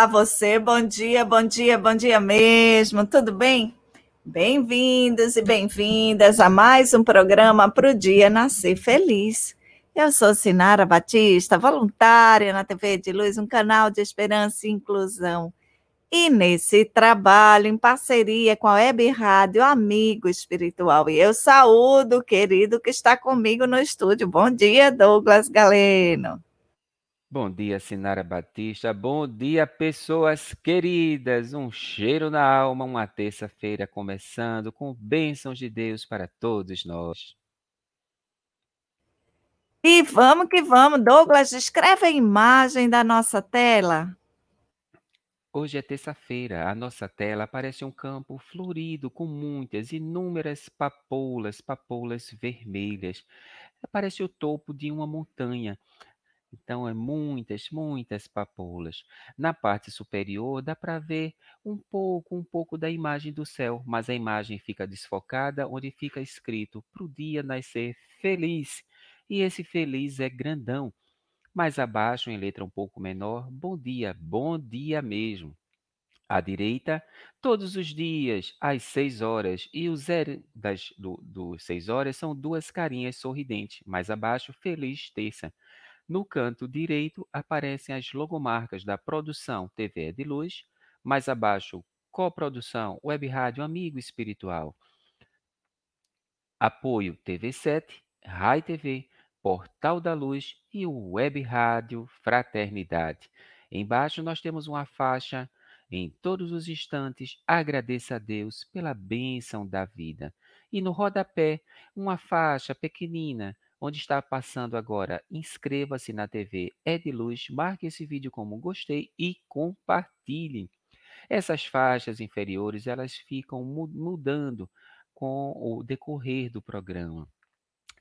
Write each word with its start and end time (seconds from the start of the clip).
Olá, 0.00 0.06
você, 0.06 0.58
bom 0.58 0.80
dia, 0.80 1.26
bom 1.26 1.42
dia, 1.42 1.76
bom 1.76 1.94
dia 1.94 2.18
mesmo, 2.18 3.06
tudo 3.06 3.34
bem? 3.34 3.74
Bem-vindos 4.24 5.36
e 5.36 5.42
bem-vindas 5.42 6.40
a 6.40 6.48
mais 6.48 6.94
um 6.94 7.04
programa 7.04 7.70
para 7.70 7.90
o 7.90 7.94
Dia 7.94 8.30
Nascer 8.30 8.78
Feliz. 8.78 9.54
Eu 9.94 10.10
sou 10.10 10.34
Sinara 10.34 10.86
Batista, 10.86 11.58
voluntária 11.58 12.50
na 12.50 12.64
TV 12.64 12.96
de 12.96 13.12
Luz, 13.12 13.36
um 13.36 13.46
canal 13.46 13.90
de 13.90 14.00
esperança 14.00 14.66
e 14.66 14.70
inclusão. 14.70 15.52
E 16.10 16.30
nesse 16.30 16.86
trabalho, 16.86 17.66
em 17.66 17.76
parceria 17.76 18.56
com 18.56 18.68
a 18.68 18.76
Web 18.76 19.06
Rádio 19.10 19.62
Amigo 19.62 20.30
Espiritual. 20.30 21.10
E 21.10 21.20
eu 21.20 21.34
saúdo 21.34 22.16
o 22.16 22.24
querido 22.24 22.80
que 22.80 22.88
está 22.88 23.18
comigo 23.18 23.66
no 23.66 23.78
estúdio. 23.78 24.26
Bom 24.26 24.50
dia, 24.50 24.90
Douglas 24.90 25.46
Galeno. 25.46 26.42
Bom 27.32 27.48
dia, 27.48 27.78
Sinara 27.78 28.24
Batista. 28.24 28.92
Bom 28.92 29.24
dia, 29.24 29.64
pessoas 29.64 30.52
queridas. 30.52 31.54
Um 31.54 31.70
cheiro 31.70 32.28
na 32.28 32.44
alma, 32.44 32.84
uma 32.84 33.06
terça-feira 33.06 33.86
começando 33.86 34.72
com 34.72 34.92
bênçãos 34.94 35.56
de 35.56 35.70
Deus 35.70 36.04
para 36.04 36.26
todos 36.26 36.84
nós. 36.84 37.36
E 39.84 40.02
vamos 40.02 40.48
que 40.48 40.60
vamos. 40.60 41.04
Douglas, 41.04 41.50
descreve 41.50 42.06
a 42.06 42.10
imagem 42.10 42.90
da 42.90 43.04
nossa 43.04 43.40
tela. 43.40 44.12
Hoje 45.52 45.78
é 45.78 45.82
terça-feira. 45.82 46.68
A 46.68 46.74
nossa 46.74 47.08
tela 47.08 47.46
parece 47.46 47.84
um 47.84 47.92
campo 47.92 48.38
florido 48.38 49.08
com 49.08 49.26
muitas, 49.26 49.92
inúmeras 49.92 50.68
papoulas, 50.68 51.60
papoulas 51.60 52.34
vermelhas. 52.40 53.24
Parece 53.92 54.20
o 54.22 54.28
topo 54.28 54.74
de 54.74 54.90
uma 54.90 55.06
montanha. 55.06 55.78
Então, 56.52 56.88
é 56.88 56.94
muitas, 56.94 57.68
muitas 57.70 58.26
papoulas. 58.26 59.04
Na 59.38 59.54
parte 59.54 59.90
superior 59.90 60.62
dá 60.62 60.74
para 60.74 60.98
ver 60.98 61.34
um 61.64 61.76
pouco, 61.78 62.36
um 62.36 62.44
pouco 62.44 62.76
da 62.78 62.90
imagem 62.90 63.32
do 63.32 63.46
céu, 63.46 63.82
mas 63.86 64.08
a 64.10 64.14
imagem 64.14 64.58
fica 64.58 64.86
desfocada 64.86 65.68
onde 65.68 65.90
fica 65.90 66.20
escrito 66.20 66.84
para 66.92 67.04
o 67.04 67.08
dia 67.08 67.42
nascer 67.42 67.96
feliz. 68.20 68.82
E 69.28 69.40
esse 69.40 69.62
feliz 69.64 70.18
é 70.20 70.28
grandão. 70.28 70.92
Mais 71.54 71.78
abaixo, 71.78 72.30
em 72.30 72.36
letra 72.38 72.64
um 72.64 72.70
pouco 72.70 73.00
menor, 73.00 73.50
bom 73.50 73.76
dia, 73.78 74.16
bom 74.18 74.58
dia 74.58 75.02
mesmo. 75.02 75.56
À 76.28 76.40
direita, 76.40 77.02
todos 77.42 77.74
os 77.76 77.88
dias, 77.88 78.54
às 78.60 78.84
seis 78.84 79.20
horas, 79.20 79.68
e 79.74 79.88
o 79.88 79.96
zero 79.96 80.42
das 80.54 80.94
do, 80.96 81.56
seis 81.58 81.88
horas 81.88 82.16
são 82.16 82.36
duas 82.36 82.70
carinhas 82.70 83.16
sorridentes. 83.16 83.82
Mais 83.84 84.08
abaixo, 84.10 84.52
feliz 84.52 85.10
terça. 85.10 85.52
No 86.10 86.24
canto 86.24 86.66
direito 86.66 87.24
aparecem 87.32 87.94
as 87.94 88.12
logomarcas 88.12 88.84
da 88.84 88.98
produção 88.98 89.70
TV 89.76 90.12
de 90.12 90.24
Luz, 90.24 90.64
mais 91.04 91.28
abaixo, 91.28 91.84
coprodução 92.10 92.98
Web 93.04 93.28
Rádio 93.28 93.62
Amigo 93.62 93.96
Espiritual. 93.96 94.74
Apoio 96.58 97.16
TV7, 97.24 98.02
Rai 98.24 98.60
TV, 98.60 99.08
Portal 99.40 100.00
da 100.00 100.12
Luz 100.12 100.56
e 100.74 100.84
o 100.84 101.12
Web 101.12 101.42
Rádio 101.42 102.08
Fraternidade. 102.24 103.30
Embaixo 103.70 104.20
nós 104.20 104.40
temos 104.40 104.66
uma 104.66 104.84
faixa 104.84 105.48
em 105.88 106.10
todos 106.20 106.50
os 106.50 106.66
instantes, 106.66 107.40
agradeça 107.46 108.16
a 108.16 108.18
Deus 108.18 108.64
pela 108.72 108.92
bênção 108.92 109.64
da 109.64 109.84
vida. 109.84 110.34
E 110.72 110.80
no 110.80 110.90
rodapé, 110.90 111.60
uma 111.94 112.18
faixa 112.18 112.74
pequenina 112.74 113.56
onde 113.80 113.98
está 113.98 114.20
passando 114.20 114.76
agora. 114.76 115.22
Inscreva-se 115.30 116.12
na 116.12 116.28
TV 116.28 116.72
É 116.84 116.98
de 116.98 117.10
Luz, 117.10 117.48
marque 117.50 117.86
esse 117.86 118.04
vídeo 118.04 118.30
como 118.30 118.58
gostei 118.58 119.10
e 119.18 119.36
compartilhe. 119.48 120.70
Essas 121.28 121.64
faixas 121.64 122.20
inferiores, 122.20 122.86
elas 122.86 123.14
ficam 123.14 123.64
mudando 123.64 124.68
com 125.14 125.52
o 125.56 125.82
decorrer 125.82 126.50
do 126.50 126.60
programa. 126.60 127.28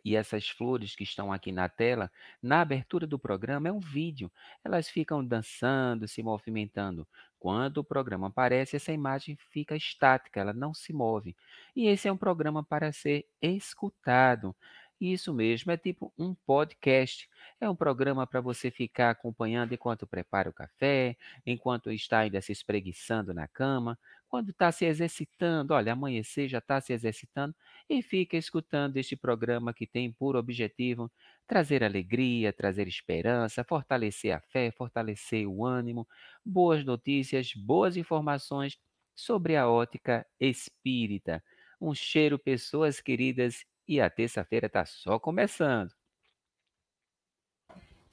E 0.03 0.16
essas 0.16 0.47
flores 0.47 0.95
que 0.95 1.03
estão 1.03 1.31
aqui 1.31 1.51
na 1.51 1.67
tela, 1.67 2.09
na 2.41 2.61
abertura 2.61 3.06
do 3.06 3.19
programa, 3.19 3.67
é 3.67 3.72
um 3.72 3.79
vídeo. 3.79 4.31
Elas 4.63 4.90
ficam 4.90 5.23
dançando, 5.23 6.07
se 6.07 6.23
movimentando. 6.23 7.07
Quando 7.38 7.79
o 7.79 7.84
programa 7.84 8.28
aparece, 8.28 8.75
essa 8.75 8.94
imagem 8.94 9.38
fica 9.51 9.75
estática, 9.75 10.40
ela 10.40 10.53
não 10.53 10.73
se 10.73 10.94
move. 10.94 11.35
E 11.75 11.88
esse 11.88 12.07
é 12.07 12.11
um 12.11 12.17
programa 12.17 12.63
para 12.63 12.91
ser 12.91 13.28
escutado. 13.41 14.56
Isso 15.01 15.33
mesmo, 15.33 15.71
é 15.71 15.77
tipo 15.77 16.13
um 16.17 16.33
podcast. 16.35 17.29
É 17.59 17.69
um 17.69 17.75
programa 17.75 18.27
para 18.27 18.41
você 18.41 18.69
ficar 18.69 19.11
acompanhando 19.11 19.73
enquanto 19.73 20.05
prepara 20.05 20.49
o 20.49 20.53
café, 20.53 21.15
enquanto 21.45 21.89
está 21.89 22.19
ainda 22.19 22.41
se 22.41 22.51
espreguiçando 22.51 23.33
na 23.33 23.47
cama, 23.47 23.97
quando 24.27 24.49
está 24.51 24.69
se 24.73 24.83
exercitando, 24.85 25.73
olha, 25.73 25.93
amanhecer 25.93 26.49
já 26.49 26.57
está 26.57 26.81
se 26.81 26.91
exercitando, 26.91 27.55
e 27.89 28.01
fica 28.01 28.35
escutando 28.35 28.97
este 28.97 29.15
programa 29.15 29.73
que 29.73 29.87
tem 29.87 30.11
por 30.11 30.35
objetivo 30.35 31.09
trazer 31.47 31.81
alegria, 31.83 32.51
trazer 32.51 32.85
esperança, 32.87 33.63
fortalecer 33.63 34.35
a 34.35 34.41
fé, 34.41 34.69
fortalecer 34.69 35.47
o 35.47 35.66
ânimo, 35.66 36.05
boas 36.45 36.83
notícias, 36.83 37.53
boas 37.55 37.95
informações 37.95 38.77
sobre 39.16 39.55
a 39.55 39.67
ótica 39.69 40.25
espírita. 40.39 41.41
Um 41.81 41.93
cheiro, 41.95 42.37
pessoas 42.37 42.99
queridas, 42.99 43.66
e 43.89 44.00
a 44.00 44.07
terça-feira 44.07 44.67
está 44.67 44.85
só 44.85 45.17
começando. 45.17 45.91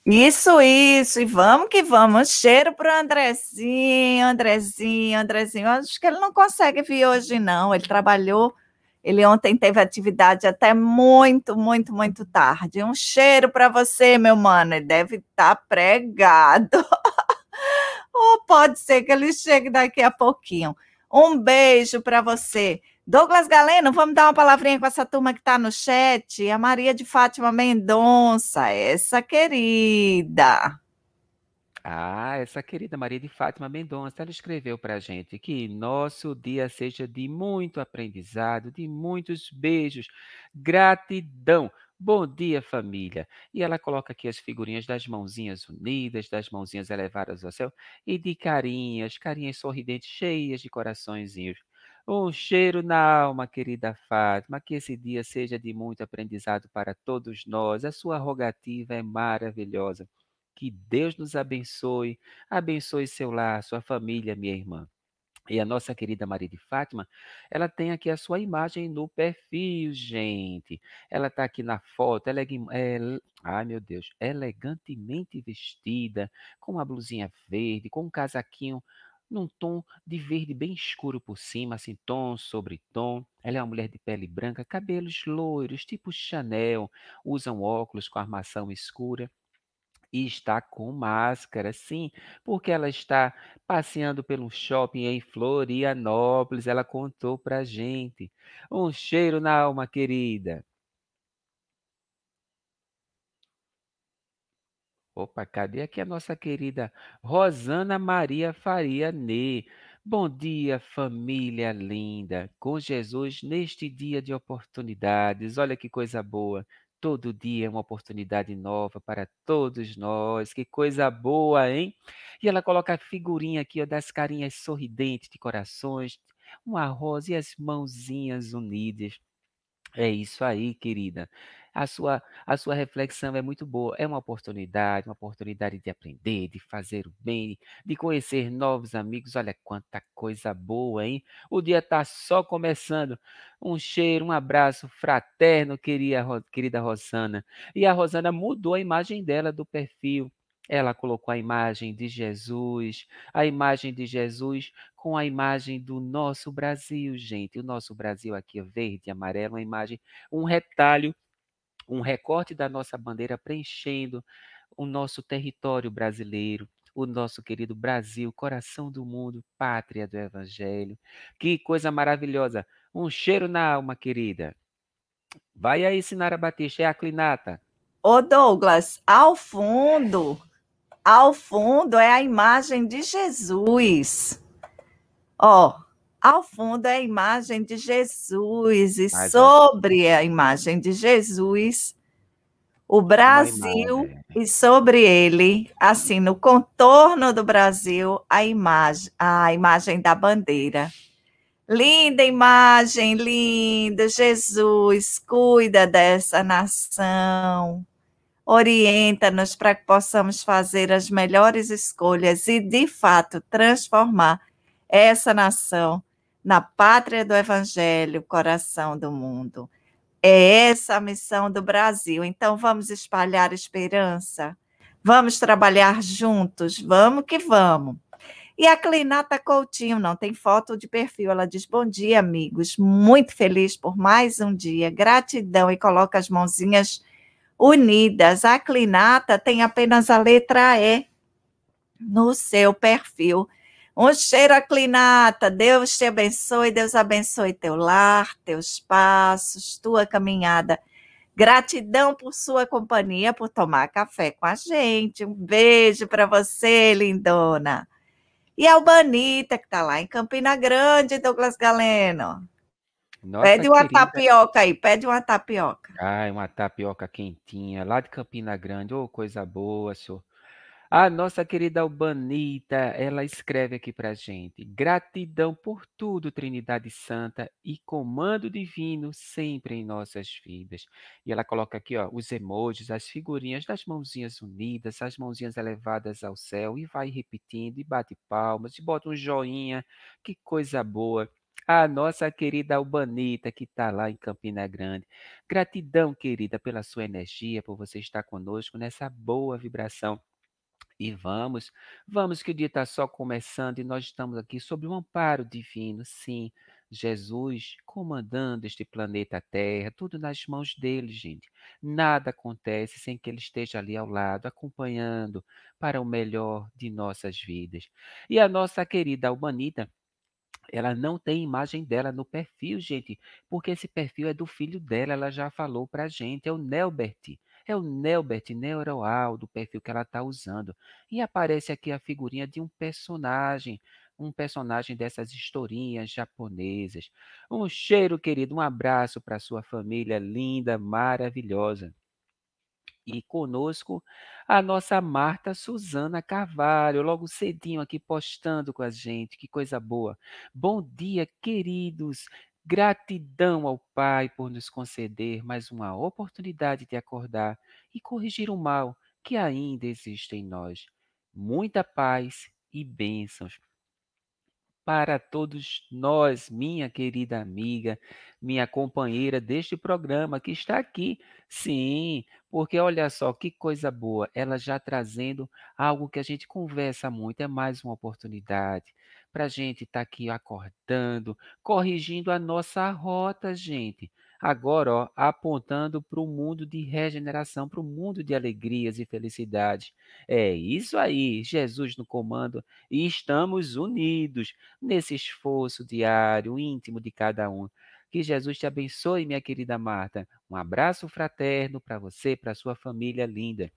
Isso, 0.06 0.58
isso, 0.62 1.20
e 1.20 1.24
vamos 1.26 1.68
que 1.68 1.82
vamos. 1.82 2.30
Cheiro 2.30 2.72
para 2.74 3.00
Andrezinho, 3.00 4.24
Andrezinho, 4.26 5.18
Andrezinho. 5.18 5.68
Acho 5.68 6.00
que 6.00 6.06
ele 6.06 6.18
não 6.18 6.32
consegue 6.32 6.80
vir 6.82 7.06
hoje, 7.06 7.38
não. 7.38 7.74
Ele 7.74 7.84
trabalhou, 7.86 8.54
ele 9.04 9.26
ontem 9.26 9.54
teve 9.56 9.78
atividade 9.80 10.46
até 10.46 10.72
muito, 10.72 11.56
muito, 11.56 11.92
muito 11.92 12.24
tarde. 12.24 12.82
Um 12.82 12.94
cheiro 12.94 13.50
para 13.50 13.68
você, 13.68 14.16
meu 14.16 14.36
mano. 14.36 14.74
Ele 14.74 14.86
deve 14.86 15.16
estar 15.16 15.56
tá 15.56 15.62
pregado. 15.68 16.70
Ou 18.14 18.44
pode 18.46 18.78
ser 18.78 19.02
que 19.02 19.12
ele 19.12 19.30
chegue 19.32 19.68
daqui 19.68 20.00
a 20.02 20.10
pouquinho. 20.10 20.74
Um 21.12 21.36
beijo 21.36 22.00
para 22.00 22.22
você. 22.22 22.80
Douglas 23.08 23.46
Galeno, 23.46 23.92
vamos 23.92 24.16
dar 24.16 24.26
uma 24.26 24.34
palavrinha 24.34 24.80
com 24.80 24.86
essa 24.86 25.06
turma 25.06 25.32
que 25.32 25.38
está 25.38 25.56
no 25.58 25.70
chat. 25.70 26.50
A 26.50 26.58
Maria 26.58 26.92
de 26.92 27.04
Fátima 27.04 27.52
Mendonça, 27.52 28.68
essa 28.68 29.22
querida. 29.22 30.80
Ah, 31.84 32.36
essa 32.38 32.60
querida 32.64 32.96
Maria 32.96 33.20
de 33.20 33.28
Fátima 33.28 33.68
Mendonça, 33.68 34.22
ela 34.22 34.30
escreveu 34.30 34.76
para 34.76 34.94
a 34.94 34.98
gente 34.98 35.38
que 35.38 35.68
nosso 35.68 36.34
dia 36.34 36.68
seja 36.68 37.06
de 37.06 37.28
muito 37.28 37.80
aprendizado, 37.80 38.72
de 38.72 38.88
muitos 38.88 39.50
beijos, 39.52 40.08
gratidão. 40.52 41.70
Bom 41.96 42.26
dia, 42.26 42.60
família. 42.60 43.28
E 43.54 43.62
ela 43.62 43.78
coloca 43.78 44.12
aqui 44.12 44.26
as 44.26 44.36
figurinhas 44.38 44.84
das 44.84 45.06
mãozinhas 45.06 45.68
unidas, 45.68 46.28
das 46.28 46.50
mãozinhas 46.50 46.90
elevadas 46.90 47.44
ao 47.44 47.52
céu 47.52 47.72
e 48.04 48.18
de 48.18 48.34
carinhas, 48.34 49.16
carinhas 49.16 49.58
sorridentes, 49.58 50.08
cheias 50.08 50.60
de 50.60 50.68
coraçõezinhos. 50.68 51.65
Um 52.08 52.30
cheiro 52.32 52.82
na 52.84 52.96
alma, 53.22 53.46
querida 53.48 53.94
Fátima, 54.08 54.60
que 54.60 54.74
esse 54.76 54.96
dia 54.96 55.24
seja 55.24 55.58
de 55.58 55.72
muito 55.74 56.02
aprendizado 56.02 56.68
para 56.68 56.94
todos 56.94 57.44
nós. 57.46 57.84
A 57.84 57.90
sua 57.90 58.16
rogativa 58.16 58.94
é 58.94 59.02
maravilhosa. 59.02 60.08
Que 60.54 60.70
Deus 60.70 61.16
nos 61.16 61.34
abençoe, 61.34 62.18
abençoe 62.48 63.08
seu 63.08 63.30
lar, 63.32 63.62
sua 63.64 63.80
família, 63.80 64.36
minha 64.36 64.54
irmã. 64.54 64.88
E 65.48 65.60
a 65.60 65.64
nossa 65.64 65.94
querida 65.94 66.26
Maria 66.26 66.48
de 66.48 66.58
Fátima, 66.58 67.08
ela 67.50 67.68
tem 67.68 67.92
aqui 67.92 68.10
a 68.10 68.16
sua 68.16 68.38
imagem 68.40 68.88
no 68.88 69.08
perfil, 69.08 69.92
gente. 69.92 70.80
Ela 71.10 71.28
está 71.28 71.44
aqui 71.44 71.62
na 71.62 71.80
foto, 71.96 72.28
ela 72.28 72.40
é, 72.40 72.46
é, 72.72 72.98
ai 73.44 73.64
meu 73.64 73.80
Deus, 73.80 74.10
elegantemente 74.20 75.40
vestida, 75.40 76.30
com 76.60 76.72
uma 76.72 76.84
blusinha 76.84 77.32
verde, 77.48 77.90
com 77.90 78.04
um 78.04 78.10
casaquinho 78.10 78.82
num 79.30 79.48
tom 79.58 79.82
de 80.06 80.18
verde 80.18 80.54
bem 80.54 80.72
escuro 80.72 81.20
por 81.20 81.38
cima, 81.38 81.74
assim, 81.74 81.96
tom 82.06 82.36
sobre 82.36 82.80
tom. 82.92 83.24
Ela 83.42 83.58
é 83.58 83.62
uma 83.62 83.68
mulher 83.68 83.88
de 83.88 83.98
pele 83.98 84.26
branca, 84.26 84.64
cabelos 84.64 85.22
loiros, 85.26 85.84
tipo 85.84 86.12
Chanel, 86.12 86.90
usam 87.24 87.62
óculos 87.62 88.08
com 88.08 88.18
armação 88.18 88.70
escura 88.70 89.30
e 90.12 90.26
está 90.26 90.60
com 90.60 90.92
máscara, 90.92 91.72
sim, 91.72 92.10
porque 92.44 92.70
ela 92.70 92.88
está 92.88 93.34
passeando 93.66 94.22
pelo 94.24 94.48
shopping 94.50 95.04
em 95.06 95.20
Florianópolis, 95.20 96.66
ela 96.66 96.84
contou 96.84 97.36
pra 97.38 97.64
gente. 97.64 98.30
Um 98.70 98.92
cheiro 98.92 99.40
na 99.40 99.52
alma, 99.60 99.86
querida. 99.86 100.64
Opa, 105.16 105.46
cadê 105.46 105.80
aqui 105.80 105.98
a 105.98 106.04
nossa 106.04 106.36
querida 106.36 106.92
Rosana 107.24 107.98
Maria 107.98 108.52
Faria 108.52 109.10
Nê? 109.10 109.64
Bom 110.04 110.28
dia, 110.28 110.78
família 110.78 111.72
linda, 111.72 112.50
com 112.58 112.78
Jesus 112.78 113.42
neste 113.42 113.88
dia 113.88 114.20
de 114.20 114.34
oportunidades. 114.34 115.56
Olha 115.56 115.74
que 115.74 115.88
coisa 115.88 116.22
boa. 116.22 116.66
Todo 117.00 117.32
dia 117.32 117.64
é 117.66 117.68
uma 117.70 117.80
oportunidade 117.80 118.54
nova 118.54 119.00
para 119.00 119.26
todos 119.46 119.96
nós. 119.96 120.52
Que 120.52 120.66
coisa 120.66 121.10
boa, 121.10 121.70
hein? 121.70 121.94
E 122.42 122.46
ela 122.48 122.60
coloca 122.62 122.92
a 122.92 122.98
figurinha 122.98 123.62
aqui 123.62 123.80
ó, 123.80 123.86
das 123.86 124.10
carinhas 124.10 124.54
sorridentes 124.56 125.30
de 125.30 125.38
corações, 125.38 126.18
uma 126.64 126.84
rosa 126.88 127.32
e 127.32 127.36
as 127.36 127.54
mãozinhas 127.58 128.52
unidas. 128.52 129.18
É 129.96 130.08
isso 130.10 130.44
aí, 130.44 130.74
querida. 130.74 131.28
A 131.76 131.86
sua, 131.86 132.22
a 132.46 132.56
sua 132.56 132.74
reflexão 132.74 133.36
é 133.36 133.42
muito 133.42 133.66
boa. 133.66 133.94
É 133.98 134.06
uma 134.06 134.16
oportunidade, 134.16 135.06
uma 135.06 135.12
oportunidade 135.12 135.78
de 135.78 135.90
aprender, 135.90 136.48
de 136.48 136.58
fazer 136.58 137.06
o 137.06 137.12
bem, 137.20 137.58
de 137.84 137.94
conhecer 137.94 138.50
novos 138.50 138.94
amigos. 138.94 139.36
Olha 139.36 139.54
quanta 139.62 140.02
coisa 140.14 140.54
boa, 140.54 141.06
hein? 141.06 141.22
O 141.50 141.60
dia 141.60 141.78
está 141.80 142.02
só 142.02 142.42
começando. 142.42 143.18
Um 143.60 143.78
cheiro, 143.78 144.24
um 144.24 144.32
abraço 144.32 144.88
fraterno, 144.88 145.76
querida, 145.76 146.24
querida 146.50 146.80
Rosana. 146.80 147.44
E 147.74 147.84
a 147.84 147.92
Rosana 147.92 148.32
mudou 148.32 148.72
a 148.72 148.80
imagem 148.80 149.22
dela 149.22 149.52
do 149.52 149.66
perfil. 149.66 150.32
Ela 150.68 150.94
colocou 150.94 151.30
a 151.32 151.38
imagem 151.38 151.94
de 151.94 152.08
Jesus, 152.08 153.06
a 153.34 153.44
imagem 153.46 153.92
de 153.92 154.06
Jesus 154.06 154.72
com 154.96 155.16
a 155.16 155.24
imagem 155.24 155.78
do 155.80 156.00
nosso 156.00 156.50
Brasil, 156.50 157.16
gente. 157.18 157.58
O 157.58 157.62
nosso 157.62 157.94
Brasil 157.94 158.34
aqui, 158.34 158.60
verde 158.62 159.02
e 159.06 159.10
amarelo, 159.10 159.54
uma 159.54 159.62
imagem, 159.62 160.00
um 160.32 160.44
retalho, 160.44 161.14
um 161.88 162.00
recorte 162.00 162.54
da 162.54 162.68
nossa 162.68 162.96
bandeira 162.96 163.38
preenchendo 163.38 164.24
o 164.76 164.84
nosso 164.84 165.22
território 165.22 165.90
brasileiro, 165.90 166.68
o 166.94 167.06
nosso 167.06 167.42
querido 167.42 167.74
Brasil, 167.74 168.32
coração 168.32 168.90
do 168.90 169.04
mundo, 169.04 169.44
pátria 169.58 170.06
do 170.06 170.16
Evangelho. 170.16 170.98
Que 171.38 171.58
coisa 171.58 171.90
maravilhosa! 171.90 172.66
Um 172.94 173.10
cheiro 173.10 173.46
na 173.46 173.74
alma, 173.74 173.94
querida. 173.94 174.56
Vai 175.54 175.84
aí, 175.84 176.02
Sinara 176.02 176.36
Batista, 176.36 176.82
é 176.82 176.86
a 176.86 176.94
Clinata. 176.94 177.60
Ô 178.02 178.22
Douglas, 178.22 179.02
ao 179.06 179.34
fundo, 179.34 180.40
ao 181.04 181.32
fundo 181.32 181.98
é 181.98 182.10
a 182.10 182.22
imagem 182.22 182.86
de 182.86 183.02
Jesus. 183.02 184.42
Ó, 185.38 185.78
ao 186.20 186.42
fundo 186.42 186.86
é 186.86 186.96
a 186.96 187.00
imagem 187.00 187.62
de 187.62 187.76
Jesus 187.76 188.98
e 188.98 189.08
Mas, 189.12 189.32
sobre 189.32 190.08
a 190.08 190.22
imagem 190.22 190.80
de 190.80 190.92
Jesus 190.92 191.94
o 192.88 193.02
Brasil 193.02 194.08
e 194.34 194.46
sobre 194.46 195.02
ele, 195.02 195.68
assim, 195.80 196.20
no 196.20 196.36
contorno 196.36 197.32
do 197.32 197.42
Brasil, 197.42 198.20
a 198.30 198.44
imagem, 198.44 199.10
a 199.18 199.52
imagem 199.52 200.00
da 200.00 200.14
bandeira. 200.14 200.88
Linda 201.68 202.22
imagem, 202.22 203.14
linda. 203.14 204.08
Jesus, 204.08 205.18
cuida 205.18 205.84
dessa 205.84 206.44
nação 206.44 207.84
orienta-nos 208.48 209.56
para 209.56 209.74
que 209.74 209.84
possamos 209.84 210.44
fazer 210.44 210.92
as 210.92 211.10
melhores 211.10 211.68
escolhas 211.68 212.46
e, 212.46 212.60
de 212.60 212.86
fato, 212.86 213.40
transformar 213.50 214.40
essa 214.88 215.34
nação 215.34 216.00
na 216.46 216.60
pátria 216.60 217.24
do 217.24 217.34
Evangelho, 217.34 218.22
coração 218.22 218.96
do 218.96 219.10
mundo. 219.10 219.68
É 220.22 220.68
essa 220.68 220.94
a 220.94 221.00
missão 221.00 221.50
do 221.50 221.60
Brasil. 221.60 222.22
Então, 222.22 222.56
vamos 222.56 222.88
espalhar 222.88 223.52
esperança, 223.52 224.56
vamos 225.02 225.40
trabalhar 225.40 226.00
juntos, 226.00 226.80
vamos 226.80 227.24
que 227.26 227.36
vamos. 227.36 227.96
E 228.56 228.64
a 228.64 228.76
Clinata 228.76 229.40
Coutinho 229.40 229.98
não 229.98 230.14
tem 230.14 230.32
foto 230.32 230.76
de 230.76 230.86
perfil. 230.86 231.32
Ela 231.32 231.46
diz: 231.46 231.66
Bom 231.66 231.84
dia, 231.84 232.20
amigos. 232.20 232.76
Muito 232.78 233.34
feliz 233.34 233.76
por 233.76 233.96
mais 233.96 234.40
um 234.40 234.54
dia. 234.54 234.88
Gratidão. 234.88 235.68
E 235.68 235.76
coloca 235.76 236.16
as 236.16 236.28
mãozinhas 236.28 237.04
unidas. 237.58 238.44
A 238.44 238.56
Clinata 238.60 239.36
tem 239.36 239.62
apenas 239.62 240.10
a 240.10 240.18
letra 240.18 240.80
E 240.80 241.06
no 241.98 242.32
seu 242.34 242.72
perfil. 242.72 243.48
Um 243.96 244.12
cheiro 244.12 244.52
a 244.52 244.60
Clinata. 244.60 245.50
Deus 245.50 245.96
te 245.96 246.04
abençoe, 246.04 246.70
Deus 246.70 246.94
abençoe 246.94 247.54
teu 247.54 247.74
lar, 247.74 248.36
teus 248.44 248.78
passos, 248.78 249.78
tua 249.78 250.04
caminhada. 250.04 250.78
Gratidão 251.34 252.14
por 252.14 252.34
sua 252.34 252.66
companhia, 252.66 253.32
por 253.32 253.48
tomar 253.48 253.88
café 253.88 254.30
com 254.30 254.44
a 254.44 254.54
gente. 254.54 255.24
Um 255.24 255.32
beijo 255.32 256.06
para 256.06 256.26
você, 256.26 256.92
lindona. 256.92 257.88
E 258.56 258.66
a 258.66 258.74
Albanita, 258.74 259.56
que 259.56 259.64
está 259.64 259.80
lá 259.80 260.00
em 260.00 260.06
Campina 260.06 260.56
Grande, 260.56 261.18
Douglas 261.18 261.56
Galeno. 261.56 262.46
Nossa, 263.22 263.44
pede 263.44 263.68
uma 263.68 263.82
querida. 263.82 264.00
tapioca 264.00 264.60
aí, 264.60 264.74
pede 264.74 265.06
uma 265.06 265.20
tapioca. 265.22 265.94
Ai, 265.98 266.30
uma 266.30 266.46
tapioca 266.46 267.08
quentinha, 267.08 267.82
lá 267.82 268.00
de 268.00 268.10
Campina 268.10 268.56
Grande. 268.56 268.94
Ô, 268.94 269.04
oh, 269.04 269.08
coisa 269.08 269.44
boa, 269.44 269.94
senhor. 269.94 270.22
A 270.90 271.10
nossa 271.10 271.44
querida 271.44 271.80
Albanita, 271.80 272.76
ela 272.76 273.24
escreve 273.24 273.76
aqui 273.76 273.92
para 273.92 274.14
gente: 274.14 274.64
gratidão 274.64 275.54
por 275.54 275.84
tudo, 275.96 276.30
Trinidade 276.30 276.90
Santa, 276.90 277.50
e 277.64 277.78
comando 277.84 278.48
divino 278.48 279.12
sempre 279.12 279.74
em 279.76 279.84
nossas 279.84 280.28
vidas. 280.44 280.86
E 281.24 281.32
ela 281.32 281.44
coloca 281.44 281.76
aqui 281.78 281.96
ó, 281.96 282.08
os 282.12 282.30
emojis, 282.30 282.90
as 282.90 283.04
figurinhas 283.06 283.64
das 283.64 283.84
mãozinhas 283.84 284.40
unidas, 284.40 285.02
as 285.02 285.16
mãozinhas 285.18 285.56
elevadas 285.56 286.22
ao 286.22 286.36
céu, 286.36 286.78
e 286.78 286.86
vai 286.86 287.10
repetindo, 287.10 287.78
e 287.78 287.84
bate 287.84 288.16
palmas, 288.28 288.78
e 288.78 288.82
bota 288.82 289.08
um 289.08 289.16
joinha, 289.16 289.84
que 290.22 290.36
coisa 290.44 290.82
boa 290.84 291.28
a 291.68 291.88
nossa 291.88 292.30
querida 292.30 292.76
Albanita, 292.76 293.50
que 293.50 293.64
está 293.64 293.90
lá 293.90 294.08
em 294.08 294.16
Campina 294.16 294.66
Grande. 294.68 295.04
Gratidão, 295.50 296.14
querida, 296.14 296.60
pela 296.60 296.82
sua 296.84 297.04
energia, 297.04 297.60
por 297.62 297.76
você 297.76 297.98
estar 297.98 298.22
conosco 298.22 298.78
nessa 298.78 299.08
boa 299.10 299.58
vibração. 299.58 300.20
E 300.98 301.12
vamos, 301.12 301.70
vamos 302.08 302.42
que 302.42 302.50
o 302.50 302.54
dia 302.54 302.66
está 302.68 302.86
só 302.86 303.06
começando 303.06 303.78
e 303.78 303.84
nós 303.84 304.04
estamos 304.04 304.38
aqui 304.38 304.58
sob 304.58 304.86
um 304.86 304.94
amparo 304.94 305.44
divino, 305.44 306.02
sim. 306.04 306.50
Jesus 306.90 307.76
comandando 307.84 308.64
este 308.66 308.84
planeta 308.84 309.42
Terra, 309.50 309.90
tudo 309.94 310.18
nas 310.18 310.46
mãos 310.46 310.74
dele, 310.76 311.12
gente. 311.12 311.50
Nada 311.82 312.30
acontece 312.30 312.98
sem 312.98 313.18
que 313.18 313.28
ele 313.28 313.38
esteja 313.38 313.78
ali 313.78 313.96
ao 313.96 314.06
lado, 314.06 314.46
acompanhando 314.46 315.44
para 315.78 316.00
o 316.00 316.04
melhor 316.04 316.68
de 316.74 316.88
nossas 316.88 317.38
vidas. 317.40 317.88
E 318.30 318.38
a 318.38 318.48
nossa 318.48 318.86
querida 318.86 319.28
Albanita, 319.28 319.90
ela 320.72 320.94
não 320.94 321.18
tem 321.18 321.42
imagem 321.42 321.84
dela 321.84 322.12
no 322.12 322.24
perfil, 322.24 322.80
gente, 322.80 323.18
porque 323.48 323.72
esse 323.72 323.88
perfil 323.88 324.28
é 324.28 324.34
do 324.34 324.46
filho 324.46 324.80
dela, 324.80 325.12
ela 325.12 325.30
já 325.30 325.50
falou 325.50 325.86
pra 325.88 326.08
gente, 326.08 326.48
é 326.48 326.52
o 326.52 326.58
Nelbert. 326.58 327.38
É 327.66 327.74
o 327.76 327.82
Nelbert 327.82 328.50
Neuroal 328.54 329.36
do 329.36 329.46
perfil 329.46 329.80
que 329.80 329.90
ela 329.90 330.02
está 330.02 330.22
usando. 330.22 330.74
E 331.10 331.20
aparece 331.20 331.70
aqui 331.72 331.92
a 331.92 331.98
figurinha 331.98 332.46
de 332.46 332.60
um 332.60 332.68
personagem, 332.78 333.80
um 334.18 334.32
personagem 334.32 334.96
dessas 334.96 335.32
historinhas 335.32 336.10
japonesas. 336.10 337.10
Um 337.50 337.68
cheiro, 337.68 338.18
querido, 338.18 338.54
um 338.54 338.60
abraço 338.60 339.20
para 339.20 339.38
sua 339.38 339.62
família 339.62 340.18
linda, 340.18 340.78
maravilhosa. 340.78 341.94
E 343.06 343.22
conosco 343.22 344.02
a 344.48 344.60
nossa 344.60 345.00
Marta 345.00 345.54
Suzana 345.54 346.20
Carvalho, 346.20 347.02
logo 347.02 347.28
cedinho 347.28 347.80
aqui 347.80 348.00
postando 348.00 348.72
com 348.72 348.82
a 348.82 348.90
gente, 348.90 349.38
que 349.38 349.46
coisa 349.46 349.78
boa. 349.78 350.18
Bom 350.52 350.82
dia, 350.82 351.28
queridos. 351.40 352.26
Gratidão 352.66 353.66
ao 353.66 353.78
Pai 353.94 354.28
por 354.28 354.50
nos 354.50 354.68
conceder 354.68 355.42
mais 355.42 355.70
uma 355.70 355.96
oportunidade 355.96 356.84
de 356.84 356.96
acordar 356.96 357.58
e 357.94 358.00
corrigir 358.00 358.50
o 358.50 358.56
mal 358.56 358.94
que 359.24 359.36
ainda 359.36 359.86
existe 359.86 360.36
em 360.36 360.44
nós. 360.44 360.86
Muita 361.32 361.82
paz 361.84 362.50
e 362.72 362.84
bênçãos 362.84 363.58
para 364.84 365.18
todos 365.18 365.86
nós, 365.90 366.48
minha 366.48 366.88
querida 366.88 367.40
amiga, 367.40 367.98
minha 368.40 368.66
companheira 368.68 369.40
deste 369.40 369.76
programa 369.76 370.38
que 370.40 370.52
está 370.52 370.78
aqui. 370.78 371.18
Sim, 371.48 372.24
porque 372.48 372.78
olha 372.78 373.10
só 373.10 373.32
que 373.32 373.50
coisa 373.50 373.90
boa, 373.90 374.30
ela 374.32 374.56
já 374.56 374.78
trazendo 374.78 375.50
algo 375.76 376.08
que 376.08 376.20
a 376.20 376.22
gente 376.22 376.46
conversa 376.46 377.10
muito, 377.10 377.40
é 377.40 377.48
mais 377.48 377.82
uma 377.82 377.94
oportunidade 377.94 378.94
para 379.36 379.44
a 379.44 379.48
gente 379.48 379.84
estar 379.84 379.98
tá 379.98 380.00
aqui 380.00 380.30
acordando, 380.30 381.36
corrigindo 381.62 382.32
a 382.32 382.38
nossa 382.38 382.90
rota, 382.90 383.54
gente. 383.54 384.10
Agora, 384.40 384.94
ó, 384.94 385.08
apontando 385.14 386.00
para 386.00 386.18
o 386.20 386.26
mundo 386.26 386.64
de 386.64 386.80
regeneração, 386.84 387.68
para 387.68 387.80
o 387.80 387.84
mundo 387.84 388.24
de 388.24 388.34
alegrias 388.34 388.98
e 388.98 389.04
felicidade. 389.04 389.92
É 390.26 390.54
isso 390.54 390.96
aí, 390.96 391.44
Jesus 391.44 391.98
no 391.98 392.06
comando, 392.06 392.64
e 392.90 393.04
estamos 393.04 393.76
unidos 393.76 394.54
nesse 394.80 395.14
esforço 395.14 395.84
diário, 395.84 396.58
íntimo 396.58 396.98
de 396.98 397.10
cada 397.10 397.50
um. 397.50 397.68
Que 398.10 398.22
Jesus 398.22 398.56
te 398.56 398.66
abençoe, 398.66 399.26
minha 399.26 399.42
querida 399.42 399.76
Marta. 399.76 400.26
Um 400.50 400.56
abraço 400.56 401.10
fraterno 401.10 401.78
para 401.78 401.98
você, 401.98 402.34
para 402.36 402.54
sua 402.54 402.74
família 402.74 403.26
linda. 403.26 403.70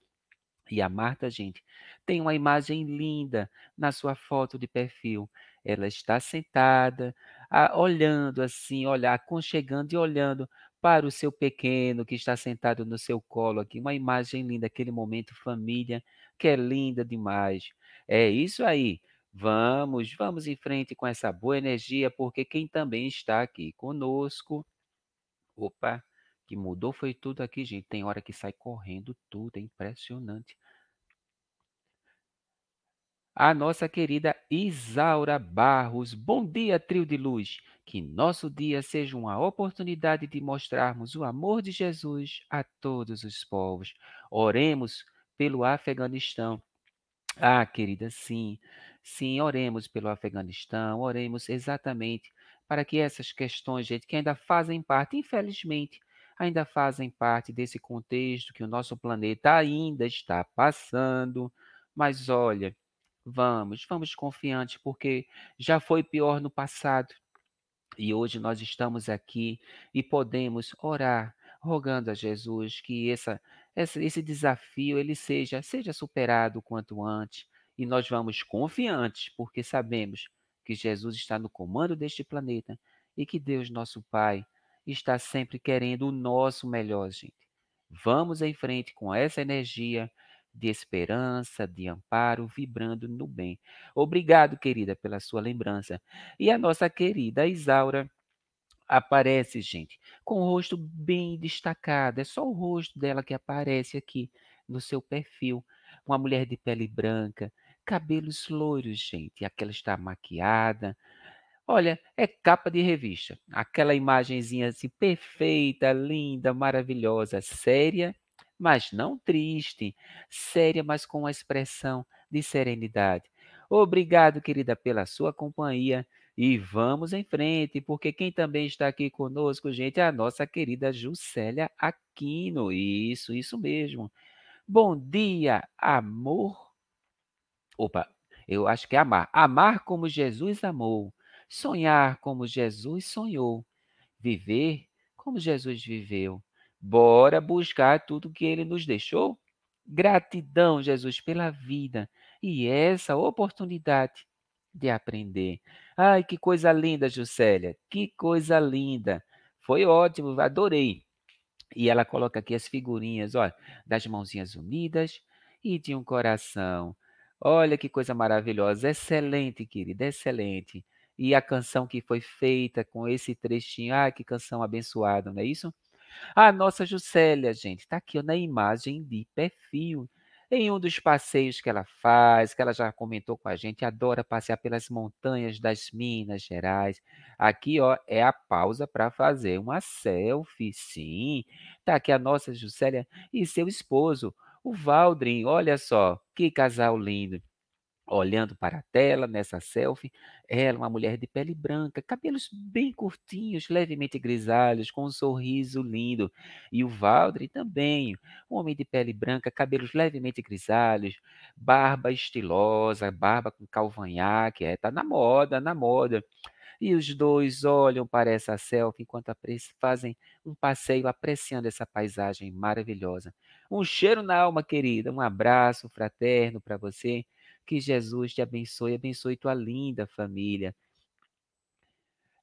E 0.71 0.81
a 0.81 0.87
Marta, 0.87 1.29
gente, 1.29 1.63
tem 2.05 2.21
uma 2.21 2.35
imagem 2.35 2.83
linda 2.83 3.49
na 3.77 3.91
sua 3.91 4.15
foto 4.15 4.57
de 4.57 4.67
perfil. 4.67 5.29
Ela 5.63 5.87
está 5.87 6.19
sentada, 6.19 7.15
olhando 7.73 8.41
assim, 8.41 8.85
olhar, 8.85 9.13
aconchegando 9.13 9.93
e 9.93 9.97
olhando 9.97 10.49
para 10.81 11.05
o 11.05 11.11
seu 11.11 11.31
pequeno 11.31 12.05
que 12.05 12.15
está 12.15 12.35
sentado 12.37 12.85
no 12.85 12.97
seu 12.97 13.21
colo 13.21 13.59
aqui. 13.59 13.79
Uma 13.79 13.93
imagem 13.93 14.45
linda, 14.47 14.67
aquele 14.67 14.91
momento 14.91 15.35
família, 15.43 16.03
que 16.37 16.47
é 16.47 16.55
linda 16.55 17.03
demais. 17.03 17.65
É 18.07 18.29
isso 18.29 18.63
aí. 18.65 19.01
Vamos, 19.33 20.13
vamos 20.17 20.47
em 20.47 20.55
frente 20.55 20.95
com 20.95 21.05
essa 21.05 21.31
boa 21.31 21.57
energia, 21.57 22.09
porque 22.09 22.43
quem 22.45 22.67
também 22.67 23.07
está 23.07 23.41
aqui 23.41 23.73
conosco. 23.73 24.65
Opa, 25.55 26.03
que 26.47 26.55
mudou 26.55 26.91
foi 26.93 27.13
tudo 27.13 27.41
aqui, 27.43 27.65
gente. 27.65 27.85
Tem 27.89 28.03
hora 28.03 28.21
que 28.21 28.33
sai 28.33 28.53
correndo 28.53 29.15
tudo, 29.29 29.57
é 29.57 29.59
impressionante 29.59 30.57
a 33.39 33.53
nossa 33.53 33.87
querida 33.87 34.35
Isaura 34.51 35.39
Barros. 35.39 36.13
Bom 36.13 36.45
dia, 36.45 36.77
trio 36.77 37.05
de 37.05 37.15
luz. 37.15 37.61
Que 37.85 38.01
nosso 38.01 38.49
dia 38.49 38.81
seja 38.81 39.15
uma 39.15 39.39
oportunidade 39.39 40.27
de 40.27 40.41
mostrarmos 40.41 41.15
o 41.15 41.23
amor 41.23 41.61
de 41.61 41.71
Jesus 41.71 42.41
a 42.49 42.65
todos 42.65 43.23
os 43.23 43.45
povos. 43.45 43.93
Oremos 44.29 45.05
pelo 45.37 45.63
Afeganistão. 45.63 46.61
Ah, 47.37 47.65
querida, 47.65 48.09
sim. 48.09 48.59
Sim, 49.01 49.39
oremos 49.39 49.87
pelo 49.87 50.09
Afeganistão, 50.09 50.99
oremos 50.99 51.47
exatamente 51.47 52.33
para 52.67 52.83
que 52.83 52.97
essas 52.97 53.31
questões, 53.31 53.87
gente, 53.87 54.05
que 54.05 54.17
ainda 54.17 54.35
fazem 54.35 54.81
parte, 54.81 55.15
infelizmente, 55.15 56.01
ainda 56.37 56.65
fazem 56.65 57.09
parte 57.09 57.53
desse 57.53 57.79
contexto 57.79 58.53
que 58.53 58.65
o 58.65 58.67
nosso 58.67 58.97
planeta 58.97 59.55
ainda 59.55 60.05
está 60.05 60.43
passando. 60.43 61.49
Mas 61.95 62.27
olha, 62.27 62.75
Vamos, 63.25 63.85
vamos 63.87 64.15
confiantes, 64.15 64.77
porque 64.77 65.27
já 65.57 65.79
foi 65.79 66.03
pior 66.03 66.41
no 66.41 66.49
passado. 66.49 67.13
E 67.97 68.13
hoje 68.13 68.39
nós 68.39 68.61
estamos 68.61 69.09
aqui 69.09 69.59
e 69.93 70.01
podemos 70.01 70.73
orar, 70.81 71.35
rogando 71.61 72.09
a 72.09 72.13
Jesus 72.13 72.81
que 72.81 73.11
essa, 73.11 73.41
essa, 73.75 74.01
esse 74.01 74.21
desafio 74.21 74.97
ele 74.97 75.15
seja, 75.15 75.61
seja 75.61 75.93
superado 75.93 76.61
quanto 76.61 77.03
antes. 77.03 77.45
E 77.77 77.85
nós 77.85 78.07
vamos 78.09 78.43
confiantes, 78.43 79.29
porque 79.35 79.63
sabemos 79.63 80.29
que 80.65 80.75
Jesus 80.75 81.15
está 81.15 81.39
no 81.39 81.49
comando 81.49 81.95
deste 81.95 82.23
planeta 82.23 82.79
e 83.17 83.25
que 83.25 83.39
Deus, 83.39 83.69
nosso 83.69 84.01
Pai, 84.03 84.45
está 84.85 85.19
sempre 85.19 85.59
querendo 85.59 86.07
o 86.07 86.11
nosso 86.11 86.67
melhor, 86.67 87.11
gente. 87.11 87.33
Vamos 87.89 88.41
em 88.41 88.53
frente 88.53 88.93
com 88.93 89.13
essa 89.13 89.41
energia 89.41 90.11
de 90.53 90.67
esperança, 90.67 91.67
de 91.67 91.87
amparo, 91.87 92.47
vibrando 92.47 93.07
no 93.07 93.27
bem. 93.27 93.59
Obrigado, 93.95 94.57
querida, 94.57 94.95
pela 94.95 95.19
sua 95.19 95.41
lembrança. 95.41 96.01
E 96.39 96.51
a 96.51 96.57
nossa 96.57 96.89
querida 96.89 97.47
Isaura 97.47 98.09
aparece, 98.87 99.61
gente, 99.61 99.99
com 100.25 100.41
o 100.41 100.45
rosto 100.45 100.75
bem 100.75 101.37
destacado. 101.39 102.19
É 102.19 102.23
só 102.23 102.43
o 102.45 102.53
rosto 102.53 102.97
dela 102.97 103.23
que 103.23 103.33
aparece 103.33 103.97
aqui 103.97 104.31
no 104.67 104.81
seu 104.81 105.01
perfil. 105.01 105.63
Uma 106.05 106.17
mulher 106.17 106.45
de 106.45 106.57
pele 106.57 106.87
branca, 106.87 107.53
cabelos 107.85 108.49
loiros, 108.49 108.97
gente. 108.99 109.45
Aquela 109.45 109.71
está 109.71 109.95
maquiada. 109.95 110.97
Olha, 111.67 111.99
é 112.17 112.25
capa 112.27 112.71
de 112.71 112.81
revista. 112.81 113.37
Aquela 113.51 113.93
imagenzinha 113.93 114.69
assim 114.69 114.89
perfeita, 114.89 115.93
linda, 115.93 116.53
maravilhosa, 116.53 117.41
séria 117.41 118.15
mas 118.59 118.91
não 118.91 119.17
triste, 119.17 119.95
séria, 120.29 120.83
mas 120.83 121.05
com 121.05 121.19
uma 121.19 121.31
expressão 121.31 122.05
de 122.29 122.43
serenidade. 122.43 123.29
Obrigado, 123.69 124.41
querida, 124.41 124.75
pela 124.75 125.05
sua 125.05 125.31
companhia. 125.31 126.05
E 126.37 126.57
vamos 126.57 127.11
em 127.11 127.23
frente, 127.23 127.81
porque 127.81 128.13
quem 128.13 128.31
também 128.31 128.65
está 128.65 128.87
aqui 128.87 129.09
conosco, 129.09 129.71
gente, 129.73 129.99
é 129.99 130.05
a 130.05 130.11
nossa 130.11 130.47
querida 130.47 130.93
Juscelia 130.93 131.69
Aquino. 131.77 132.71
Isso, 132.71 133.33
isso 133.33 133.57
mesmo. 133.57 134.11
Bom 134.67 134.95
dia, 134.95 135.67
amor. 135.77 136.71
Opa, 137.77 138.09
eu 138.47 138.67
acho 138.67 138.87
que 138.87 138.95
é 138.95 138.99
amar. 138.99 139.29
Amar 139.33 139.83
como 139.83 140.07
Jesus 140.07 140.63
amou. 140.63 141.13
Sonhar 141.49 142.17
como 142.19 142.47
Jesus 142.47 143.05
sonhou. 143.05 143.65
Viver 144.19 144.87
como 145.17 145.39
Jesus 145.39 145.83
viveu. 145.83 146.41
Bora 146.79 147.41
buscar 147.41 148.05
tudo 148.05 148.31
que 148.31 148.45
ele 148.45 148.63
nos 148.63 148.85
deixou? 148.85 149.37
Gratidão, 149.85 150.81
Jesus, 150.81 151.19
pela 151.19 151.49
vida 151.49 152.09
e 152.41 152.67
essa 152.67 153.15
oportunidade 153.15 154.25
de 154.73 154.89
aprender. 154.89 155.59
Ai, 155.97 156.23
que 156.23 156.37
coisa 156.37 156.71
linda, 156.71 157.09
Juscelia, 157.09 157.75
que 157.89 158.13
coisa 158.15 158.59
linda. 158.59 159.23
Foi 159.61 159.85
ótimo, 159.85 160.39
adorei. 160.39 161.03
E 161.75 161.89
ela 161.89 162.05
coloca 162.05 162.39
aqui 162.39 162.55
as 162.55 162.67
figurinhas, 162.67 163.35
olha, 163.35 163.53
das 163.85 164.05
mãozinhas 164.07 164.55
unidas 164.55 165.21
e 165.63 165.77
de 165.77 165.95
um 165.95 166.03
coração. 166.03 166.95
Olha 167.41 167.77
que 167.77 167.89
coisa 167.89 168.13
maravilhosa, 168.13 168.89
excelente, 168.89 169.65
querida, 169.65 170.05
excelente. 170.05 170.85
E 171.17 171.35
a 171.35 171.41
canção 171.41 171.85
que 171.85 172.01
foi 172.01 172.21
feita 172.21 172.83
com 172.83 173.07
esse 173.07 173.35
trechinho, 173.35 173.93
ai, 173.93 174.11
que 174.11 174.23
canção 174.23 174.63
abençoada, 174.63 175.31
não 175.31 175.41
é 175.41 175.45
isso? 175.45 175.73
A 176.35 176.51
nossa 176.51 176.85
Juscelia, 176.85 177.53
gente, 177.53 177.81
está 177.81 177.97
aqui 177.97 178.19
ó, 178.19 178.23
na 178.23 178.35
imagem 178.35 179.03
de 179.03 179.27
perfil. 179.35 180.09
Em 180.51 180.71
um 180.71 180.79
dos 180.79 180.99
passeios 180.99 181.61
que 181.61 181.69
ela 181.69 181.85
faz, 182.01 182.55
que 182.55 182.61
ela 182.61 182.73
já 182.73 182.91
comentou 182.91 183.37
com 183.37 183.47
a 183.49 183.55
gente, 183.55 183.85
adora 183.85 184.23
passear 184.23 184.57
pelas 184.57 184.89
montanhas 184.89 185.59
das 185.59 185.91
Minas 185.93 186.41
Gerais. 186.41 186.99
Aqui, 187.37 187.79
ó, 187.79 187.95
é 188.07 188.23
a 188.23 188.33
pausa 188.33 188.87
para 188.87 189.11
fazer 189.11 189.59
uma 189.59 189.79
selfie. 189.79 190.73
Sim, 190.73 191.43
tá 191.85 191.95
aqui 191.95 192.11
a 192.11 192.17
nossa 192.17 192.53
Juscelia 192.53 193.07
e 193.31 193.45
seu 193.45 193.67
esposo, 193.67 194.33
o 194.63 194.73
Valdrin. 194.73 195.45
Olha 195.45 195.77
só, 195.77 196.19
que 196.35 196.49
casal 196.49 196.97
lindo 196.97 197.39
olhando 198.09 198.55
para 198.55 198.79
a 198.79 198.83
tela 198.91 199.27
nessa 199.27 199.59
selfie. 199.59 200.11
Ela, 200.47 200.77
uma 200.79 200.89
mulher 200.89 201.17
de 201.17 201.27
pele 201.27 201.53
branca, 201.53 202.01
cabelos 202.01 202.49
bem 202.51 202.91
curtinhos, 202.93 203.69
levemente 203.69 204.17
grisalhos, 204.17 204.89
com 204.91 205.05
um 205.05 205.11
sorriso 205.11 205.81
lindo. 205.83 206.31
E 206.71 206.83
o 206.83 206.87
Valdre 206.89 207.47
também, 207.47 208.15
um 208.49 208.55
homem 208.57 208.75
de 208.75 208.83
pele 208.85 209.13
branca, 209.13 209.51
cabelos 209.51 209.93
levemente 209.93 210.41
grisalhos, 210.41 211.15
barba 211.55 212.11
estilosa, 212.11 213.11
barba 213.11 213.51
com 213.51 213.65
calvanhaque, 213.67 214.65
é, 214.65 214.75
tá 214.77 214.91
na 214.91 215.03
moda, 215.03 215.59
na 215.59 215.75
moda. 215.75 216.23
E 216.81 216.95
os 216.95 217.13
dois 217.13 217.63
olham 217.65 218.07
para 218.07 218.31
essa 218.31 218.57
selfie 218.57 219.03
enquanto 219.03 219.31
fazem 219.79 220.17
um 220.45 220.55
passeio 220.55 221.07
apreciando 221.07 221.67
essa 221.67 221.85
paisagem 221.85 222.51
maravilhosa. 222.51 223.33
Um 223.69 223.83
cheiro 223.83 224.23
na 224.23 224.37
alma, 224.37 224.63
querida. 224.63 225.11
Um 225.11 225.19
abraço 225.21 225.89
fraterno 225.89 226.61
para 226.61 226.77
você 226.77 227.25
que 227.69 227.79
Jesus 227.79 228.33
te 228.33 228.41
abençoe, 228.41 228.95
abençoe 228.95 229.37
tua 229.37 229.53
linda 229.53 230.07
família. 230.07 230.75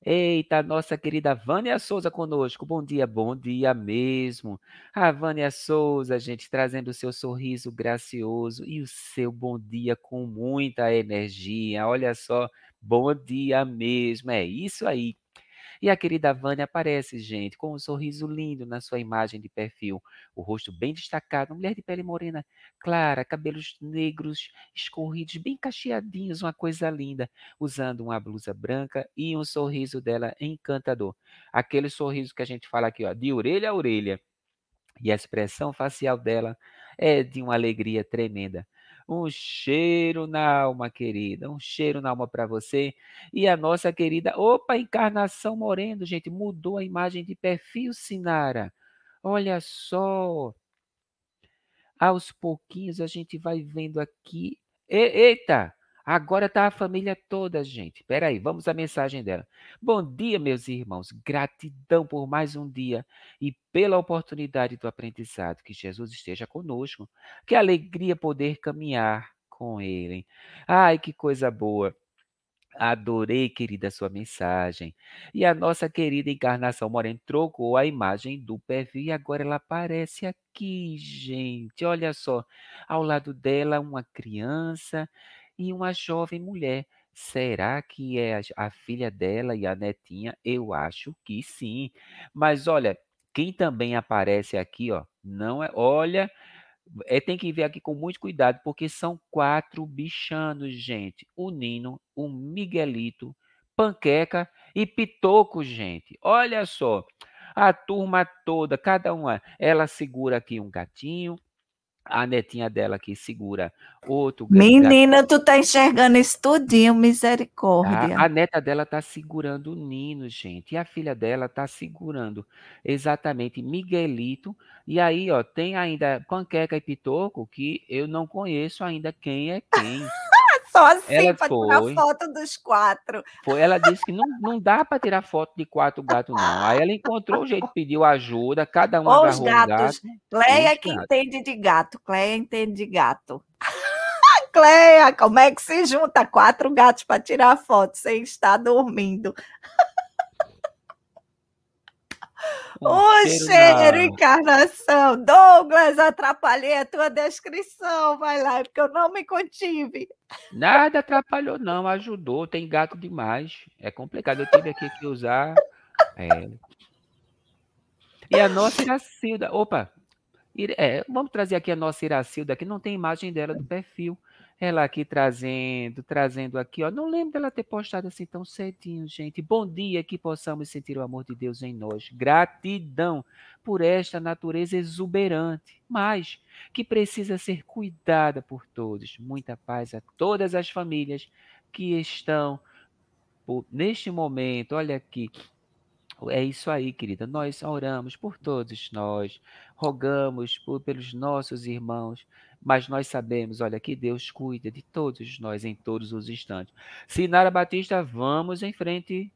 Eita, 0.05 0.63
nossa 0.63 0.97
querida 0.97 1.35
Vânia 1.35 1.79
Souza 1.81 2.11
conosco. 2.11 2.65
Bom 2.65 2.83
dia, 2.85 3.07
bom 3.07 3.35
dia 3.35 3.75
mesmo. 3.75 4.61
A 4.95 5.11
Vânia 5.11 5.51
Souza, 5.51 6.19
gente, 6.19 6.49
trazendo 6.49 6.89
o 6.89 6.95
seu 6.95 7.13
sorriso 7.13 7.73
gracioso 7.73 8.65
e 8.65 8.81
o 8.81 8.87
seu 8.87 9.33
bom 9.33 9.59
dia 9.59 9.97
com 9.97 10.25
muita 10.27 10.95
energia. 10.95 11.89
Olha 11.89 12.15
só, 12.15 12.49
bom 12.81 13.13
dia 13.15 13.65
mesmo. 13.65 14.31
É 14.31 14.45
isso 14.45 14.87
aí. 14.87 15.17
E 15.81 15.91
a 15.91 15.97
querida 15.97 16.33
Vânia 16.33 16.65
aparece, 16.65 17.19
gente, 17.19 17.57
com 17.57 17.75
um 17.75 17.79
sorriso 17.79 18.27
lindo 18.27 18.67
na 18.67 18.81
sua 18.81 18.99
imagem 18.99 19.41
de 19.41 19.49
perfil, 19.49 20.03
o 20.35 20.43
rosto 20.43 20.73
bem 20.73 20.93
destacado, 20.95 21.55
mulher 21.55 21.75
de 21.75 21.83
pele 21.83 22.03
morena 22.03 22.45
clara, 22.81 23.25
cabelos 23.25 23.77
negros 23.81 24.51
escorridos, 24.75 25.37
bem 25.37 25.57
cacheadinhos, 25.57 26.43
uma 26.43 26.53
coisa 26.53 26.91
linda, 26.91 27.31
usando 27.59 28.01
uma 28.03 28.21
blusa 28.21 28.53
branca 28.55 29.09
e 29.17 29.37
um 29.37 29.45
sorriso 29.45 30.01
dela 30.01 30.35
encantador. 30.41 31.15
Aquele 31.53 31.89
sorriso 31.91 32.35
que 32.35 32.43
a 32.43 32.47
gente 32.47 32.69
fala 32.69 32.89
aqui, 32.89 33.05
ó, 33.05 33.13
de 33.13 33.33
orelha 33.33 33.71
a 33.71 33.75
orelha. 33.75 34.21
E 35.03 35.13
a 35.13 35.15
expressão 35.15 35.73
facial 35.73 36.19
dela 36.19 36.57
é 36.99 37.23
de 37.23 37.43
uma 37.43 37.55
alegria 37.55 38.03
tremenda. 38.05 38.67
Um 39.09 39.29
cheiro 39.31 40.27
na 40.27 40.63
alma, 40.63 40.91
querida. 40.91 41.51
Um 41.51 41.61
cheiro 41.61 42.01
na 42.01 42.11
alma 42.11 42.27
para 42.27 42.47
você. 42.47 42.93
E 43.33 43.47
a 43.49 43.57
nossa 43.57 43.93
querida. 43.93 44.35
Opa, 44.37 44.77
Encarnação 44.77 45.57
Moreno, 45.57 46.05
gente. 46.05 46.29
Mudou 46.31 46.79
a 46.79 46.85
imagem 46.85 47.25
de 47.25 47.35
perfil, 47.37 47.93
Sinara. 47.95 48.73
Olha 49.23 49.61
só. 49.61 50.53
Aos 51.99 52.31
pouquinhos 52.33 53.01
a 53.01 53.07
gente 53.07 53.39
vai 53.39 53.63
vendo 53.63 54.01
aqui. 54.01 54.59
E, 54.89 54.97
eita! 54.99 55.76
Agora 56.07 56.47
está 56.47 56.69
a 56.69 56.71
família 56.71 57.19
toda, 57.29 57.65
gente. 57.65 58.03
Espera 58.03 58.29
aí, 58.29 58.39
vamos 58.39 58.69
à 58.69 58.73
mensagem 58.73 59.25
dela. 59.25 59.45
Bom 59.83 60.01
dia, 60.15 60.39
meus 60.39 60.69
irmãos. 60.69 61.11
Gratidão 61.25 62.07
por 62.07 62.29
mais 62.29 62.55
um 62.55 62.71
dia 62.71 63.05
e 63.41 63.53
pela 63.73 63.99
oportunidade 63.99 64.77
do 64.77 64.87
aprendizado. 64.87 65.63
Que 65.65 65.73
Jesus 65.75 66.13
esteja 66.13 66.47
conosco. 66.47 67.09
Que 67.45 67.57
alegria 67.57 68.15
poder 68.15 68.59
caminhar 68.59 69.29
com 69.51 69.81
Ele. 69.81 70.25
Ai, 70.69 70.97
que 70.97 71.13
coisa 71.13 71.51
boa. 71.51 71.93
Adorei, 72.79 73.49
querida, 73.49 73.91
sua 73.91 74.09
mensagem. 74.09 74.95
E 75.35 75.45
a 75.45 75.55
nossa 75.55 75.89
querida 75.89 76.31
Encarnação 76.31 76.91
Moreno 76.91 77.19
trocou 77.27 77.77
a 77.77 77.87
imagem 77.87 78.39
do 78.41 78.59
perfil 78.61 79.03
e 79.03 79.13
agora 79.13 79.43
ela 79.43 79.57
aparece 79.57 80.27
aqui, 80.27 80.97
gente. 80.99 81.85
Olha 81.85 82.13
só, 82.13 82.45
ao 82.87 83.03
lado 83.03 83.33
dela 83.35 83.81
uma 83.81 84.05
criança 84.05 85.09
e 85.59 85.73
uma 85.73 85.93
jovem 85.93 86.41
mulher. 86.41 86.87
Será 87.13 87.81
que 87.83 88.19
é 88.19 88.37
a, 88.37 88.67
a 88.67 88.71
filha 88.71 89.11
dela 89.11 89.57
e 89.57 89.67
a 89.67 89.75
netinha? 89.75 90.37
Eu 90.45 90.75
acho 90.75 91.17
que 91.25 91.43
sim. 91.43 91.91
Mas 92.35 92.69
olha, 92.69 92.97
quem 93.33 93.53
também 93.53 93.97
aparece 93.97 94.57
aqui, 94.57 94.93
ó, 94.93 95.05
não 95.25 95.63
é. 95.63 95.71
Olha, 95.75 96.31
é, 97.07 97.21
tem 97.21 97.37
que 97.37 97.53
ver 97.53 97.65
aqui 97.65 97.81
com 97.81 97.95
muito 97.95 98.21
cuidado, 98.21 98.61
porque 98.65 98.89
são 98.89 99.21
quatro 99.31 99.85
bichanos, 99.87 100.75
gente. 100.75 101.27
O 101.37 101.51
Nino, 101.51 102.01
o 102.15 102.29
Miguelito, 102.29 103.35
Panqueca 103.75 104.49
e 104.75 104.87
Pitoco, 104.87 105.63
gente. 105.63 106.19
Olha 106.23 106.65
só. 106.67 107.05
A 107.55 107.73
turma 107.73 108.25
toda, 108.45 108.77
cada 108.77 109.15
uma, 109.15 109.41
ela 109.59 109.87
segura 109.87 110.37
aqui 110.37 110.61
um 110.61 110.71
gatinho, 110.71 111.37
a 112.09 112.27
netinha 112.27 112.71
dela 112.71 112.99
que 112.99 113.15
segura 113.15 113.73
outro 114.07 114.47
Menina, 114.49 115.27
tu 115.27 115.43
tá 115.43 115.59
enxergando 115.59 116.17
isso 116.17 116.41
tudinho, 116.41 116.95
misericórdia. 116.95 118.17
A, 118.17 118.25
a, 118.25 118.29
neta 118.29 118.61
dela 118.61 118.87
tá 118.87 119.01
segurando 119.01 119.73
o 119.73 119.75
Nino, 119.75 120.29
gente. 120.29 120.75
E 120.75 120.79
a 120.79 120.85
filha 120.85 121.15
dela 121.15 121.49
tá 121.49 121.67
segurando 121.67 122.47
exatamente 122.85 123.61
Miguelito. 123.63 124.57
E 124.87 125.01
aí, 125.01 125.31
ó, 125.31 125.43
tem 125.43 125.77
ainda 125.77 126.25
Panqueca 126.29 126.77
e 126.77 126.81
Pitoco, 126.81 127.47
que 127.47 127.83
eu 127.89 128.07
não 128.07 128.27
conheço 128.27 128.85
ainda 128.85 129.13
quem 129.13 129.53
é 129.53 129.61
quem. 129.61 130.07
Só 130.71 130.87
assim 130.87 131.35
foi, 131.35 131.49
tirar 131.49 131.95
foto 131.95 132.33
dos 132.33 132.57
quatro. 132.57 133.23
Foi, 133.45 133.61
ela 133.61 133.79
disse 133.79 134.05
que 134.05 134.13
não, 134.13 134.25
não 134.41 134.61
dá 134.61 134.85
para 134.85 134.99
tirar 134.99 135.23
foto 135.23 135.53
de 135.57 135.65
quatro 135.65 136.03
gatos, 136.03 136.35
não. 136.35 136.67
Aí 136.67 136.79
ela 136.81 136.93
encontrou 136.93 137.43
o 137.43 137.47
jeito, 137.47 137.69
pediu 137.75 138.05
ajuda, 138.05 138.67
cada 138.67 139.01
um 139.01 139.09
os 139.09 139.39
gatos. 139.39 140.01
Um 140.03 140.09
gato. 140.09 140.21
Cleia 140.31 140.77
que 140.77 140.89
gatos. 140.89 141.05
entende 141.05 141.43
de 141.43 141.57
gato. 141.57 142.01
Cleia 142.01 142.37
entende 142.37 142.73
de 142.75 142.87
gato. 142.87 143.43
Cleia, 144.53 145.13
como 145.13 145.39
é 145.39 145.55
que 145.55 145.61
se 145.61 145.85
junta 145.85 146.25
quatro 146.25 146.71
gatos 146.73 147.05
para 147.05 147.21
tirar 147.21 147.57
foto 147.59 147.97
sem 147.97 148.23
estar 148.23 148.57
dormindo? 148.57 149.35
O 152.81 153.23
cheiro, 153.27 153.47
cheiro 153.47 154.03
encarnação. 154.03 155.23
Douglas, 155.25 155.99
atrapalhei 155.99 156.77
a 156.77 156.85
tua 156.85 157.09
descrição. 157.09 158.19
Vai 158.19 158.43
lá, 158.43 158.63
porque 158.63 158.81
eu 158.81 158.89
não 158.89 159.13
me 159.13 159.25
contive. 159.25 160.09
Nada 160.53 160.99
atrapalhou, 160.99 161.59
não. 161.59 161.87
Ajudou. 161.87 162.47
Tem 162.47 162.69
gato 162.69 162.97
demais. 162.97 163.65
É 163.81 163.91
complicado. 163.91 164.41
Eu 164.41 164.51
tive 164.51 164.71
aqui 164.71 164.89
que 164.99 165.07
usar. 165.07 165.55
É. 166.17 166.49
E 168.31 168.41
a 168.41 168.49
nossa 168.49 168.83
Iracilda. 168.83 169.53
Opa! 169.53 169.91
É, 170.79 171.05
vamos 171.09 171.31
trazer 171.31 171.55
aqui 171.55 171.71
a 171.71 171.77
nossa 171.77 172.05
Iracilda, 172.05 172.57
que 172.57 172.65
não 172.65 172.81
tem 172.81 172.95
imagem 172.95 173.33
dela 173.33 173.55
do 173.55 173.65
perfil. 173.65 174.19
Ela 174.59 174.85
aqui 174.85 175.05
trazendo, 175.05 176.03
trazendo 176.03 176.59
aqui, 176.59 176.83
ó. 176.83 176.91
Não 176.91 177.11
lembro 177.11 177.35
dela 177.35 177.51
ter 177.51 177.63
postado 177.63 178.09
assim 178.09 178.25
tão 178.25 178.43
cedinho, 178.43 179.07
gente. 179.07 179.43
Bom 179.43 179.67
dia, 179.67 180.03
que 180.03 180.17
possamos 180.17 180.71
sentir 180.71 180.97
o 180.97 181.03
amor 181.03 181.25
de 181.25 181.35
Deus 181.35 181.63
em 181.63 181.75
nós. 181.75 182.09
Gratidão 182.11 183.23
por 183.63 183.83
esta 183.83 184.19
natureza 184.19 184.77
exuberante, 184.77 185.83
mas 185.87 186.41
que 186.73 186.83
precisa 186.83 187.37
ser 187.37 187.65
cuidada 187.65 188.41
por 188.41 188.67
todos. 188.67 189.19
Muita 189.19 189.59
paz 189.59 189.93
a 189.93 190.01
todas 190.17 190.55
as 190.55 190.71
famílias 190.71 191.31
que 191.71 192.01
estão 192.01 192.59
por, 193.45 193.67
neste 193.71 194.11
momento. 194.11 194.75
Olha 194.75 194.97
aqui, 194.97 195.31
é 196.31 196.43
isso 196.43 196.71
aí, 196.71 196.95
querida. 196.95 197.27
Nós 197.27 197.63
oramos 197.63 198.17
por 198.17 198.39
todos 198.39 198.91
nós, 198.91 199.39
rogamos 199.75 200.57
por, 200.57 200.81
pelos 200.81 201.13
nossos 201.13 201.67
irmãos, 201.67 202.27
mas 202.67 202.89
nós 202.89 203.07
sabemos, 203.07 203.61
olha, 203.61 203.79
que 203.79 203.95
Deus 203.95 204.33
cuida 204.33 204.73
de 204.73 204.83
todos 204.83 205.39
nós 205.39 205.65
em 205.65 205.73
todos 205.73 206.13
os 206.13 206.29
instantes. 206.29 206.75
Sinara 207.07 207.49
Batista, 207.49 208.03
vamos 208.03 208.61
em 208.61 208.73
frente. 208.73 209.31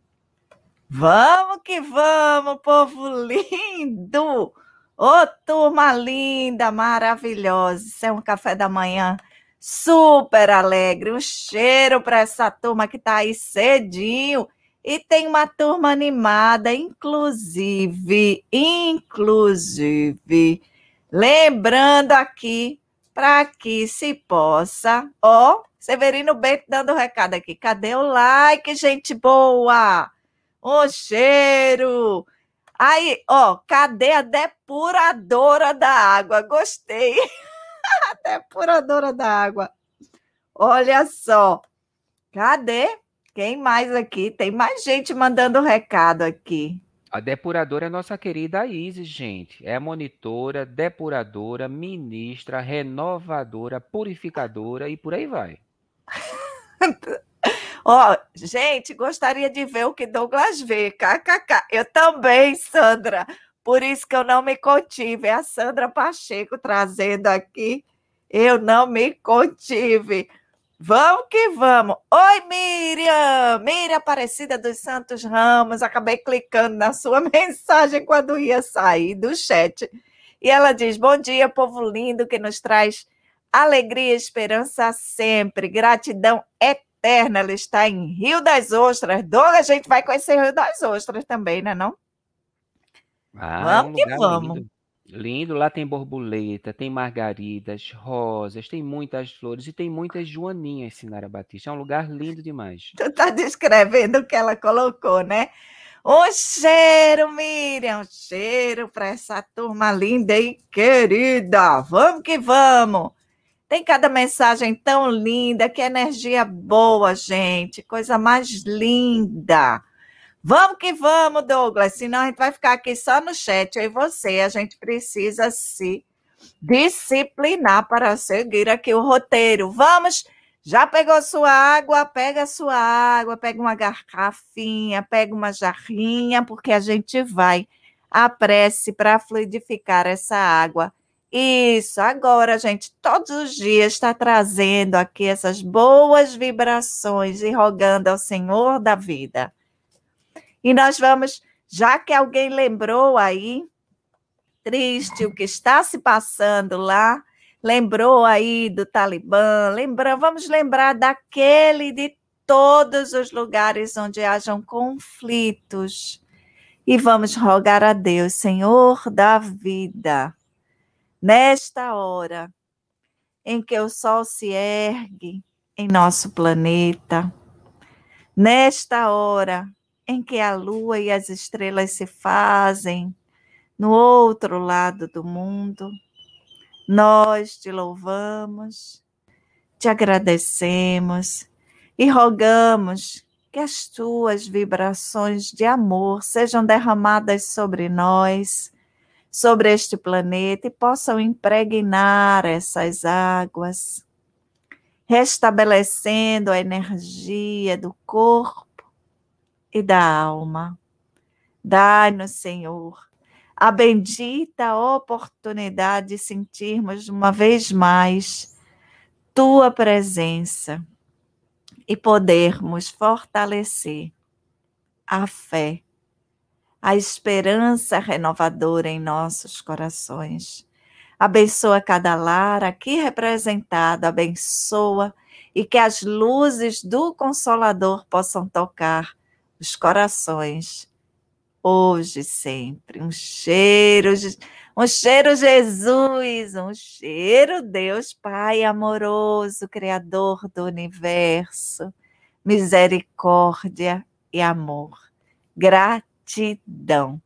Vamos 0.88 1.60
que 1.62 1.80
vamos, 1.80 2.60
povo 2.60 3.08
lindo! 3.24 4.52
Ô, 4.96 5.06
oh, 5.06 5.28
turma 5.46 5.92
linda, 5.92 6.72
maravilhosa. 6.72 7.86
Isso 7.86 8.04
é 8.04 8.10
um 8.10 8.20
café 8.20 8.56
da 8.56 8.68
manhã 8.68 9.16
super 9.60 10.50
alegre. 10.50 11.12
Um 11.12 11.20
cheiro 11.20 12.00
para 12.00 12.18
essa 12.18 12.50
turma 12.50 12.88
que 12.88 12.96
está 12.96 13.18
aí 13.18 13.32
cedinho 13.32 14.48
e 14.82 14.98
tem 14.98 15.28
uma 15.28 15.46
turma 15.46 15.92
animada, 15.92 16.74
inclusive, 16.74 18.44
inclusive, 18.52 20.10
lembrando 21.12 22.10
aqui 22.10 22.79
para 23.14 23.44
que 23.44 23.86
se 23.88 24.14
possa, 24.14 25.10
ó, 25.22 25.62
Severino 25.78 26.34
Bento 26.34 26.64
dando 26.68 26.94
recado 26.94 27.34
aqui. 27.34 27.54
Cadê 27.54 27.94
o 27.94 28.02
like, 28.02 28.74
gente 28.74 29.14
boa? 29.14 30.10
O 30.60 30.88
cheiro. 30.88 32.26
Aí, 32.78 33.22
ó, 33.28 33.56
cadê 33.66 34.12
a 34.12 34.22
depuradora 34.22 35.72
da 35.72 35.90
água? 35.90 36.42
Gostei. 36.42 37.16
a 38.10 38.14
depuradora 38.38 39.12
da 39.12 39.26
água. 39.26 39.72
Olha 40.54 41.06
só. 41.06 41.62
Cadê? 42.32 42.98
Quem 43.34 43.56
mais 43.56 43.94
aqui? 43.94 44.30
Tem 44.30 44.50
mais 44.50 44.84
gente 44.84 45.14
mandando 45.14 45.60
recado 45.60 46.22
aqui. 46.22 46.80
A 47.10 47.18
depuradora 47.18 47.86
é 47.86 47.88
nossa 47.88 48.16
querida 48.16 48.64
Isis, 48.64 49.08
gente. 49.08 49.66
É 49.66 49.80
monitora, 49.80 50.64
depuradora, 50.64 51.68
ministra, 51.68 52.60
renovadora, 52.60 53.80
purificadora 53.80 54.88
e 54.88 54.96
por 54.96 55.14
aí 55.14 55.26
vai. 55.26 55.58
Ó, 57.84 58.12
oh, 58.12 58.16
gente, 58.34 58.94
gostaria 58.94 59.50
de 59.50 59.64
ver 59.64 59.86
o 59.86 59.94
que 59.94 60.06
Douglas 60.06 60.60
vê. 60.60 60.92
KKK. 60.92 61.66
Eu 61.72 61.84
também, 61.84 62.54
Sandra. 62.54 63.26
Por 63.64 63.82
isso 63.82 64.06
que 64.06 64.14
eu 64.14 64.22
não 64.22 64.40
me 64.40 64.56
contive. 64.56 65.26
É 65.26 65.34
a 65.34 65.42
Sandra 65.42 65.88
Pacheco 65.88 66.56
trazendo 66.58 67.26
aqui. 67.26 67.84
Eu 68.28 68.60
não 68.60 68.86
me 68.86 69.14
contive. 69.14 70.28
Vamos 70.82 71.26
que 71.28 71.50
vamos. 71.50 71.96
Oi, 72.10 72.40
Miriam! 72.48 73.58
Miriam 73.58 73.98
Aparecida 73.98 74.56
dos 74.56 74.78
Santos 74.78 75.22
Ramos. 75.22 75.82
Acabei 75.82 76.16
clicando 76.16 76.74
na 76.74 76.94
sua 76.94 77.20
mensagem 77.30 78.02
quando 78.02 78.38
ia 78.38 78.62
sair 78.62 79.14
do 79.14 79.36
chat. 79.36 79.90
E 80.40 80.50
ela 80.50 80.72
diz: 80.72 80.96
Bom 80.96 81.18
dia, 81.18 81.50
povo 81.50 81.82
lindo 81.82 82.26
que 82.26 82.38
nos 82.38 82.60
traz 82.60 83.06
alegria 83.52 84.14
e 84.14 84.16
esperança 84.16 84.90
sempre. 84.94 85.68
Gratidão 85.68 86.42
eterna. 86.58 87.40
Ela 87.40 87.52
está 87.52 87.86
em 87.86 88.14
Rio 88.14 88.40
das 88.40 88.72
Ostras. 88.72 89.22
Doga, 89.22 89.58
a 89.58 89.62
gente 89.62 89.86
vai 89.86 90.02
conhecer 90.02 90.40
Rio 90.40 90.54
das 90.54 90.80
Ostras 90.80 91.26
também, 91.26 91.60
né? 91.60 91.74
Não? 91.74 91.94
Ah, 93.36 93.82
vamos 93.82 94.00
é 94.00 94.02
um 94.04 94.08
que 94.08 94.16
vamos. 94.16 94.56
Lindo. 94.56 94.70
Lindo, 95.12 95.54
lá 95.54 95.68
tem 95.68 95.86
borboleta, 95.86 96.72
tem 96.72 96.88
margaridas, 96.88 97.92
rosas, 97.92 98.68
tem 98.68 98.82
muitas 98.82 99.32
flores 99.32 99.66
e 99.66 99.72
tem 99.72 99.90
muitas 99.90 100.28
joaninhas, 100.28 100.94
Sinara 100.94 101.28
Batista. 101.28 101.70
É 101.70 101.72
um 101.72 101.76
lugar 101.76 102.08
lindo 102.10 102.42
demais. 102.42 102.92
Tu 102.96 103.12
tá 103.12 103.30
descrevendo 103.30 104.18
o 104.18 104.24
que 104.24 104.36
ela 104.36 104.54
colocou, 104.56 105.22
né? 105.22 105.48
O 106.02 106.32
cheiro, 106.32 107.30
Miriam, 107.32 108.02
cheiro 108.04 108.88
para 108.88 109.08
essa 109.08 109.42
turma 109.42 109.92
linda 109.92 110.38
e 110.38 110.58
querida. 110.72 111.80
Vamos 111.82 112.22
que 112.22 112.38
vamos. 112.38 113.10
Tem 113.68 113.84
cada 113.84 114.08
mensagem 114.08 114.74
tão 114.74 115.10
linda, 115.10 115.68
que 115.68 115.82
energia 115.82 116.44
boa, 116.44 117.14
gente. 117.14 117.82
Coisa 117.82 118.18
mais 118.18 118.64
linda. 118.64 119.82
Vamos 120.42 120.78
que 120.78 120.94
vamos, 120.94 121.46
Douglas, 121.46 121.94
senão 121.94 122.20
a 122.20 122.26
gente 122.26 122.38
vai 122.38 122.50
ficar 122.50 122.72
aqui 122.72 122.96
só 122.96 123.20
no 123.20 123.34
chat. 123.34 123.76
Eu 123.76 123.82
e 123.82 123.88
você, 123.88 124.40
a 124.40 124.48
gente 124.48 124.78
precisa 124.78 125.50
se 125.50 126.02
disciplinar 126.62 127.86
para 127.86 128.16
seguir 128.16 128.66
aqui 128.66 128.94
o 128.94 129.02
roteiro. 129.02 129.70
Vamos, 129.70 130.24
já 130.62 130.86
pegou 130.86 131.20
sua 131.20 131.50
água? 131.50 132.06
Pega 132.06 132.46
sua 132.46 132.74
água, 132.74 133.36
pega 133.36 133.60
uma 133.60 133.74
garrafinha, 133.74 135.02
pega 135.02 135.34
uma 135.34 135.52
jarrinha, 135.52 136.42
porque 136.42 136.72
a 136.72 136.80
gente 136.80 137.22
vai 137.22 137.68
a 138.10 138.26
prece 138.30 138.94
para 138.94 139.18
fluidificar 139.18 140.06
essa 140.06 140.36
água. 140.36 140.90
Isso, 141.30 142.00
agora, 142.00 142.58
gente, 142.58 142.92
todos 143.02 143.30
os 143.30 143.54
dias 143.54 143.92
está 143.92 144.14
trazendo 144.14 144.94
aqui 144.94 145.26
essas 145.26 145.60
boas 145.60 146.34
vibrações 146.34 147.42
e 147.42 147.50
rogando 147.52 148.08
ao 148.08 148.16
Senhor 148.16 148.80
da 148.80 148.94
vida 148.94 149.52
e 150.62 150.74
nós 150.74 150.98
vamos, 150.98 151.42
já 151.68 151.98
que 151.98 152.12
alguém 152.12 152.50
lembrou 152.50 153.16
aí, 153.16 153.64
triste 154.62 155.24
o 155.24 155.34
que 155.34 155.44
está 155.44 155.82
se 155.82 155.98
passando 155.98 156.76
lá, 156.76 157.22
lembrou 157.62 158.24
aí 158.24 158.68
do 158.68 158.84
Talibã, 158.84 159.70
lembra, 159.74 160.16
vamos 160.16 160.48
lembrar 160.48 160.94
daquele 160.94 161.92
de 161.92 162.16
todos 162.46 163.12
os 163.12 163.32
lugares 163.32 163.96
onde 163.96 164.22
hajam 164.22 164.60
conflitos. 164.60 166.22
E 166.86 166.96
vamos 166.96 167.36
rogar 167.36 167.84
a 167.84 167.92
Deus, 167.92 168.34
Senhor 168.34 169.08
da 169.10 169.38
vida, 169.38 170.34
nesta 171.22 171.94
hora 171.94 172.52
em 173.44 173.62
que 173.62 173.78
o 173.78 173.88
sol 173.88 174.24
se 174.24 174.48
ergue 174.48 175.44
em 175.76 175.86
nosso 175.86 176.30
planeta, 176.30 177.32
nesta 178.36 179.10
hora 179.10 179.66
em 180.10 180.20
que 180.24 180.40
a 180.40 180.56
lua 180.56 180.98
e 180.98 181.08
as 181.08 181.28
estrelas 181.28 181.92
se 181.92 182.04
fazem 182.04 183.14
no 183.78 183.90
outro 183.90 184.58
lado 184.58 185.06
do 185.06 185.22
mundo, 185.22 185.88
nós 186.88 187.56
te 187.56 187.70
louvamos, 187.70 189.04
te 189.78 189.88
agradecemos 189.88 191.48
e 191.96 192.08
rogamos 192.08 193.24
que 193.52 193.60
as 193.60 193.86
tuas 193.86 194.48
vibrações 194.48 195.44
de 195.44 195.64
amor 195.64 196.24
sejam 196.24 196.64
derramadas 196.64 197.44
sobre 197.44 197.88
nós, 197.88 198.72
sobre 199.30 199.72
este 199.72 199.96
planeta 199.96 200.66
e 200.66 200.70
possam 200.70 201.20
impregnar 201.20 202.44
essas 202.44 203.04
águas, 203.04 204.04
restabelecendo 205.06 206.50
a 206.50 206.58
energia 206.58 207.78
do 207.78 207.94
corpo 208.04 208.69
e 209.72 209.82
da 209.82 210.02
alma. 210.02 210.78
Dai-nos, 211.62 212.32
Senhor, 212.32 212.98
a 213.54 213.70
bendita 213.70 214.74
oportunidade 214.76 216.08
de 216.08 216.18
sentirmos 216.18 217.08
uma 217.08 217.30
vez 217.30 217.70
mais 217.70 218.56
tua 219.34 219.70
presença 219.70 220.82
e 221.86 221.96
podermos 221.96 222.88
fortalecer 222.88 224.12
a 225.06 225.26
fé, 225.26 225.82
a 226.80 226.96
esperança 226.96 227.98
renovadora 227.98 228.88
em 228.88 228.98
nossos 228.98 229.60
corações. 229.60 230.66
Abençoa 231.18 231.82
cada 231.82 232.14
lar 232.14 232.64
aqui 232.64 232.94
representado, 232.94 234.06
abençoa 234.06 235.14
e 235.54 235.64
que 235.66 235.76
as 235.76 236.00
luzes 236.00 236.82
do 236.82 237.12
Consolador 237.12 238.06
possam 238.06 238.48
tocar 238.48 239.19
os 239.60 239.76
corações 239.76 240.88
hoje 241.62 242.24
sempre. 242.24 243.02
Um 243.02 243.10
cheiro, 243.10 244.12
um 244.76 244.86
cheiro 244.86 245.36
Jesus, 245.36 246.54
um 246.54 246.72
cheiro 246.74 247.62
Deus 247.62 248.14
Pai 248.14 248.64
amoroso, 248.64 249.68
criador 249.68 250.48
do 250.54 250.64
universo. 250.64 251.92
Misericórdia 252.44 254.04
e 254.32 254.40
amor. 254.40 254.98
Gratidão. 255.54 257.20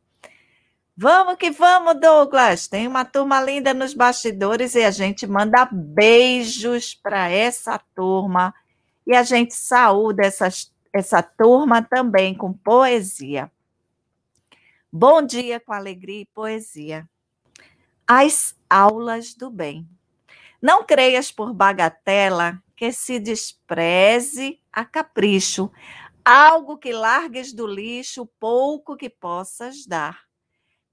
Vamos 0.96 1.36
que 1.36 1.50
vamos, 1.50 2.00
Douglas. 2.00 2.68
Tem 2.68 2.86
uma 2.86 3.04
turma 3.04 3.40
linda 3.40 3.74
nos 3.74 3.94
bastidores 3.94 4.74
e 4.74 4.82
a 4.82 4.90
gente 4.90 5.26
manda 5.26 5.68
beijos 5.72 6.94
para 6.94 7.28
essa 7.28 7.80
turma. 7.94 8.54
E 9.06 9.14
a 9.14 9.22
gente 9.22 9.54
saúda 9.54 10.24
essas, 10.24 10.72
essa 10.94 11.20
turma 11.20 11.82
também 11.82 12.32
com 12.32 12.52
poesia. 12.52 13.50
Bom 14.92 15.20
dia 15.20 15.58
com 15.58 15.72
alegria 15.72 16.20
e 16.20 16.26
poesia. 16.26 17.04
As 18.06 18.54
aulas 18.70 19.34
do 19.34 19.50
bem. 19.50 19.88
Não 20.62 20.84
creias 20.84 21.32
por 21.32 21.52
bagatela 21.52 22.62
que 22.76 22.92
se 22.92 23.18
despreze 23.18 24.60
a 24.72 24.84
capricho, 24.84 25.68
algo 26.24 26.78
que 26.78 26.92
largues 26.92 27.52
do 27.52 27.66
lixo, 27.66 28.24
pouco 28.38 28.96
que 28.96 29.10
possas 29.10 29.84
dar. 29.84 30.20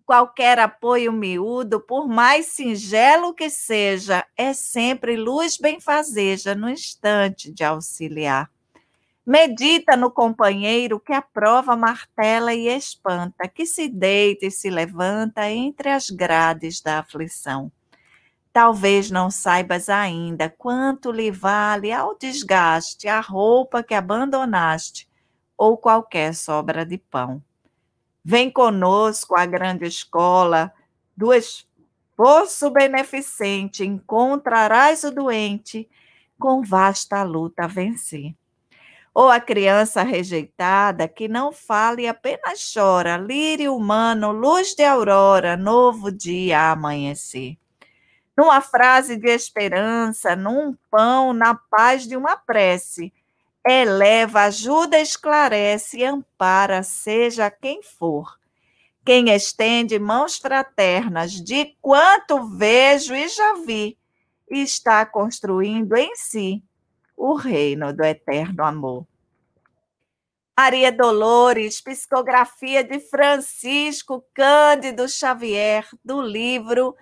Qualquer 0.04 0.58
apoio 0.58 1.14
miúdo, 1.14 1.80
por 1.80 2.08
mais 2.08 2.48
singelo 2.48 3.36
que 3.36 3.52
seja, 3.52 4.26
é 4.36 4.52
sempre 4.52 5.16
luz 5.16 5.58
benfazeja 5.58 6.56
no 6.56 6.68
instante 6.68 7.52
de 7.52 7.64
auxiliar. 7.64 8.50
Medita 9.24 9.96
no 9.96 10.10
companheiro 10.10 11.00
que 11.00 11.14
a 11.14 11.22
prova 11.22 11.76
martela 11.76 12.56
e 12.56 12.68
espanta, 12.68 13.48
que 13.48 13.68
se 13.68 13.88
deita 13.88 14.48
e 14.48 14.52
se 14.52 14.68
levanta 14.68 15.48
entre 15.48 15.90
as 15.90 16.10
grades 16.10 16.82
da 16.82 17.00
aflição. 17.00 17.72
Talvez 18.52 19.12
não 19.12 19.30
saibas 19.30 19.90
ainda 19.90 20.50
quanto 20.50 21.12
lhe 21.12 21.30
vale 21.30 21.92
ao 21.92 22.18
desgaste 22.18 23.08
a 23.08 23.20
roupa 23.20 23.84
que 23.84 23.94
abandonaste 23.94 25.08
ou 25.56 25.78
qualquer 25.78 26.34
sobra 26.34 26.84
de 26.84 26.98
pão. 26.98 27.44
Vem 28.26 28.50
conosco 28.50 29.36
à 29.38 29.46
grande 29.46 29.86
escola 29.86 30.74
do 31.16 31.32
esforço 31.32 32.72
beneficente, 32.72 33.86
encontrarás 33.86 35.04
o 35.04 35.12
doente 35.12 35.88
com 36.40 36.64
vasta 36.64 37.22
luta 37.22 37.66
a 37.66 37.68
vencer 37.68 38.34
ou 39.14 39.30
a 39.30 39.40
criança 39.40 40.04
rejeitada 40.04 41.08
que 41.08 41.28
não 41.28 41.52
fala 41.52 42.02
e 42.02 42.08
apenas 42.08 42.72
chora, 42.74 43.18
lírio 43.18 43.76
humano, 43.76 44.32
luz 44.32 44.74
de 44.74 44.84
aurora, 44.84 45.58
novo 45.58 46.12
dia 46.12 46.60
a 46.60 46.72
amanhecer. 46.72 47.58
Numa 48.38 48.62
frase 48.62 49.18
de 49.18 49.30
esperança, 49.30 50.36
num 50.36 50.74
pão, 50.90 51.34
na 51.34 51.54
paz 51.54 52.08
de 52.08 52.16
uma 52.16 52.38
prece, 52.38 53.14
eleva, 53.66 54.44
ajuda, 54.44 54.98
esclarece 54.98 56.00
e 56.00 56.06
ampara, 56.06 56.82
seja 56.82 57.52
quem 57.52 57.84
for. 57.84 58.40
Quem 59.04 59.30
estende 59.30 60.00
mãos 60.00 60.38
fraternas, 60.38 61.34
de 61.34 61.76
quanto 61.82 62.48
vejo 62.56 63.14
e 63.14 63.28
já 63.28 63.56
vi, 63.56 63.98
está 64.50 65.06
construindo 65.06 65.96
em 65.96 66.16
si 66.16 66.64
o 67.22 67.36
reino 67.36 67.94
do 67.94 68.04
eterno 68.04 68.64
amor. 68.64 69.06
Maria 70.58 70.92
Dolores, 70.92 71.80
psicografia 71.80 72.84
de 72.84 73.00
Francisco 73.00 74.26
Cândido 74.34 75.08
Xavier, 75.08 75.88
do 76.04 76.20
livro 76.20 76.96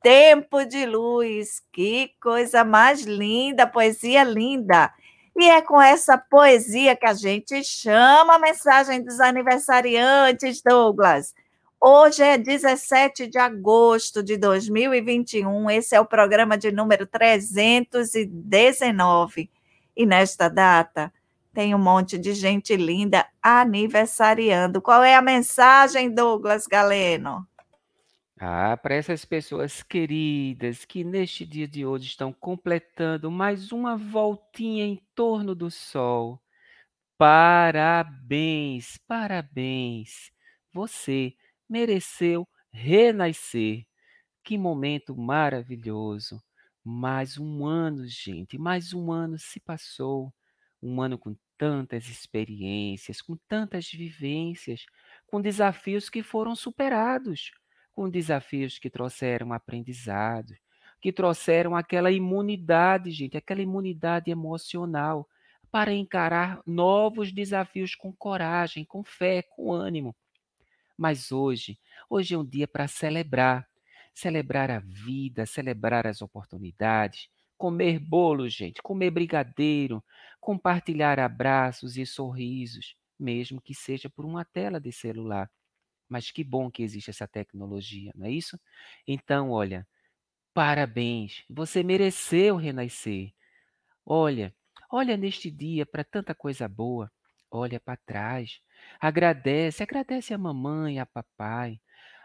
Tempo 0.00 0.64
de 0.64 0.86
Luz. 0.86 1.60
Que 1.72 2.12
coisa 2.22 2.62
mais 2.62 3.02
linda, 3.02 3.66
poesia 3.66 4.22
linda. 4.22 4.92
E 5.36 5.50
é 5.50 5.60
com 5.60 5.82
essa 5.82 6.16
poesia 6.16 6.94
que 6.94 7.06
a 7.06 7.14
gente 7.14 7.64
chama 7.64 8.36
a 8.36 8.38
mensagem 8.38 9.02
dos 9.02 9.18
aniversariantes, 9.18 10.62
Douglas. 10.62 11.34
Hoje 11.80 12.24
é 12.24 12.36
17 12.36 13.28
de 13.28 13.38
agosto 13.38 14.20
de 14.20 14.36
2021, 14.36 15.70
esse 15.70 15.94
é 15.94 16.00
o 16.00 16.04
programa 16.04 16.58
de 16.58 16.72
número 16.72 17.06
319. 17.06 19.48
E 19.96 20.04
nesta 20.04 20.48
data 20.48 21.12
tem 21.54 21.76
um 21.76 21.78
monte 21.78 22.18
de 22.18 22.34
gente 22.34 22.74
linda 22.74 23.24
aniversariando. 23.40 24.82
Qual 24.82 25.04
é 25.04 25.14
a 25.14 25.22
mensagem, 25.22 26.12
Douglas 26.12 26.66
Galeno? 26.66 27.46
Ah, 28.40 28.76
para 28.76 28.96
essas 28.96 29.24
pessoas 29.24 29.80
queridas 29.80 30.84
que 30.84 31.04
neste 31.04 31.46
dia 31.46 31.68
de 31.68 31.86
hoje 31.86 32.08
estão 32.08 32.32
completando 32.32 33.30
mais 33.30 33.70
uma 33.70 33.96
voltinha 33.96 34.84
em 34.84 35.00
torno 35.14 35.54
do 35.54 35.70
sol. 35.70 36.42
Parabéns, 37.16 38.98
parabéns. 39.06 40.32
Você 40.72 41.34
mereceu 41.68 42.48
renascer. 42.72 43.84
Que 44.44 44.56
momento 44.58 45.16
maravilhoso! 45.16 46.42
Mais 46.84 47.36
um 47.38 47.66
ano, 47.66 48.06
gente, 48.06 48.56
mais 48.56 48.94
um 48.94 49.12
ano 49.12 49.38
se 49.38 49.60
passou. 49.60 50.32
Um 50.82 51.02
ano 51.02 51.18
com 51.18 51.36
tantas 51.58 52.08
experiências, 52.08 53.20
com 53.20 53.36
tantas 53.48 53.90
vivências, 53.90 54.86
com 55.26 55.40
desafios 55.40 56.08
que 56.08 56.22
foram 56.22 56.54
superados, 56.56 57.50
com 57.92 58.08
desafios 58.08 58.78
que 58.78 58.88
trouxeram 58.88 59.52
aprendizado, 59.52 60.54
que 61.00 61.12
trouxeram 61.12 61.76
aquela 61.76 62.10
imunidade, 62.10 63.10
gente, 63.10 63.36
aquela 63.36 63.60
imunidade 63.60 64.30
emocional 64.30 65.28
para 65.70 65.92
encarar 65.92 66.62
novos 66.66 67.32
desafios 67.32 67.94
com 67.94 68.12
coragem, 68.12 68.84
com 68.84 69.04
fé, 69.04 69.42
com 69.42 69.72
ânimo. 69.72 70.16
Mas 70.98 71.32
hoje, 71.32 71.78
hoje 72.10 72.34
é 72.34 72.38
um 72.38 72.46
dia 72.46 72.68
para 72.68 72.88
celebrar, 72.88 73.68
celebrar 74.14 74.70
a 74.70 74.80
vida, 74.80 75.46
celebrar 75.46 76.06
as 76.06 76.22
oportunidades, 76.22 77.28
comer 77.58 78.00
bolo, 78.00 78.48
gente, 78.48 78.82
comer 78.82 79.10
brigadeiro, 79.12 80.04
compartilhar 80.40 81.20
abraços 81.20 81.96
e 81.98 82.06
sorrisos, 82.06 82.96
mesmo 83.18 83.62
que 83.62 83.74
seja 83.74 84.10
por 84.10 84.24
uma 84.26 84.44
tela 84.44 84.80
de 84.80 84.92
celular. 84.92 85.50
Mas 86.08 86.30
que 86.30 86.44
bom 86.44 86.70
que 86.70 86.82
existe 86.82 87.10
essa 87.10 87.28
tecnologia, 87.28 88.12
não 88.16 88.26
é 88.26 88.32
isso? 88.32 88.58
Então, 89.06 89.50
olha, 89.50 89.86
parabéns, 90.54 91.44
você 91.50 91.82
mereceu 91.82 92.56
renascer. 92.56 93.32
Olha, 94.04 94.54
Olha 94.90 95.16
neste 95.18 95.50
dia 95.50 95.84
para 95.86 96.02
tanta 96.04 96.34
coisa 96.34 96.66
boa. 96.68 97.12
Olha 97.50 97.78
para 97.78 97.96
trás. 97.98 98.60
Agradece, 99.00 99.82
agradece 99.82 100.34
a 100.34 100.38
mamãe, 100.38 100.98
a 100.98 101.06
papai. 101.06 101.80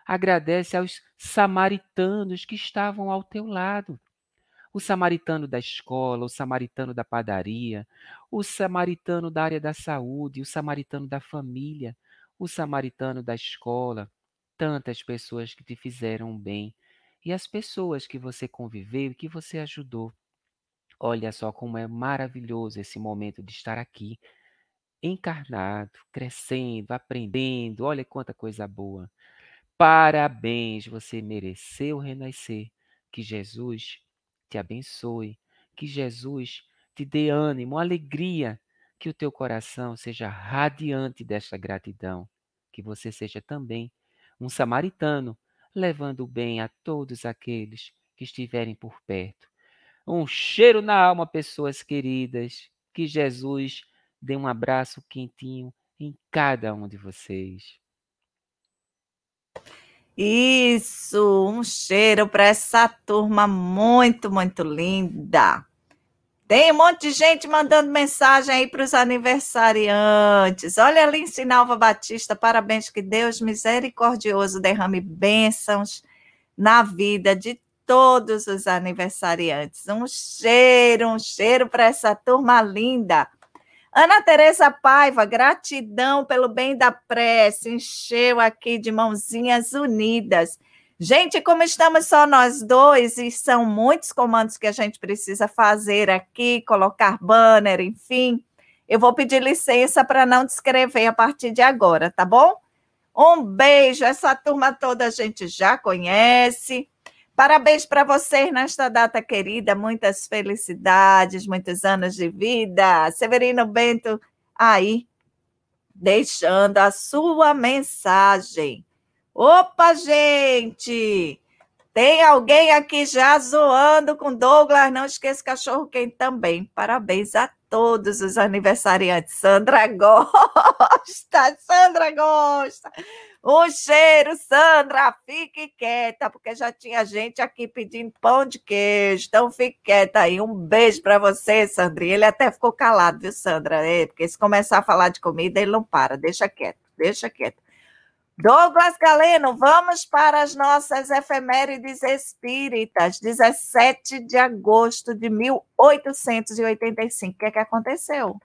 Agradece 0.05 0.75
aos 0.77 1.01
samaritanos 1.17 2.45
que 2.45 2.55
estavam 2.55 3.09
ao 3.09 3.23
teu 3.23 3.45
lado. 3.45 3.99
O 4.73 4.79
samaritano 4.79 5.47
da 5.47 5.59
escola, 5.59 6.25
o 6.25 6.29
samaritano 6.29 6.93
da 6.93 7.03
padaria, 7.03 7.87
o 8.31 8.43
samaritano 8.43 9.29
da 9.29 9.43
área 9.43 9.61
da 9.61 9.73
saúde, 9.73 10.41
o 10.41 10.45
samaritano 10.45 11.07
da 11.07 11.19
família, 11.21 11.95
o 12.39 12.47
samaritano 12.47 13.21
da 13.23 13.35
escola, 13.35 14.11
tantas 14.57 15.03
pessoas 15.03 15.53
que 15.53 15.63
te 15.63 15.75
fizeram 15.75 16.37
bem 16.37 16.73
e 17.23 17.31
as 17.31 17.47
pessoas 17.47 18.07
que 18.07 18.17
você 18.19 18.47
conviveu 18.47 19.11
e 19.11 19.15
que 19.15 19.29
você 19.29 19.59
ajudou. 19.59 20.13
Olha 20.99 21.31
só 21.31 21.51
como 21.51 21.77
é 21.77 21.87
maravilhoso 21.87 22.79
esse 22.79 22.97
momento 22.99 23.43
de 23.43 23.51
estar 23.51 23.77
aqui, 23.77 24.19
encarnado, 25.03 25.91
crescendo, 26.11 26.91
aprendendo. 26.93 27.83
Olha 27.83 28.05
quanta 28.05 28.33
coisa 28.33 28.67
boa. 28.67 29.11
Parabéns, 29.77 30.87
você 30.87 31.21
mereceu 31.21 31.97
renascer. 31.97 32.71
Que 33.11 33.21
Jesus 33.21 33.99
te 34.49 34.57
abençoe, 34.57 35.37
que 35.75 35.85
Jesus 35.85 36.63
te 36.95 37.05
dê 37.05 37.29
ânimo, 37.29 37.77
alegria, 37.77 38.59
que 38.97 39.09
o 39.09 39.13
teu 39.13 39.31
coração 39.31 39.97
seja 39.97 40.27
radiante 40.29 41.23
desta 41.23 41.57
gratidão, 41.57 42.27
que 42.71 42.81
você 42.81 43.11
seja 43.11 43.41
também 43.41 43.91
um 44.39 44.49
samaritano, 44.49 45.37
levando 45.75 46.21
o 46.21 46.27
bem 46.27 46.61
a 46.61 46.69
todos 46.83 47.25
aqueles 47.25 47.91
que 48.15 48.23
estiverem 48.23 48.73
por 48.73 49.01
perto. 49.05 49.47
Um 50.05 50.25
cheiro 50.27 50.81
na 50.81 50.95
alma, 50.95 51.25
pessoas 51.25 51.81
queridas. 51.81 52.69
Que 52.93 53.07
Jesus 53.07 53.83
dê 54.23 54.37
um 54.37 54.47
abraço 54.47 55.03
quentinho 55.09 55.73
em 55.99 56.15
cada 56.31 56.73
um 56.73 56.87
de 56.87 56.97
vocês. 56.97 57.77
Isso, 60.15 61.49
um 61.49 61.63
cheiro 61.63 62.27
para 62.27 62.45
essa 62.45 62.87
turma 62.87 63.47
muito, 63.47 64.31
muito 64.31 64.63
linda. 64.63 65.65
Tem 66.47 66.71
um 66.71 66.75
monte 66.75 67.07
de 67.07 67.11
gente 67.11 67.47
mandando 67.47 67.89
mensagem 67.89 68.53
aí 68.53 68.67
para 68.67 68.83
os 68.83 68.93
aniversariantes. 68.93 70.77
Olha 70.77 71.03
ali 71.03 71.27
Sinalva 71.27 71.75
Batista, 71.75 72.35
parabéns, 72.35 72.89
que 72.89 73.01
Deus 73.01 73.41
misericordioso 73.41 74.61
derrame 74.61 75.01
bênçãos 75.01 76.03
na 76.55 76.83
vida 76.83 77.35
de 77.35 77.59
todos 77.85 78.45
os 78.47 78.67
aniversariantes. 78.67 79.87
Um 79.87 80.05
cheiro, 80.07 81.09
um 81.09 81.19
cheiro 81.19 81.67
para 81.67 81.85
essa 81.85 82.13
turma 82.15 82.61
linda. 82.61 83.27
Ana 83.95 84.23
Teresa 84.23 84.71
Paiva, 84.71 85.23
gratidão 85.23 86.25
pelo 86.25 86.49
bem 86.49 86.75
da 86.75 86.91
prece, 86.91 87.69
encheu 87.69 88.39
aqui 88.39 88.79
de 88.79 88.91
mãozinhas 88.91 89.73
unidas. 89.73 90.57
Gente, 90.99 91.39
como 91.41 91.61
estamos 91.61 92.07
só 92.07 92.25
nós 92.25 92.63
dois 92.63 93.19
e 93.19 93.29
são 93.29 93.65
muitos 93.65 94.11
comandos 94.11 94.57
que 94.57 94.65
a 94.65 94.71
gente 94.71 94.99
precisa 94.99 95.47
fazer 95.47 96.09
aqui, 96.09 96.63
colocar 96.67 97.19
banner, 97.21 97.81
enfim, 97.81 98.43
eu 98.87 98.99
vou 98.99 99.13
pedir 99.13 99.43
licença 99.43 100.03
para 100.03 100.25
não 100.25 100.43
descrever 100.43 101.05
a 101.05 101.13
partir 101.13 101.51
de 101.51 101.61
agora, 101.61 102.09
tá 102.09 102.25
bom? 102.25 102.55
Um 103.15 103.43
beijo, 103.43 104.03
essa 104.03 104.35
turma 104.35 104.73
toda 104.73 105.05
a 105.05 105.09
gente 105.11 105.47
já 105.47 105.77
conhece. 105.77 106.89
Parabéns 107.35 107.85
para 107.85 108.03
vocês 108.03 108.53
nesta 108.53 108.89
data 108.89 109.21
querida, 109.21 109.73
muitas 109.73 110.27
felicidades, 110.27 111.47
muitos 111.47 111.83
anos 111.83 112.15
de 112.15 112.29
vida. 112.29 113.09
Severino 113.11 113.65
Bento 113.65 114.21
aí, 114.55 115.07
deixando 115.95 116.77
a 116.77 116.91
sua 116.91 117.53
mensagem. 117.53 118.85
Opa, 119.33 119.95
gente! 119.95 121.39
Tem 121.91 122.23
alguém 122.23 122.71
aqui 122.71 123.05
já 123.05 123.37
zoando 123.37 124.15
com 124.15 124.33
Douglas? 124.33 124.91
Não 124.91 125.05
esqueça 125.05 125.43
cachorro 125.43 125.87
quente 125.87 126.15
também. 126.15 126.65
Parabéns 126.73 127.35
a 127.35 127.49
todos 127.69 128.21
os 128.21 128.37
aniversariantes. 128.37 129.35
Sandra 129.35 129.87
gosta, 129.93 131.57
Sandra 131.59 132.11
gosta. 132.11 132.91
Um 133.45 133.69
cheiro, 133.69 134.37
Sandra, 134.37 135.13
fique 135.25 135.67
quieta, 135.77 136.29
porque 136.29 136.55
já 136.55 136.71
tinha 136.71 137.03
gente 137.03 137.41
aqui 137.41 137.67
pedindo 137.67 138.13
pão 138.21 138.45
de 138.45 138.57
queijo. 138.57 139.25
Então 139.27 139.51
fique 139.51 139.77
quieta 139.83 140.21
aí. 140.21 140.39
Um 140.39 140.53
beijo 140.53 141.01
para 141.01 141.19
você, 141.19 141.67
Sandra. 141.67 142.05
Ele 142.05 142.23
até 142.23 142.49
ficou 142.49 142.71
calado, 142.71 143.19
viu, 143.19 143.33
Sandra? 143.33 143.85
É, 143.85 144.07
porque 144.07 144.25
se 144.29 144.37
começar 144.37 144.77
a 144.77 144.83
falar 144.83 145.09
de 145.09 145.19
comida, 145.19 145.59
ele 145.59 145.71
não 145.71 145.83
para. 145.83 146.15
Deixa 146.15 146.47
quieto, 146.47 146.79
deixa 146.97 147.29
quieto. 147.29 147.61
Douglas 148.37 148.95
Galeno, 148.97 149.57
vamos 149.57 150.05
para 150.05 150.41
as 150.41 150.55
nossas 150.55 151.09
efemérides 151.09 152.01
espíritas. 152.01 153.19
17 153.19 154.21
de 154.21 154.37
agosto 154.37 155.13
de 155.13 155.29
1885. 155.29 157.35
O 157.35 157.37
que, 157.37 157.45
é 157.45 157.51
que 157.51 157.59
aconteceu? 157.59 158.39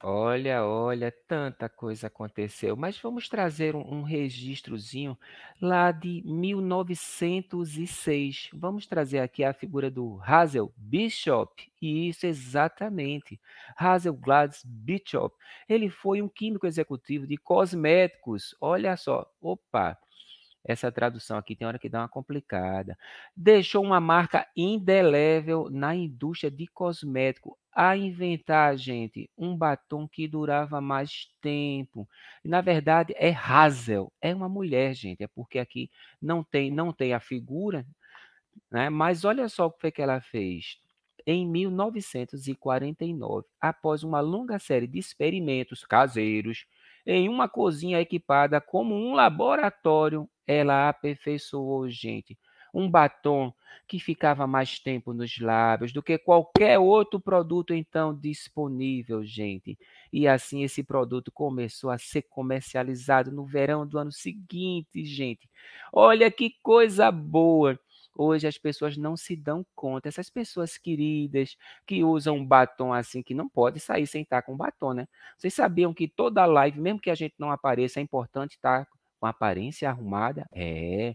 Olha, 0.00 0.64
olha, 0.64 1.10
tanta 1.26 1.68
coisa 1.68 2.06
aconteceu, 2.06 2.76
mas 2.76 2.96
vamos 3.00 3.28
trazer 3.28 3.74
um, 3.74 3.80
um 3.94 4.02
registrozinho 4.02 5.18
lá 5.60 5.90
de 5.90 6.22
1906. 6.24 8.48
Vamos 8.52 8.86
trazer 8.86 9.18
aqui 9.18 9.42
a 9.42 9.52
figura 9.52 9.90
do 9.90 10.20
Hazel 10.22 10.72
Bishop. 10.76 11.68
Isso, 11.82 12.28
exatamente. 12.28 13.40
Hazel 13.76 14.14
Gladys 14.14 14.62
Bishop. 14.64 15.34
Ele 15.68 15.90
foi 15.90 16.22
um 16.22 16.28
químico 16.28 16.68
executivo 16.68 17.26
de 17.26 17.36
cosméticos. 17.36 18.54
Olha 18.60 18.96
só, 18.96 19.28
opa, 19.40 19.98
essa 20.64 20.90
tradução 20.92 21.38
aqui 21.38 21.54
tem 21.56 21.66
hora 21.66 21.78
que 21.78 21.88
dá 21.88 22.00
uma 22.00 22.08
complicada. 22.08 22.96
Deixou 23.36 23.82
uma 23.84 24.00
marca 24.00 24.46
indelével 24.56 25.68
na 25.70 25.94
indústria 25.94 26.50
de 26.50 26.66
cosmético 26.66 27.56
a 27.72 27.96
inventar, 27.96 28.76
gente, 28.76 29.30
um 29.38 29.56
batom 29.56 30.08
que 30.08 30.26
durava 30.26 30.80
mais 30.80 31.28
tempo. 31.40 32.08
Na 32.44 32.60
verdade, 32.60 33.14
é 33.16 33.32
Hazel, 33.32 34.12
é 34.20 34.34
uma 34.34 34.48
mulher, 34.48 34.94
gente, 34.94 35.22
é 35.22 35.28
porque 35.28 35.58
aqui 35.58 35.88
não 36.20 36.42
tem 36.42 36.70
não 36.70 36.92
tem 36.92 37.14
a 37.14 37.20
figura, 37.20 37.86
né? 38.70 38.90
Mas 38.90 39.24
olha 39.24 39.48
só 39.48 39.66
o 39.66 39.70
que 39.72 39.90
que 39.90 40.02
ela 40.02 40.20
fez. 40.20 40.78
Em 41.26 41.46
1949, 41.46 43.46
após 43.60 44.02
uma 44.02 44.20
longa 44.20 44.58
série 44.58 44.86
de 44.86 44.98
experimentos 44.98 45.84
caseiros, 45.84 46.66
em 47.08 47.26
uma 47.28 47.48
cozinha 47.48 47.98
equipada 48.00 48.60
como 48.60 48.94
um 48.94 49.14
laboratório, 49.14 50.28
ela 50.46 50.90
aperfeiçoou, 50.90 51.88
gente, 51.88 52.38
um 52.72 52.90
batom 52.90 53.50
que 53.86 53.98
ficava 53.98 54.46
mais 54.46 54.78
tempo 54.78 55.14
nos 55.14 55.38
lábios 55.38 55.90
do 55.90 56.02
que 56.02 56.18
qualquer 56.18 56.78
outro 56.78 57.18
produto 57.18 57.72
então 57.72 58.14
disponível, 58.14 59.24
gente. 59.24 59.78
E 60.12 60.28
assim 60.28 60.62
esse 60.62 60.82
produto 60.82 61.32
começou 61.32 61.88
a 61.88 61.96
ser 61.96 62.22
comercializado 62.28 63.32
no 63.32 63.46
verão 63.46 63.86
do 63.86 63.98
ano 63.98 64.12
seguinte, 64.12 65.02
gente. 65.02 65.48
Olha 65.90 66.30
que 66.30 66.52
coisa 66.62 67.10
boa. 67.10 67.80
Hoje 68.20 68.48
as 68.48 68.58
pessoas 68.58 68.96
não 68.96 69.16
se 69.16 69.36
dão 69.36 69.64
conta. 69.76 70.08
Essas 70.08 70.28
pessoas 70.28 70.76
queridas 70.76 71.56
que 71.86 72.02
usam 72.02 72.34
um 72.36 72.44
batom 72.44 72.92
assim, 72.92 73.22
que 73.22 73.32
não 73.32 73.48
pode 73.48 73.78
sair 73.78 74.08
sem 74.08 74.22
estar 74.22 74.42
com 74.42 74.56
batom, 74.56 74.92
né? 74.92 75.06
Vocês 75.36 75.54
sabiam 75.54 75.94
que 75.94 76.08
toda 76.08 76.44
live, 76.44 76.80
mesmo 76.80 77.00
que 77.00 77.10
a 77.10 77.14
gente 77.14 77.36
não 77.38 77.52
apareça, 77.52 78.00
é 78.00 78.02
importante 78.02 78.56
estar 78.56 78.88
com 79.20 79.26
a 79.26 79.30
aparência 79.30 79.88
arrumada? 79.88 80.48
É. 80.52 81.14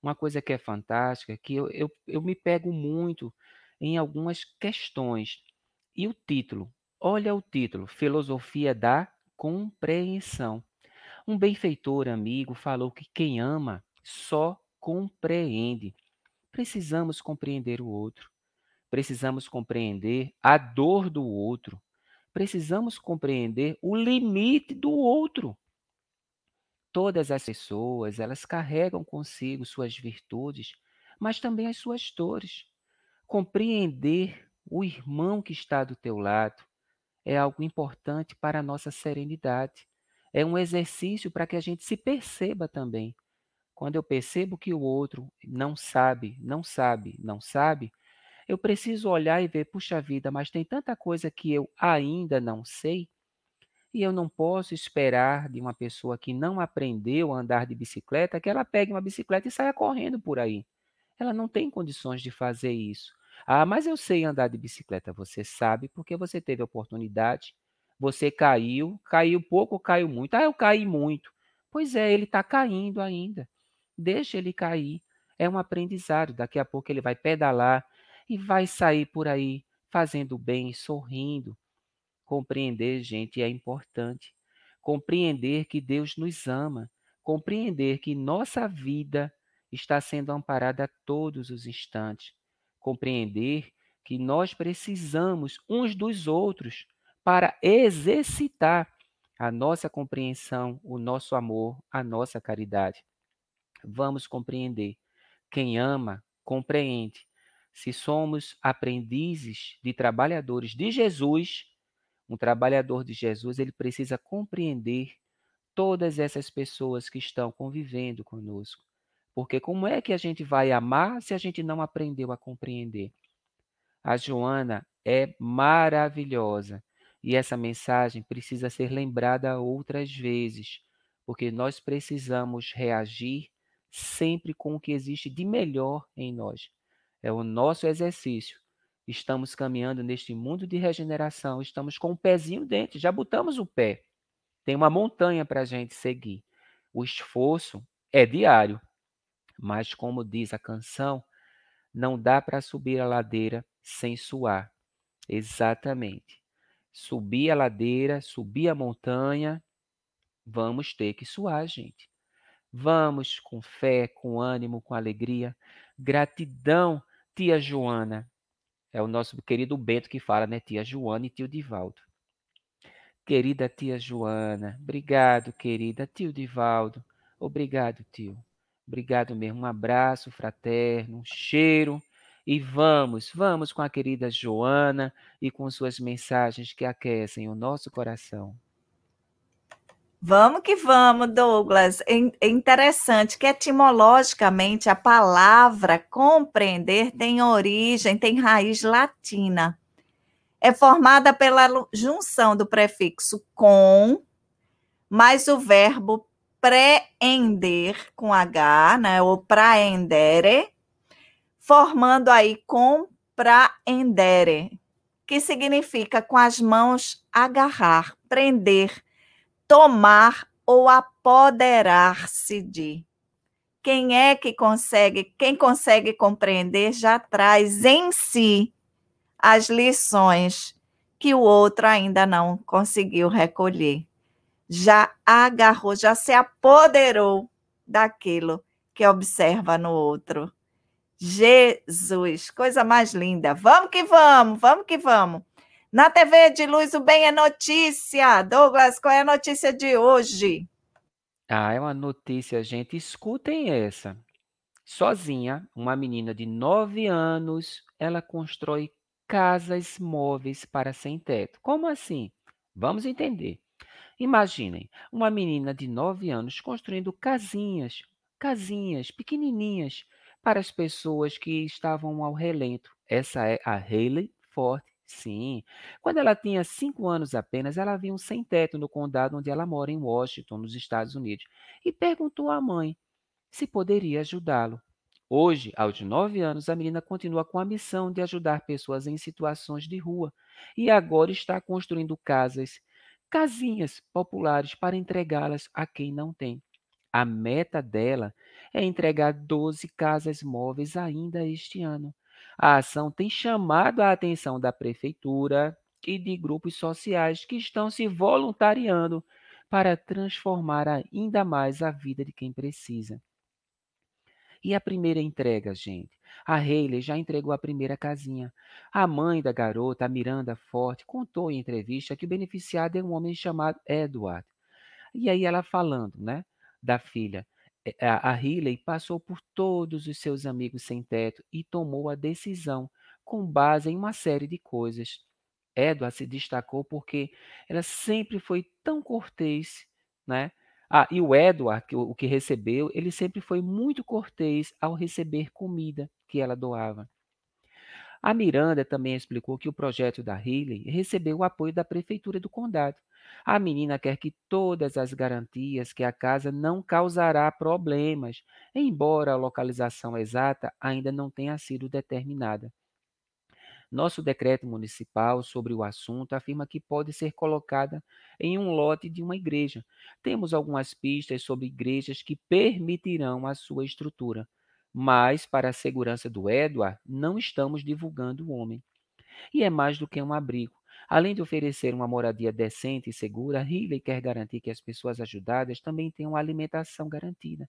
Uma 0.00 0.14
coisa 0.14 0.40
que 0.40 0.52
é 0.52 0.58
fantástica, 0.58 1.36
que 1.36 1.56
eu, 1.56 1.68
eu, 1.70 1.90
eu 2.06 2.22
me 2.22 2.36
pego 2.36 2.72
muito 2.72 3.34
em 3.80 3.98
algumas 3.98 4.44
questões. 4.44 5.42
E 5.96 6.06
o 6.06 6.14
título, 6.14 6.72
olha 7.00 7.34
o 7.34 7.42
título, 7.42 7.88
Filosofia 7.88 8.72
da 8.72 9.12
Compreensão. 9.36 10.62
Um 11.26 11.36
benfeitor 11.36 12.06
amigo 12.06 12.54
falou 12.54 12.92
que 12.92 13.04
quem 13.12 13.40
ama 13.40 13.82
só 14.04 14.62
compreende. 14.78 15.92
Precisamos 16.50 17.20
compreender 17.20 17.80
o 17.80 17.86
outro. 17.86 18.30
Precisamos 18.90 19.48
compreender 19.48 20.34
a 20.42 20.56
dor 20.56 21.10
do 21.10 21.24
outro. 21.24 21.80
Precisamos 22.32 22.98
compreender 22.98 23.78
o 23.82 23.94
limite 23.94 24.74
do 24.74 24.90
outro. 24.90 25.56
Todas 26.90 27.30
as 27.30 27.44
pessoas, 27.44 28.18
elas 28.18 28.44
carregam 28.44 29.04
consigo 29.04 29.64
suas 29.64 29.96
virtudes, 29.96 30.72
mas 31.20 31.38
também 31.38 31.66
as 31.66 31.76
suas 31.76 32.10
dores. 32.16 32.66
Compreender 33.26 34.48
o 34.64 34.82
irmão 34.82 35.42
que 35.42 35.52
está 35.52 35.84
do 35.84 35.94
teu 35.94 36.16
lado 36.16 36.62
é 37.24 37.36
algo 37.36 37.62
importante 37.62 38.34
para 38.34 38.60
a 38.60 38.62
nossa 38.62 38.90
serenidade. 38.90 39.86
É 40.32 40.44
um 40.44 40.56
exercício 40.56 41.30
para 41.30 41.46
que 41.46 41.56
a 41.56 41.60
gente 41.60 41.84
se 41.84 41.96
perceba 41.96 42.66
também 42.66 43.14
quando 43.78 43.94
eu 43.94 44.02
percebo 44.02 44.58
que 44.58 44.74
o 44.74 44.80
outro 44.80 45.30
não 45.44 45.76
sabe, 45.76 46.36
não 46.40 46.64
sabe, 46.64 47.14
não 47.22 47.40
sabe, 47.40 47.92
eu 48.48 48.58
preciso 48.58 49.08
olhar 49.08 49.40
e 49.40 49.46
ver, 49.46 49.66
puxa 49.66 50.00
vida, 50.00 50.32
mas 50.32 50.50
tem 50.50 50.64
tanta 50.64 50.96
coisa 50.96 51.30
que 51.30 51.52
eu 51.52 51.70
ainda 51.78 52.40
não 52.40 52.64
sei, 52.64 53.08
e 53.94 54.02
eu 54.02 54.10
não 54.10 54.28
posso 54.28 54.74
esperar 54.74 55.48
de 55.48 55.60
uma 55.60 55.72
pessoa 55.72 56.18
que 56.18 56.34
não 56.34 56.58
aprendeu 56.58 57.32
a 57.32 57.38
andar 57.38 57.66
de 57.66 57.74
bicicleta 57.76 58.40
que 58.40 58.50
ela 58.50 58.64
pegue 58.64 58.92
uma 58.92 59.00
bicicleta 59.00 59.46
e 59.46 59.50
saia 59.52 59.72
correndo 59.72 60.18
por 60.18 60.40
aí. 60.40 60.66
Ela 61.20 61.32
não 61.32 61.46
tem 61.46 61.70
condições 61.70 62.20
de 62.20 62.32
fazer 62.32 62.72
isso. 62.72 63.14
Ah, 63.46 63.64
mas 63.64 63.86
eu 63.86 63.96
sei 63.96 64.24
andar 64.24 64.48
de 64.48 64.58
bicicleta. 64.58 65.12
Você 65.12 65.44
sabe 65.44 65.88
porque 65.90 66.16
você 66.16 66.40
teve 66.40 66.64
oportunidade. 66.64 67.54
Você 68.00 68.28
caiu, 68.30 69.00
caiu 69.04 69.40
pouco 69.40 69.76
ou 69.76 69.80
caiu 69.80 70.08
muito? 70.08 70.34
Ah, 70.34 70.42
eu 70.42 70.54
caí 70.54 70.84
muito. 70.84 71.30
Pois 71.70 71.94
é, 71.94 72.12
ele 72.12 72.24
está 72.24 72.42
caindo 72.42 73.00
ainda. 73.00 73.48
Deixa 73.98 74.38
ele 74.38 74.52
cair. 74.52 75.02
É 75.36 75.48
um 75.48 75.58
aprendizado. 75.58 76.32
Daqui 76.32 76.58
a 76.60 76.64
pouco 76.64 76.92
ele 76.92 77.00
vai 77.00 77.16
pedalar 77.16 77.84
e 78.28 78.38
vai 78.38 78.64
sair 78.64 79.06
por 79.06 79.26
aí 79.26 79.64
fazendo 79.90 80.38
bem, 80.38 80.72
sorrindo. 80.72 81.58
Compreender, 82.24 83.02
gente, 83.02 83.42
é 83.42 83.48
importante. 83.48 84.32
Compreender 84.80 85.64
que 85.64 85.80
Deus 85.80 86.16
nos 86.16 86.46
ama. 86.46 86.88
Compreender 87.24 87.98
que 87.98 88.14
nossa 88.14 88.68
vida 88.68 89.34
está 89.72 90.00
sendo 90.00 90.30
amparada 90.30 90.84
a 90.84 90.90
todos 91.04 91.50
os 91.50 91.66
instantes. 91.66 92.32
Compreender 92.78 93.72
que 94.04 94.16
nós 94.16 94.54
precisamos 94.54 95.58
uns 95.68 95.94
dos 95.94 96.28
outros 96.28 96.86
para 97.24 97.58
exercitar 97.62 98.88
a 99.38 99.50
nossa 99.52 99.90
compreensão, 99.90 100.80
o 100.82 100.98
nosso 100.98 101.34
amor, 101.34 101.78
a 101.90 102.02
nossa 102.02 102.40
caridade 102.40 103.02
vamos 103.84 104.26
compreender. 104.26 104.96
Quem 105.50 105.78
ama, 105.78 106.22
compreende. 106.44 107.26
Se 107.72 107.92
somos 107.92 108.56
aprendizes 108.62 109.78
de 109.82 109.92
trabalhadores 109.92 110.72
de 110.74 110.90
Jesus, 110.90 111.66
um 112.28 112.36
trabalhador 112.36 113.04
de 113.04 113.12
Jesus, 113.12 113.58
ele 113.58 113.72
precisa 113.72 114.18
compreender 114.18 115.14
todas 115.74 116.18
essas 116.18 116.50
pessoas 116.50 117.08
que 117.08 117.18
estão 117.18 117.52
convivendo 117.52 118.24
conosco. 118.24 118.84
Porque 119.34 119.60
como 119.60 119.86
é 119.86 120.02
que 120.02 120.12
a 120.12 120.16
gente 120.16 120.42
vai 120.42 120.72
amar 120.72 121.22
se 121.22 121.32
a 121.32 121.38
gente 121.38 121.62
não 121.62 121.80
aprendeu 121.80 122.32
a 122.32 122.36
compreender? 122.36 123.12
A 124.02 124.16
Joana 124.16 124.86
é 125.04 125.34
maravilhosa 125.38 126.82
e 127.22 127.36
essa 127.36 127.56
mensagem 127.56 128.22
precisa 128.22 128.68
ser 128.68 128.90
lembrada 128.90 129.60
outras 129.60 130.10
vezes, 130.10 130.80
porque 131.24 131.50
nós 131.50 131.78
precisamos 131.78 132.72
reagir 132.74 133.48
sempre 133.90 134.54
com 134.54 134.74
o 134.74 134.80
que 134.80 134.92
existe 134.92 135.30
de 135.30 135.44
melhor 135.44 136.06
em 136.16 136.32
nós. 136.32 136.70
É 137.22 137.32
o 137.32 137.42
nosso 137.42 137.86
exercício. 137.86 138.60
Estamos 139.06 139.54
caminhando 139.54 140.02
neste 140.02 140.34
mundo 140.34 140.66
de 140.66 140.76
regeneração, 140.76 141.62
estamos 141.62 141.96
com 141.96 142.12
o 142.12 142.16
pezinho 142.16 142.66
dentro, 142.66 142.98
já 142.98 143.10
botamos 143.10 143.58
o 143.58 143.64
pé. 143.64 144.04
Tem 144.64 144.76
uma 144.76 144.90
montanha 144.90 145.44
para 145.46 145.62
a 145.62 145.64
gente 145.64 145.94
seguir. 145.94 146.44
O 146.92 147.02
esforço 147.02 147.82
é 148.12 148.26
diário. 148.26 148.80
Mas, 149.58 149.94
como 149.94 150.22
diz 150.22 150.52
a 150.52 150.58
canção, 150.58 151.24
não 151.92 152.20
dá 152.20 152.40
para 152.40 152.60
subir 152.60 153.00
a 153.00 153.06
ladeira 153.06 153.64
sem 153.82 154.16
suar. 154.16 154.70
Exatamente. 155.28 156.42
Subir 156.92 157.50
a 157.50 157.54
ladeira, 157.54 158.20
subir 158.20 158.68
a 158.68 158.74
montanha, 158.74 159.62
vamos 160.44 160.94
ter 160.94 161.14
que 161.14 161.24
suar, 161.24 161.66
gente. 161.66 162.07
Vamos 162.72 163.40
com 163.40 163.60
fé, 163.62 164.06
com 164.08 164.40
ânimo, 164.40 164.80
com 164.80 164.94
alegria. 164.94 165.56
Gratidão, 165.98 167.02
tia 167.34 167.58
Joana. 167.58 168.30
É 168.92 169.02
o 169.02 169.06
nosso 169.06 169.40
querido 169.42 169.76
Bento 169.76 170.08
que 170.08 170.20
fala, 170.20 170.46
né? 170.46 170.60
Tia 170.60 170.84
Joana 170.84 171.26
e 171.26 171.30
tio 171.30 171.48
Divaldo. 171.48 172.00
Querida 173.24 173.68
tia 173.68 173.98
Joana, 173.98 174.78
obrigado, 174.80 175.52
querida 175.52 176.06
tio 176.06 176.32
Divaldo. 176.32 177.04
Obrigado, 177.38 178.04
tio. 178.10 178.36
Obrigado 178.86 179.36
mesmo. 179.36 179.60
Um 179.60 179.66
abraço 179.66 180.30
fraterno, 180.30 181.18
um 181.18 181.24
cheiro. 181.24 182.02
E 182.46 182.58
vamos, 182.58 183.30
vamos 183.34 183.70
com 183.70 183.82
a 183.82 183.90
querida 183.90 184.30
Joana 184.30 185.12
e 185.40 185.50
com 185.50 185.70
suas 185.70 186.00
mensagens 186.00 186.72
que 186.72 186.86
aquecem 186.86 187.46
o 187.46 187.54
nosso 187.54 187.90
coração. 187.90 188.56
Vamos 190.20 190.62
que 190.62 190.74
vamos, 190.74 191.32
Douglas. 191.32 192.02
É 192.06 192.48
interessante 192.48 193.38
que 193.38 193.46
etimologicamente 193.46 194.90
a 194.90 194.96
palavra 194.96 195.96
compreender 195.98 197.12
tem 197.12 197.40
origem, 197.40 198.18
tem 198.18 198.40
raiz 198.40 198.82
latina. 198.82 199.78
É 200.60 200.72
formada 200.72 201.32
pela 201.32 201.68
junção 201.94 202.56
do 202.56 202.66
prefixo 202.66 203.44
com 203.54 204.20
mais 205.08 205.46
o 205.46 205.56
verbo 205.56 206.26
preender 206.60 208.12
com 208.16 208.34
H, 208.34 208.98
né, 208.98 209.22
ou 209.22 209.38
praendere, 209.38 210.68
formando 211.60 212.28
aí 212.28 212.60
compraendere, 212.66 214.76
que 215.24 215.40
significa 215.40 216.20
com 216.20 216.36
as 216.36 216.60
mãos 216.60 217.24
agarrar, 217.32 218.16
prender, 218.28 219.00
tomar 219.68 220.48
ou 220.66 220.88
apoderar-se 220.88 222.62
de. 222.62 223.04
Quem 223.82 224.16
é 224.16 224.34
que 224.34 224.52
consegue, 224.52 225.32
quem 225.38 225.54
consegue 225.54 226.12
compreender 226.12 226.92
já 226.92 227.18
traz 227.18 227.84
em 227.84 228.10
si 228.10 228.74
as 229.38 229.68
lições 229.68 230.74
que 231.18 231.34
o 231.34 231.40
outro 231.40 231.86
ainda 231.86 232.26
não 232.26 232.56
conseguiu 232.58 233.28
recolher. 233.28 234.06
Já 234.68 235.10
agarrou, 235.24 235.94
já 235.94 236.14
se 236.14 236.32
apoderou 236.32 237.50
daquilo 237.86 238.64
que 238.94 239.06
observa 239.06 239.78
no 239.78 239.90
outro. 239.90 240.52
Jesus, 241.18 242.50
coisa 242.50 242.84
mais 242.84 243.14
linda. 243.14 243.54
Vamos 243.54 243.90
que 243.90 244.04
vamos, 244.04 244.60
vamos 244.60 244.86
que 244.86 244.98
vamos. 244.98 245.42
Na 245.90 246.10
TV 246.10 246.50
de 246.50 246.66
Luz, 246.66 246.92
o 246.92 247.00
Bem 247.00 247.24
é 247.24 247.32
notícia. 247.32 248.42
Douglas, 248.42 249.00
qual 249.00 249.14
é 249.14 249.20
a 249.20 249.24
notícia 249.24 249.72
de 249.72 249.96
hoje? 249.96 250.68
Ah, 251.48 251.72
é 251.72 251.80
uma 251.80 251.94
notícia, 251.94 252.62
gente. 252.62 252.94
Escutem 252.94 253.70
essa. 253.70 254.14
Sozinha, 254.84 255.66
uma 255.74 255.96
menina 255.96 256.34
de 256.34 256.44
9 256.44 257.06
anos, 257.06 257.82
ela 257.98 258.20
constrói 258.20 258.92
casas 259.26 259.98
móveis 259.98 260.66
para 260.66 260.92
sem 260.92 261.18
teto. 261.18 261.58
Como 261.62 261.86
assim? 261.86 262.30
Vamos 262.76 263.06
entender. 263.06 263.58
Imaginem 264.20 264.90
uma 265.10 265.30
menina 265.30 265.72
de 265.72 265.88
9 265.88 266.28
anos 266.28 266.60
construindo 266.60 267.14
casinhas, 267.14 268.02
casinhas 268.38 269.10
pequenininhas 269.10 270.04
para 270.42 270.60
as 270.60 270.70
pessoas 270.70 271.38
que 271.38 271.64
estavam 271.64 272.22
ao 272.22 272.34
relento. 272.34 272.94
Essa 273.08 273.48
é 273.48 273.58
a 273.64 273.76
Hayley 273.76 274.30
Ford. 274.50 274.82
Sim. 275.10 275.62
Quando 276.02 276.18
ela 276.18 276.36
tinha 276.36 276.62
cinco 276.62 277.08
anos 277.08 277.34
apenas, 277.34 277.78
ela 277.78 277.96
viu 277.96 278.12
um 278.14 278.18
sem-teto 278.18 278.76
no 278.76 278.88
condado 278.88 279.36
onde 279.38 279.50
ela 279.50 279.64
mora, 279.66 279.90
em 279.90 279.96
Washington, 279.96 280.58
nos 280.58 280.74
Estados 280.74 281.14
Unidos, 281.14 281.44
e 281.84 281.90
perguntou 281.90 282.50
à 282.50 282.60
mãe 282.60 282.94
se 283.50 283.66
poderia 283.66 284.20
ajudá-lo. 284.20 284.80
Hoje, 285.30 285.72
aos 285.76 286.00
nove 286.02 286.40
anos, 286.42 286.68
a 286.68 286.76
menina 286.76 287.02
continua 287.02 287.44
com 287.44 287.58
a 287.58 287.64
missão 287.64 288.12
de 288.12 288.22
ajudar 288.22 288.66
pessoas 288.66 289.06
em 289.06 289.16
situações 289.18 289.84
de 289.88 289.98
rua 289.98 290.32
e 290.76 290.90
agora 290.90 291.32
está 291.32 291.60
construindo 291.60 292.16
casas, 292.24 292.80
casinhas 293.30 294.02
populares 294.12 294.74
para 294.74 294.96
entregá-las 294.96 295.68
a 295.74 295.86
quem 295.86 296.12
não 296.12 296.34
tem. 296.34 296.62
A 297.12 297.24
meta 297.24 297.82
dela 297.82 298.34
é 298.74 298.84
entregar 298.84 299.32
12 299.32 299.88
casas 299.96 300.42
móveis 300.42 300.96
ainda 300.96 301.46
este 301.46 301.82
ano. 301.82 302.14
A 302.58 302.76
ação 302.76 303.10
tem 303.10 303.30
chamado 303.30 304.00
a 304.00 304.10
atenção 304.12 304.58
da 304.58 304.72
prefeitura 304.72 305.76
e 306.06 306.18
de 306.18 306.36
grupos 306.36 306.76
sociais 306.76 307.44
que 307.44 307.56
estão 307.56 307.90
se 307.90 308.08
voluntariando 308.08 309.24
para 309.70 309.96
transformar 309.96 310.88
ainda 310.88 311.44
mais 311.44 311.82
a 311.82 311.90
vida 311.90 312.24
de 312.24 312.32
quem 312.32 312.52
precisa. 312.52 313.22
E 314.62 314.74
a 314.74 314.80
primeira 314.80 315.20
entrega, 315.20 315.74
gente? 315.74 316.18
A 316.44 316.56
Hayley 316.56 317.00
já 317.00 317.16
entregou 317.16 317.52
a 317.52 317.58
primeira 317.58 317.96
casinha. 317.96 318.52
A 318.92 319.06
mãe 319.06 319.40
da 319.40 319.52
garota, 319.52 320.04
a 320.04 320.08
Miranda 320.08 320.56
Forte, 320.56 321.04
contou 321.06 321.50
em 321.50 321.58
entrevista 321.58 322.16
que 322.16 322.24
o 322.24 322.28
beneficiado 322.28 322.96
é 322.96 323.02
um 323.02 323.12
homem 323.12 323.34
chamado 323.34 323.78
Edward. 323.86 324.44
E 325.14 325.30
aí 325.30 325.44
ela 325.44 325.62
falando, 325.62 326.14
né, 326.16 326.44
da 326.82 326.98
filha. 326.98 327.46
Eh, 328.00 328.06
a, 328.08 328.32
Riley 328.32 328.78
passou 328.78 329.20
por 329.20 329.40
todos 329.54 330.06
os 330.06 330.18
seus 330.18 330.46
amigos 330.46 330.82
sem 330.82 331.02
teto 331.02 331.42
e 331.52 331.64
tomou 331.64 332.08
a 332.08 332.14
decisão 332.14 332.90
com 333.24 333.44
base 333.46 333.90
em 333.90 333.96
uma 333.96 334.12
série 334.12 334.46
de 334.46 334.58
coisas. 334.58 335.20
Edward 335.76 336.14
se 336.16 336.26
destacou 336.26 336.84
porque 336.84 337.30
ela 337.68 337.82
sempre 337.82 338.38
foi 338.40 338.66
tão 338.82 339.02
cortês, 339.02 339.86
né? 340.26 340.50
Ah, 340.90 341.06
e 341.10 341.20
o 341.20 341.34
Edward, 341.34 341.84
o 341.94 342.14
que 342.14 342.26
recebeu, 342.26 342.90
ele 342.94 343.12
sempre 343.12 343.40
foi 343.40 343.60
muito 343.62 344.02
cortês 344.04 344.74
ao 344.80 344.94
receber 344.94 345.50
comida 345.52 346.10
que 346.26 346.40
ela 346.40 346.56
doava. 346.56 347.08
A 348.22 348.34
Miranda 348.34 348.84
também 348.84 349.14
explicou 349.14 349.56
que 349.58 349.68
o 349.68 349.72
projeto 349.72 350.22
da 350.22 350.34
Riley 350.34 350.82
recebeu 350.90 351.38
o 351.38 351.44
apoio 351.44 351.72
da 351.72 351.84
prefeitura 351.84 352.40
do 352.40 352.48
condado 352.48 352.96
a 353.44 353.58
menina 353.58 353.98
quer 353.98 354.16
que 354.16 354.34
todas 354.48 354.96
as 354.96 355.12
garantias 355.12 355.92
que 355.92 356.04
a 356.04 356.12
casa 356.12 356.52
não 356.52 356.82
causará 356.82 357.50
problemas, 357.50 358.42
embora 358.74 359.32
a 359.32 359.36
localização 359.36 360.16
exata 360.16 360.72
ainda 360.80 361.10
não 361.12 361.30
tenha 361.30 361.56
sido 361.58 361.88
determinada. 361.88 362.72
Nosso 363.90 364.22
decreto 364.22 364.66
municipal 364.66 365.42
sobre 365.42 365.72
o 365.72 365.82
assunto 365.82 366.34
afirma 366.34 366.66
que 366.66 366.78
pode 366.78 367.12
ser 367.12 367.32
colocada 367.32 368.04
em 368.38 368.58
um 368.58 368.70
lote 368.70 369.08
de 369.08 369.22
uma 369.22 369.34
igreja. 369.36 369.84
Temos 370.22 370.52
algumas 370.52 370.92
pistas 370.92 371.42
sobre 371.42 371.66
igrejas 371.66 372.22
que 372.22 372.36
permitirão 372.48 373.46
a 373.46 373.54
sua 373.54 373.84
estrutura, 373.84 374.46
mas 374.92 375.46
para 375.46 375.70
a 375.70 375.72
segurança 375.72 376.28
do 376.28 376.50
Edward, 376.50 376.98
não 377.06 377.38
estamos 377.38 377.82
divulgando 377.82 378.46
o 378.46 378.52
homem. 378.52 378.82
E 379.54 379.62
é 379.64 379.70
mais 379.70 379.98
do 379.98 380.08
que 380.08 380.22
um 380.22 380.32
abrigo. 380.34 380.77
Além 381.08 381.34
de 381.34 381.40
oferecer 381.40 381.94
uma 381.94 382.06
moradia 382.06 382.52
decente 382.52 383.10
e 383.10 383.12
segura, 383.12 383.62
Riley 383.62 384.00
quer 384.00 384.20
garantir 384.20 384.60
que 384.60 384.70
as 384.70 384.80
pessoas 384.80 385.20
ajudadas 385.20 385.80
também 385.80 386.10
tenham 386.10 386.36
alimentação 386.36 387.08
garantida. 387.08 387.68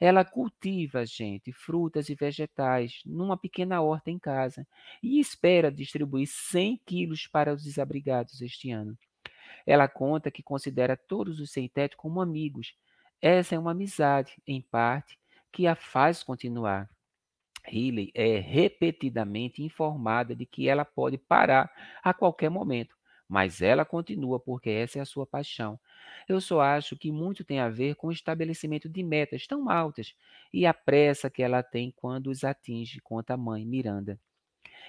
Ela 0.00 0.24
cultiva, 0.24 1.06
gente, 1.06 1.52
frutas 1.52 2.08
e 2.08 2.14
vegetais 2.14 3.02
numa 3.06 3.36
pequena 3.36 3.80
horta 3.80 4.10
em 4.10 4.18
casa 4.18 4.66
e 5.02 5.20
espera 5.20 5.70
distribuir 5.70 6.26
100 6.26 6.80
quilos 6.84 7.28
para 7.28 7.54
os 7.54 7.62
desabrigados 7.62 8.40
este 8.42 8.70
ano. 8.72 8.98
Ela 9.66 9.88
conta 9.88 10.30
que 10.30 10.42
considera 10.42 10.96
todos 10.96 11.40
os 11.40 11.52
sem 11.52 11.68
teto 11.68 11.96
como 11.96 12.20
amigos. 12.20 12.74
Essa 13.20 13.54
é 13.54 13.58
uma 13.58 13.72
amizade, 13.72 14.34
em 14.46 14.60
parte, 14.60 15.18
que 15.52 15.66
a 15.66 15.76
faz 15.76 16.22
continuar. 16.24 16.90
Healy 17.66 18.10
é 18.14 18.38
repetidamente 18.38 19.62
informada 19.62 20.34
de 20.34 20.44
que 20.46 20.68
ela 20.68 20.84
pode 20.84 21.16
parar 21.18 21.70
a 22.02 22.12
qualquer 22.12 22.50
momento, 22.50 22.96
mas 23.28 23.62
ela 23.62 23.84
continua 23.84 24.38
porque 24.40 24.70
essa 24.70 24.98
é 24.98 25.02
a 25.02 25.06
sua 25.06 25.26
paixão. 25.26 25.78
Eu 26.28 26.40
só 26.40 26.60
acho 26.60 26.96
que 26.96 27.10
muito 27.12 27.44
tem 27.44 27.60
a 27.60 27.68
ver 27.68 27.94
com 27.94 28.08
o 28.08 28.12
estabelecimento 28.12 28.88
de 28.88 29.02
metas 29.02 29.46
tão 29.46 29.70
altas 29.70 30.14
e 30.52 30.66
a 30.66 30.74
pressa 30.74 31.30
que 31.30 31.42
ela 31.42 31.62
tem 31.62 31.92
quando 31.96 32.28
os 32.28 32.44
atinge, 32.44 33.00
conta 33.00 33.34
a 33.34 33.36
mãe 33.36 33.64
Miranda. 33.64 34.18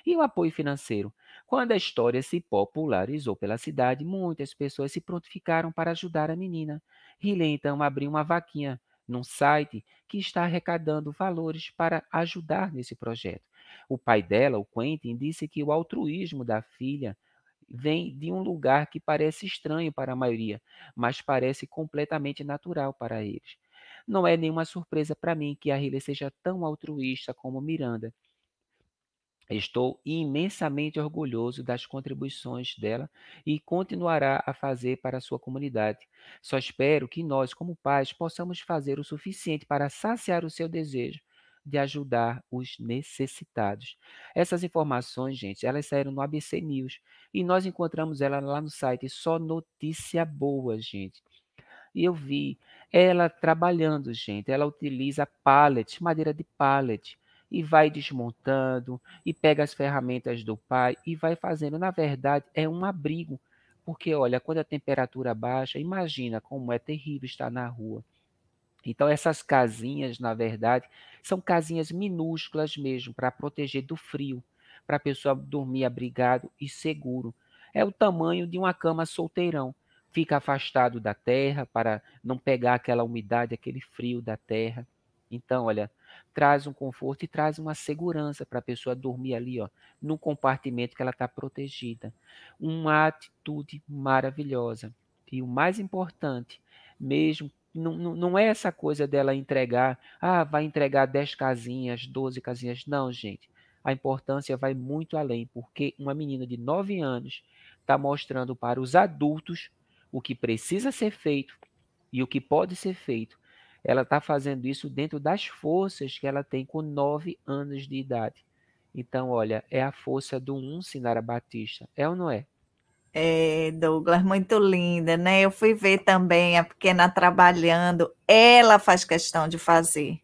E 0.05 0.15
o 0.15 0.21
apoio 0.21 0.51
financeiro? 0.51 1.13
Quando 1.45 1.71
a 1.71 1.77
história 1.77 2.21
se 2.21 2.41
popularizou 2.41 3.35
pela 3.35 3.57
cidade, 3.57 4.03
muitas 4.03 4.53
pessoas 4.53 4.91
se 4.91 4.99
prontificaram 5.01 5.71
para 5.71 5.91
ajudar 5.91 6.29
a 6.29 6.35
menina. 6.35 6.81
Riley 7.19 7.53
então 7.53 7.81
abriu 7.81 8.09
uma 8.09 8.23
vaquinha 8.23 8.81
num 9.07 9.23
site 9.23 9.83
que 10.07 10.17
está 10.17 10.43
arrecadando 10.43 11.11
valores 11.11 11.69
para 11.71 12.05
ajudar 12.11 12.73
nesse 12.73 12.95
projeto. 12.95 13.43
O 13.89 13.97
pai 13.97 14.21
dela, 14.23 14.57
o 14.57 14.65
Quentin, 14.65 15.17
disse 15.17 15.47
que 15.47 15.63
o 15.63 15.71
altruísmo 15.71 16.43
da 16.45 16.61
filha 16.61 17.17
vem 17.69 18.17
de 18.17 18.31
um 18.31 18.41
lugar 18.43 18.87
que 18.87 18.99
parece 18.99 19.45
estranho 19.45 19.91
para 19.91 20.13
a 20.13 20.15
maioria, 20.15 20.61
mas 20.95 21.21
parece 21.21 21.65
completamente 21.67 22.43
natural 22.43 22.93
para 22.93 23.23
eles. 23.23 23.57
Não 24.07 24.27
é 24.27 24.37
nenhuma 24.37 24.65
surpresa 24.65 25.15
para 25.15 25.33
mim 25.35 25.57
que 25.59 25.71
a 25.71 25.77
Riley 25.77 26.01
seja 26.01 26.31
tão 26.43 26.65
altruísta 26.65 27.33
como 27.33 27.61
Miranda. 27.61 28.13
Estou 29.49 29.99
imensamente 30.05 30.99
orgulhoso 30.99 31.63
das 31.63 31.85
contribuições 31.85 32.75
dela 32.77 33.09
e 33.45 33.59
continuará 33.59 34.43
a 34.45 34.53
fazer 34.53 34.97
para 34.97 35.17
a 35.17 35.21
sua 35.21 35.37
comunidade. 35.37 36.07
Só 36.41 36.57
espero 36.57 37.07
que 37.07 37.23
nós, 37.23 37.53
como 37.53 37.75
pais, 37.75 38.13
possamos 38.13 38.59
fazer 38.59 38.99
o 38.99 39.03
suficiente 39.03 39.65
para 39.65 39.89
saciar 39.89 40.45
o 40.45 40.49
seu 40.49 40.67
desejo 40.67 41.19
de 41.65 41.77
ajudar 41.77 42.43
os 42.51 42.77
necessitados. 42.79 43.97
Essas 44.35 44.63
informações, 44.63 45.37
gente, 45.37 45.65
elas 45.65 45.85
saíram 45.85 46.11
no 46.11 46.21
ABC 46.21 46.59
News 46.59 46.99
e 47.33 47.43
nós 47.43 47.65
encontramos 47.65 48.21
ela 48.21 48.39
lá 48.39 48.59
no 48.61 48.69
site. 48.69 49.09
Só 49.09 49.39
notícia 49.39 50.25
boa, 50.25 50.79
gente. 50.79 51.21
E 51.95 52.03
eu 52.03 52.13
vi 52.13 52.59
ela 52.91 53.29
trabalhando, 53.29 54.13
gente. 54.13 54.51
Ela 54.51 54.65
utiliza 54.65 55.25
pallet, 55.43 56.01
madeira 56.01 56.33
de 56.33 56.43
pallet 56.57 57.17
e 57.53 57.61
vai 57.61 57.91
desmontando 57.91 58.99
e 59.23 59.31
pega 59.31 59.63
as 59.63 59.75
ferramentas 59.75 60.43
do 60.43 60.57
pai 60.57 60.97
e 61.05 61.15
vai 61.15 61.35
fazendo. 61.35 61.77
Na 61.77 61.91
verdade, 61.91 62.45
é 62.55 62.67
um 62.67 62.83
abrigo, 62.83 63.39
porque 63.85 64.15
olha, 64.15 64.39
quando 64.39 64.57
a 64.57 64.63
temperatura 64.63 65.35
baixa, 65.35 65.77
imagina 65.77 66.41
como 66.41 66.73
é 66.73 66.79
terrível 66.79 67.27
estar 67.27 67.51
na 67.51 67.67
rua. 67.67 68.03
Então 68.83 69.07
essas 69.07 69.43
casinhas, 69.43 70.17
na 70.17 70.33
verdade, 70.33 70.89
são 71.21 71.39
casinhas 71.39 71.91
minúsculas 71.91 72.75
mesmo 72.75 73.13
para 73.13 73.29
proteger 73.29 73.83
do 73.83 73.95
frio, 73.95 74.43
para 74.87 74.97
a 74.97 74.99
pessoa 74.99 75.35
dormir 75.35 75.85
abrigado 75.85 76.51
e 76.59 76.67
seguro. 76.67 77.35
É 77.71 77.85
o 77.85 77.91
tamanho 77.91 78.47
de 78.47 78.57
uma 78.57 78.73
cama 78.73 79.05
solteirão. 79.05 79.75
Fica 80.11 80.37
afastado 80.37 80.99
da 80.99 81.13
terra 81.13 81.67
para 81.67 82.01
não 82.23 82.37
pegar 82.37 82.75
aquela 82.75 83.03
umidade, 83.03 83.53
aquele 83.53 83.79
frio 83.79 84.21
da 84.21 84.37
terra. 84.37 84.87
Então, 85.31 85.65
olha, 85.65 85.89
traz 86.33 86.65
um 86.65 86.73
conforto 86.73 87.23
e 87.23 87.27
traz 87.27 87.59
uma 87.59 87.75
segurança 87.75 88.45
para 88.45 88.59
a 88.59 88.61
pessoa 88.61 88.95
dormir 88.95 89.35
ali, 89.35 89.59
ó, 89.61 89.69
num 90.01 90.17
compartimento 90.17 90.95
que 90.95 91.01
ela 91.01 91.11
está 91.11 91.27
protegida. 91.27 92.13
Uma 92.59 93.07
atitude 93.07 93.81
maravilhosa. 93.87 94.93
E 95.31 95.41
o 95.41 95.47
mais 95.47 95.79
importante, 95.79 96.61
mesmo, 96.99 97.51
não, 97.73 97.97
não, 97.97 98.37
é 98.37 98.45
essa 98.45 98.71
coisa 98.71 99.07
dela 99.07 99.33
entregar, 99.33 99.99
ah, 100.21 100.43
vai 100.43 100.63
entregar 100.63 101.07
10 101.07 101.33
casinhas, 101.35 102.05
12 102.05 102.39
casinhas. 102.39 102.85
Não, 102.85 103.11
gente. 103.11 103.49
A 103.83 103.91
importância 103.91 104.55
vai 104.55 104.73
muito 104.73 105.17
além, 105.17 105.49
porque 105.53 105.93
uma 105.97 106.13
menina 106.13 106.47
de 106.47 106.55
9 106.55 106.99
anos 107.01 107.43
está 107.81 107.97
mostrando 107.97 108.55
para 108.55 108.79
os 108.79 108.95
adultos 108.95 109.69
o 110.11 110.21
que 110.21 110.35
precisa 110.35 110.91
ser 110.91 111.11
feito 111.11 111.57
e 112.11 112.21
o 112.21 112.27
que 112.27 112.39
pode 112.39 112.75
ser 112.75 112.93
feito 112.93 113.37
ela 113.83 114.03
está 114.03 114.21
fazendo 114.21 114.65
isso 114.65 114.89
dentro 114.89 115.19
das 115.19 115.45
forças 115.45 116.17
que 116.17 116.25
ela 116.25 116.43
tem 116.43 116.65
com 116.65 116.81
nove 116.81 117.37
anos 117.45 117.87
de 117.87 117.95
idade. 117.95 118.43
Então, 118.95 119.29
olha, 119.29 119.63
é 119.69 119.81
a 119.81 119.91
força 119.91 120.39
do 120.39 120.55
um 120.55 120.81
Sinara 120.81 121.21
Batista. 121.21 121.87
É 121.95 122.07
ou 122.07 122.15
não 122.15 122.29
é? 122.29 122.45
É, 123.11 123.71
Douglas, 123.71 124.23
muito 124.23 124.57
linda, 124.57 125.17
né? 125.17 125.41
Eu 125.41 125.51
fui 125.51 125.73
ver 125.73 125.99
também 125.99 126.57
a 126.57 126.63
pequena 126.63 127.09
trabalhando. 127.09 128.11
Ela 128.27 128.79
faz 128.79 129.03
questão 129.03 129.47
de 129.47 129.57
fazer. 129.57 130.19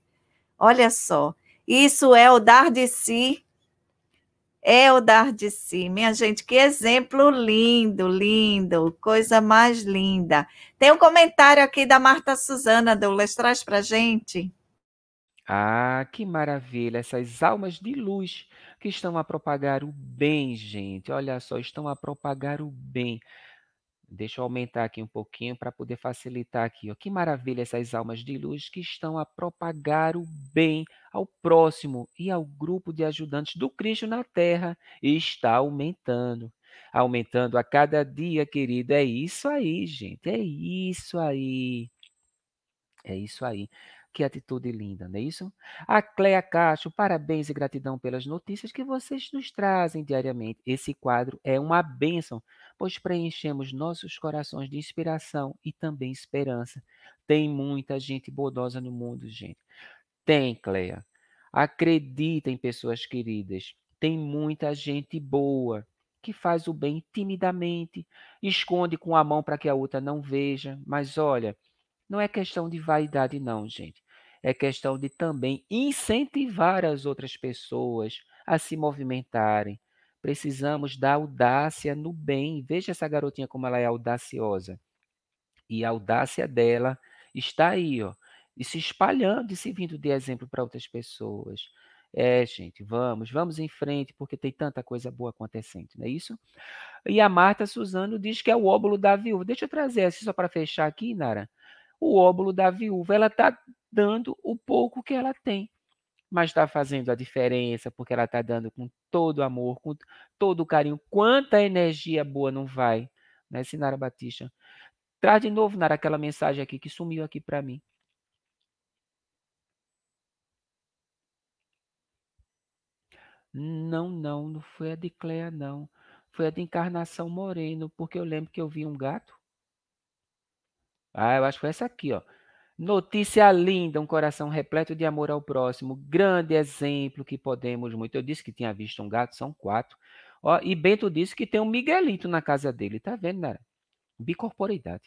Olha 0.58 0.90
só, 0.90 1.34
isso 1.68 2.16
é 2.16 2.32
o 2.32 2.40
dar 2.40 2.72
de 2.72 2.88
si 2.88 3.46
é 4.62 4.92
o 4.92 5.02
dar 5.02 5.32
de 5.32 5.50
si. 5.50 5.90
Minha 5.90 6.14
gente, 6.14 6.44
que 6.44 6.56
exemplo 6.56 7.30
lindo, 7.30 8.08
lindo, 8.08 8.98
coisa 9.02 9.42
mais 9.42 9.84
linda. 9.84 10.48
Tem 10.78 10.92
um 10.92 10.98
comentário 10.98 11.64
aqui 11.64 11.86
da 11.86 12.00
Marta 12.00 12.36
Suzana, 12.36 12.96
Douglas, 12.96 13.36
traz 13.36 13.64
para 13.64 13.82
gente. 13.82 14.52
Ah, 15.48 16.08
que 16.12 16.26
maravilha! 16.26 17.00
Essas 17.00 17.42
almas 17.42 17.80
de 17.80 17.94
luz 17.96 18.48
que 18.80 18.88
estão 18.88 19.18
a 19.18 19.24
propagar 19.24 19.84
o 19.84 19.92
bem, 19.92 20.56
gente. 20.56 21.12
Olha 21.12 21.40
só, 21.40 21.58
estão 21.58 21.88
a 21.88 21.96
propagar 21.96 22.62
o 22.62 22.70
bem. 22.70 23.20
Deixa 24.12 24.42
eu 24.42 24.44
aumentar 24.44 24.86
aqui 24.86 25.02
um 25.04 25.08
pouquinho 25.08 25.56
para 25.56 25.72
poder 25.72 25.96
facilitar 25.98 26.66
aqui. 26.66 26.90
Ó. 26.90 26.96
Que 26.96 27.10
maravilha 27.10 27.62
essas 27.62 27.94
almas 27.94 28.20
de 28.24 28.38
luz 28.38 28.70
que 28.70 28.80
estão 28.80 29.18
a 29.18 29.26
propagar 29.26 30.18
o 30.18 30.26
bem 30.54 30.84
ao 31.14 31.28
próximo 31.42 32.10
e 32.18 32.32
ao 32.32 32.44
grupo 32.44 32.92
de 32.92 33.04
ajudantes 33.04 33.56
do 33.56 33.70
Cristo 33.70 34.08
na 34.08 34.24
Terra. 34.24 34.78
E 35.02 35.16
está 35.16 35.56
aumentando. 35.56 36.52
Aumentando 36.92 37.58
a 37.58 37.64
cada 37.64 38.04
dia, 38.04 38.46
querido. 38.46 38.94
É 38.94 39.04
isso 39.04 39.48
aí, 39.48 39.86
gente. 39.86 40.28
É 40.30 40.38
isso 40.38 41.20
aí. 41.20 41.90
É 43.04 43.16
isso 43.16 43.46
aí. 43.46 43.70
Que 44.12 44.24
atitude 44.24 44.72
linda, 44.72 45.08
não 45.08 45.20
é 45.20 45.22
isso? 45.22 45.54
A 45.88 46.02
Cleia 46.02 46.42
Castro, 46.42 46.90
parabéns 46.92 47.50
e 47.50 47.54
gratidão 47.54 47.98
pelas 47.98 48.26
notícias 48.26 48.72
que 48.72 48.84
vocês 48.84 49.30
nos 49.32 49.52
trazem 49.52 50.04
diariamente. 50.04 50.60
Esse 50.66 50.94
quadro 50.94 51.40
é 51.44 51.60
uma 51.60 51.84
bênção, 51.84 52.42
pois 52.78 52.98
preenchemos 52.98 53.72
nossos 53.72 54.18
corações 54.18 54.70
de 54.70 54.78
inspiração 54.78 55.56
e 55.64 55.72
também 55.72 56.12
esperança. 56.12 56.84
Tem 57.28 57.48
muita 57.48 58.00
gente 58.00 58.32
bodosa 58.32 58.82
no 58.82 58.92
mundo, 58.92 59.30
gente. 59.30 59.60
Tem, 60.26 60.56
Cleia. 60.56 61.06
Acredita 61.54 62.50
em 62.50 62.58
pessoas 62.58 63.06
queridas. 63.06 63.76
Tem 64.00 64.18
muita 64.18 64.74
gente 64.74 65.20
boa 65.20 65.86
que 66.22 66.34
faz 66.34 66.68
o 66.68 66.74
bem 66.74 67.04
timidamente, 67.14 68.06
esconde 68.42 68.98
com 68.98 69.16
a 69.16 69.24
mão 69.24 69.42
para 69.42 69.58
que 69.58 69.70
a 69.70 69.74
outra 69.74 70.02
não 70.02 70.22
veja. 70.22 70.80
Mas 70.86 71.18
olha, 71.18 71.56
não 72.10 72.20
é 72.20 72.28
questão 72.28 72.68
de 72.68 72.80
vaidade, 72.80 73.40
não, 73.40 73.70
gente. 73.70 74.04
É 74.42 74.54
questão 74.54 74.98
de 74.98 75.10
também 75.10 75.64
incentivar 75.70 76.84
as 76.84 77.06
outras 77.06 77.38
pessoas 77.38 78.22
a 78.48 78.58
se 78.58 78.76
movimentarem. 78.76 79.80
Precisamos 80.22 80.98
da 80.98 81.14
audácia 81.14 81.96
no 81.96 82.12
bem. 82.12 82.64
Veja 82.68 82.92
essa 82.92 83.08
garotinha 83.08 83.48
como 83.48 83.68
ela 83.68 83.78
é 83.78 83.86
audaciosa. 83.86 84.80
E 85.70 85.86
a 85.86 85.90
audácia 85.90 86.48
dela 86.48 86.98
está 87.36 87.70
aí, 87.70 88.02
ó, 88.02 88.14
e 88.58 88.66
se 88.66 88.80
espalhando 88.80 89.54
e 89.54 89.56
se 89.56 89.72
vindo 89.72 90.00
de 90.00 90.10
exemplo 90.10 90.48
para 90.48 90.64
outras 90.64 90.88
pessoas. 90.88 91.62
É, 92.12 92.44
gente, 92.44 92.84
vamos, 92.84 93.30
vamos 93.30 93.60
em 93.60 93.70
frente, 93.70 94.16
porque 94.18 94.36
tem 94.36 94.52
tanta 94.52 94.82
coisa 94.82 95.12
boa 95.12 95.30
acontecendo, 95.30 95.90
não 95.96 96.08
é 96.08 96.10
isso? 96.10 96.38
E 97.06 97.22
a 97.22 97.30
Marta 97.30 97.68
Suzano 97.68 98.18
diz 98.18 98.42
que 98.42 98.50
é 98.50 98.56
o 98.56 98.66
óbolo 98.66 98.98
da 98.98 99.16
viúva. 99.16 99.46
Deixa 99.46 99.66
eu 99.66 99.70
trazer 99.70 100.06
assim 100.06 100.26
só 100.26 100.34
para 100.34 100.50
fechar 100.50 100.88
aqui, 100.88 101.14
Nara 101.14 101.48
o 102.00 102.18
óbolo 102.18 102.54
da 102.54 102.70
viúva. 102.72 103.16
Ela 103.16 103.28
está 103.28 103.58
dando 103.92 104.38
o 104.44 104.56
pouco 104.58 105.04
que 105.04 105.14
ela 105.14 105.34
tem, 105.44 105.70
mas 106.32 106.52
está 106.52 106.68
fazendo 106.68 107.12
a 107.12 107.16
diferença 107.16 107.92
porque 107.92 108.14
ela 108.14 108.26
está 108.26 108.42
dando 108.42 108.72
com 108.72 108.90
todo 109.12 109.44
amor, 109.44 109.80
com 109.82 109.96
todo 110.40 110.66
carinho. 110.66 111.00
Quanta 111.10 111.62
energia 111.62 112.24
boa 112.24 112.52
não 112.52 112.66
vai, 112.66 113.10
né, 113.50 113.64
Sinara 113.64 113.98
Batista? 113.98 114.52
Traz 115.22 115.42
de 115.42 115.50
novo, 115.50 115.78
Nara, 115.78 115.96
aquela 115.96 116.18
mensagem 116.18 116.64
aqui 116.64 116.80
que 116.80 116.90
sumiu 116.90 117.24
aqui 117.24 117.42
para 117.42 117.62
mim. 117.62 117.82
Não, 123.54 124.10
não, 124.10 124.48
não 124.50 124.62
foi 124.62 124.92
a 124.94 124.96
de 124.96 125.10
Cléa, 125.12 125.52
não. 125.52 125.88
Foi 126.32 126.48
a 126.48 126.52
de 126.52 126.62
Encarnação 126.62 127.30
Moreno, 127.30 127.90
porque 127.92 128.18
eu 128.20 128.24
lembro 128.24 128.52
que 128.52 128.62
eu 128.62 128.68
vi 128.70 128.86
um 128.86 128.98
gato. 128.98 129.39
Ah, 131.14 131.36
eu 131.38 131.46
acho 131.46 131.58
que 131.58 131.62
foi 131.62 131.70
essa 131.70 131.86
aqui, 131.86 132.14
ó. 132.14 132.22
Notícia 132.78 133.52
linda, 133.52 134.00
um 134.00 134.08
coração 134.08 134.50
repleto 134.50 134.96
de 134.96 135.06
amor 135.06 135.30
ao 135.32 135.42
próximo. 135.42 135.96
Grande 135.96 136.54
exemplo 136.56 137.26
que 137.26 137.38
podemos 137.38 137.94
muito. 137.94 138.16
Eu 138.16 138.22
disse 138.22 138.44
que 138.44 138.54
tinha 138.54 138.74
visto 138.74 139.04
um 139.04 139.10
gato, 139.10 139.36
são 139.36 139.54
quatro. 139.54 139.98
Ó, 140.42 140.60
e 140.64 140.76
Bento 140.76 141.10
disse 141.10 141.36
que 141.36 141.46
tem 141.48 141.60
um 141.60 141.66
Miguelito 141.66 142.28
na 142.28 142.42
casa 142.42 142.72
dele. 142.72 143.00
Tá 143.00 143.16
vendo, 143.18 143.40
Nara? 143.42 143.60
Bicorporidade. 144.20 145.04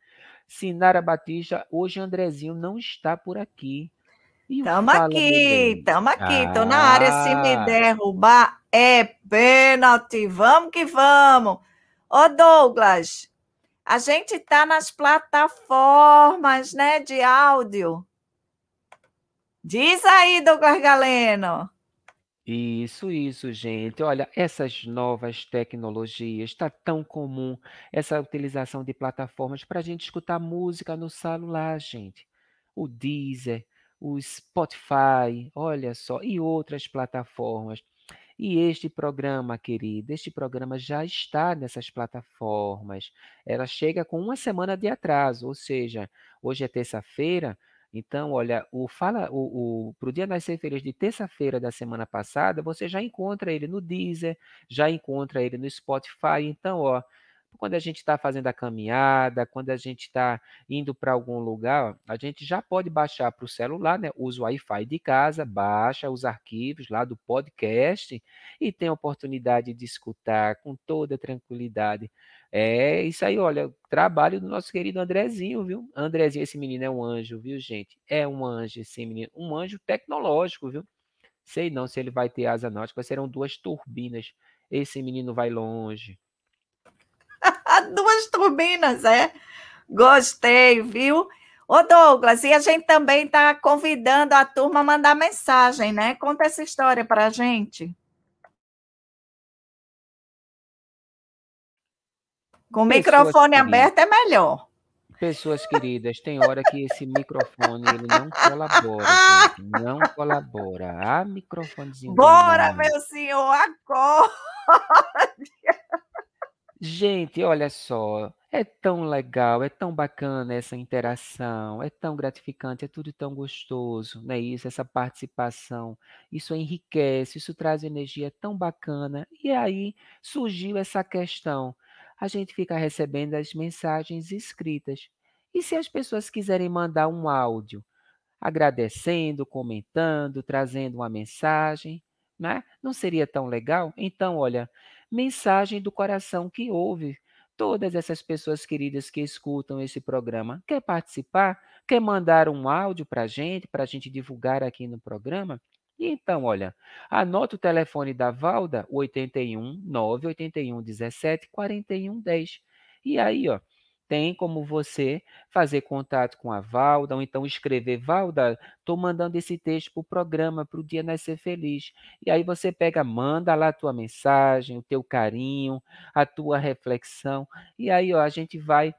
Sinara 0.47 1.03
Batista, 1.03 1.67
hoje 1.71 2.01
Andrezinho 2.01 2.55
não 2.55 2.79
está 2.79 3.17
por 3.17 3.37
aqui. 3.37 3.91
Estamos 4.49 4.95
aqui, 4.95 5.75
estamos 5.79 6.13
aqui, 6.13 6.45
estou 6.45 6.63
ah. 6.63 6.67
na 6.67 6.79
área. 6.79 7.13
Se 7.23 7.35
me 7.35 7.55
ah. 7.55 7.65
derrubar, 7.65 8.61
é 8.73 9.05
pênalti. 9.05 10.27
Vamos 10.27 10.71
que 10.71 10.87
vamos. 10.87 11.59
Ô, 12.09 12.29
Douglas, 12.31 13.31
a 13.85 13.99
gente 13.99 14.37
está 14.37 14.65
nas 14.65 14.91
plataformas 14.91 16.73
né, 16.73 17.01
de 17.01 17.21
áudio. 17.21 18.07
Diz 19.63 20.03
aí, 20.07 20.41
Douglas 20.41 20.81
Galeno. 20.81 21.69
Isso, 22.51 23.11
isso, 23.11 23.53
gente. 23.53 24.03
Olha, 24.03 24.27
essas 24.35 24.85
novas 24.87 25.45
tecnologias, 25.45 26.51
está 26.51 26.71
tão 26.71 27.05
comum 27.05 27.59
essa 27.93 28.19
utilização 28.19 28.83
de 28.83 28.95
plataformas 28.95 29.65
para 29.65 29.81
a 29.81 29.83
gente 29.83 30.05
escutar 30.05 30.39
música 30.39 30.97
no 30.97 31.11
celular, 31.11 31.79
gente. 31.79 32.27
O 32.75 32.89
Deezer, 32.89 33.67
o 34.01 34.19
Spotify, 34.21 35.51
olha 35.55 35.95
só, 35.95 36.23
e 36.23 36.41
outras 36.41 36.87
plataformas. 36.89 37.83
E 38.39 38.59
este 38.59 38.89
programa, 38.89 39.59
querido, 39.59 40.13
este 40.13 40.31
programa 40.31 40.79
já 40.79 41.05
está 41.05 41.55
nessas 41.55 41.91
plataformas. 41.91 43.13
Ela 43.45 43.67
chega 43.67 44.05
com 44.05 44.21
uma 44.21 44.37
semana 44.37 44.77
de 44.77 44.89
atraso, 44.89 45.47
ou 45.49 45.55
seja, 45.55 46.09
hoje 46.43 46.65
é 46.65 46.69
terça-feira, 46.69 47.59
então, 47.93 48.33
olha, 48.33 48.67
o 48.71 48.87
fala 48.89 49.29
o, 49.31 49.89
o 49.91 49.95
pro 49.95 50.13
Dia 50.13 50.27
Nascer 50.27 50.59
Feliz 50.59 50.83
de 50.83 50.93
terça-feira 50.93 51.59
da 51.59 51.71
semana 51.71 52.07
passada, 52.07 52.63
você 52.63 52.89
já 52.89 53.03
encontra 53.03 53.53
ele 53.53 53.67
no 53.67 53.81
Deezer, 53.81 54.37
já 54.69 54.91
encontra 54.91 55.43
ele 55.43 55.57
no 55.57 55.69
Spotify. 55.71 56.43
Então, 56.45 56.81
ó, 56.81 57.03
quando 57.57 57.75
a 57.75 57.79
gente 57.79 57.97
está 57.97 58.19
fazendo 58.19 58.47
a 58.47 58.53
caminhada, 58.53 59.47
quando 59.47 59.71
a 59.71 59.77
gente 59.77 60.03
está 60.03 60.41
indo 60.69 60.95
para 60.95 61.13
algum 61.13 61.39
lugar, 61.41 61.97
a 62.07 62.17
gente 62.17 62.45
já 62.45 62.61
pode 62.63 62.91
baixar 62.91 63.33
para 63.33 63.45
o 63.45 63.49
celular, 63.49 63.99
né? 63.99 64.11
Usa 64.17 64.43
o 64.43 64.45
Wi-Fi 64.45 64.85
de 64.87 64.99
casa, 64.99 65.45
baixa 65.45 66.11
os 66.11 66.25
arquivos 66.25 66.89
lá 66.89 67.05
do 67.05 67.17
podcast 67.17 68.23
e 68.61 68.73
tem 68.73 68.89
a 68.89 68.93
oportunidade 68.93 69.73
de 69.75 69.85
escutar 69.85 70.57
com 70.57 70.77
toda 70.87 71.19
tranquilidade 71.19 72.11
é 72.51 73.03
isso 73.03 73.25
aí, 73.25 73.39
olha, 73.39 73.73
trabalho 73.91 74.41
do 74.41 74.49
nosso 74.49 74.73
querido 74.73 74.99
Andrezinho, 75.01 75.65
viu? 75.65 75.91
Andrezinho, 75.95 76.43
esse 76.43 76.57
menino 76.57 76.85
é 76.85 76.91
um 76.91 77.05
anjo, 77.05 77.39
viu, 77.39 77.59
gente? 77.61 77.99
É 78.09 78.27
um 78.27 78.45
anjo 78.45 78.81
esse 78.81 79.05
menino, 79.05 79.31
um 79.35 79.55
anjo 79.55 79.79
tecnológico, 79.87 80.71
viu? 80.71 80.85
Sei 81.45 81.71
não 81.71 81.87
se 81.87 82.01
ele 82.01 82.11
vai 82.11 82.29
ter 82.29 82.47
asa 82.47 82.71
náutica, 82.71 83.03
serão 83.03 83.29
duas 83.29 83.57
turbinas. 83.57 84.33
Esse 84.71 85.03
menino 85.03 85.35
vai 85.35 85.51
longe. 85.51 86.19
duas 87.95 88.27
turbinas, 88.31 89.05
é? 89.05 89.33
Gostei, 89.89 90.83
viu? 90.83 91.29
Ô 91.67 91.83
Douglas, 91.83 92.45
e 92.45 92.53
a 92.53 92.59
gente 92.59 92.87
também 92.87 93.27
está 93.27 93.55
convidando 93.55 94.35
a 94.35 94.45
turma 94.45 94.81
a 94.81 94.85
mandar 94.85 95.15
mensagem, 95.15 95.93
né? 95.93 96.15
Conta 96.15 96.45
essa 96.45 96.63
história 96.63 97.05
para 97.05 97.27
a 97.27 97.31
gente. 97.31 97.95
Com 102.73 102.83
o 102.83 102.85
microfone 102.85 103.57
aberto 103.57 103.99
é 103.99 104.07
melhor. 104.07 104.69
Pessoas 105.19 105.67
queridas, 105.67 106.21
tem 106.21 106.39
hora 106.39 106.63
que 106.63 106.85
esse 106.85 107.05
microfone 107.05 107.85
ele 107.89 108.07
não 108.07 108.31
colabora, 108.31 109.05
gente, 109.57 109.69
não 109.69 109.99
colabora. 110.15 110.97
Ah, 111.01 111.25
microfone 111.25 111.93
Bora, 112.15 112.73
meu 112.75 113.01
senhor, 113.01 113.53
acorde! 113.53 114.33
Gente, 116.81 117.43
olha 117.43 117.69
só, 117.69 118.33
é 118.53 118.63
tão 118.63 119.03
legal, 119.03 119.65
é 119.65 119.69
tão 119.69 119.93
bacana 119.93 120.55
essa 120.55 120.77
interação, 120.77 121.83
é 121.83 121.91
tão 121.91 122.15
gratificante, 122.15 122.85
é 122.85 122.89
tudo 122.89 123.13
tão 123.13 123.35
gostoso, 123.35 124.23
não 124.23 124.33
é 124.33 124.39
isso? 124.39 124.69
Essa 124.69 124.85
participação, 124.85 125.99
isso 126.31 126.55
enriquece, 126.55 127.39
isso 127.39 127.53
traz 127.53 127.83
energia 127.83 128.33
tão 128.41 128.57
bacana. 128.57 129.27
E 129.43 129.51
aí 129.51 129.93
surgiu 130.23 130.77
essa 130.77 131.03
questão. 131.03 131.75
A 132.21 132.29
gente 132.29 132.55
fica 132.55 132.77
recebendo 132.77 133.35
as 133.35 133.55
mensagens 133.55 134.31
escritas. 134.33 135.09
E 135.55 135.63
se 135.63 135.77
as 135.77 135.89
pessoas 135.89 136.31
quiserem 136.31 136.69
mandar 136.69 137.09
um 137.09 137.29
áudio? 137.29 137.85
agradecendo, 138.41 139.45
comentando, 139.47 140.43
trazendo 140.43 140.97
uma 140.97 141.09
mensagem, 141.09 142.03
né? 142.39 142.63
Não 142.83 142.93
seria 142.93 143.27
tão 143.27 143.47
legal? 143.47 143.93
Então, 143.97 144.37
olha, 144.37 144.71
mensagem 145.11 145.81
do 145.81 145.91
coração 145.93 146.49
que 146.51 146.71
ouve. 146.71 147.19
Todas 147.57 147.95
essas 147.97 148.23
pessoas 148.23 148.65
queridas 148.65 149.11
que 149.11 149.21
escutam 149.21 149.81
esse 149.81 150.01
programa, 150.01 150.63
quer 150.67 150.81
participar? 150.81 151.59
Quer 151.89 152.01
mandar 152.01 152.49
um 152.49 152.69
áudio 152.69 153.05
para 153.05 153.23
a 153.23 153.27
gente, 153.27 153.67
para 153.67 153.83
a 153.83 153.87
gente 153.87 154.09
divulgar 154.09 154.63
aqui 154.63 154.87
no 154.87 155.01
programa? 155.01 155.61
E 155.99 156.07
então, 156.09 156.45
olha, 156.45 156.75
anota 157.11 157.57
o 157.57 157.59
telefone 157.59 158.15
da 158.15 158.31
Valda, 158.31 158.87
81 158.91 159.81
981 159.85 160.83
17 160.83 161.49
41 161.51 162.21
10. 162.21 162.61
E 163.05 163.19
aí, 163.19 163.49
ó, 163.49 163.61
tem 164.09 164.35
como 164.35 164.65
você 164.65 165.23
fazer 165.51 165.83
contato 165.83 166.39
com 166.39 166.51
a 166.53 166.61
Valda, 166.61 167.15
ou 167.15 167.23
então 167.23 167.45
escrever, 167.45 167.99
Valda, 167.99 168.59
estou 168.79 168.97
mandando 168.97 169.37
esse 169.37 169.59
texto 169.59 169.93
para 169.93 170.01
o 170.01 170.05
programa, 170.05 170.65
para 170.65 170.81
o 170.81 170.85
Dia 170.85 171.03
Nascer 171.03 171.37
Feliz. 171.37 171.93
E 172.25 172.31
aí 172.31 172.43
você 172.43 172.73
pega, 172.73 173.05
manda 173.05 173.55
lá 173.55 173.69
a 173.69 173.73
tua 173.73 173.93
mensagem, 173.93 174.79
o 174.79 174.83
teu 174.83 175.03
carinho, 175.05 175.83
a 176.15 176.25
tua 176.25 176.59
reflexão, 176.59 177.47
e 177.79 177.91
aí 177.91 178.15
ó, 178.15 178.21
a 178.21 178.29
gente 178.29 178.59
vai 178.59 178.95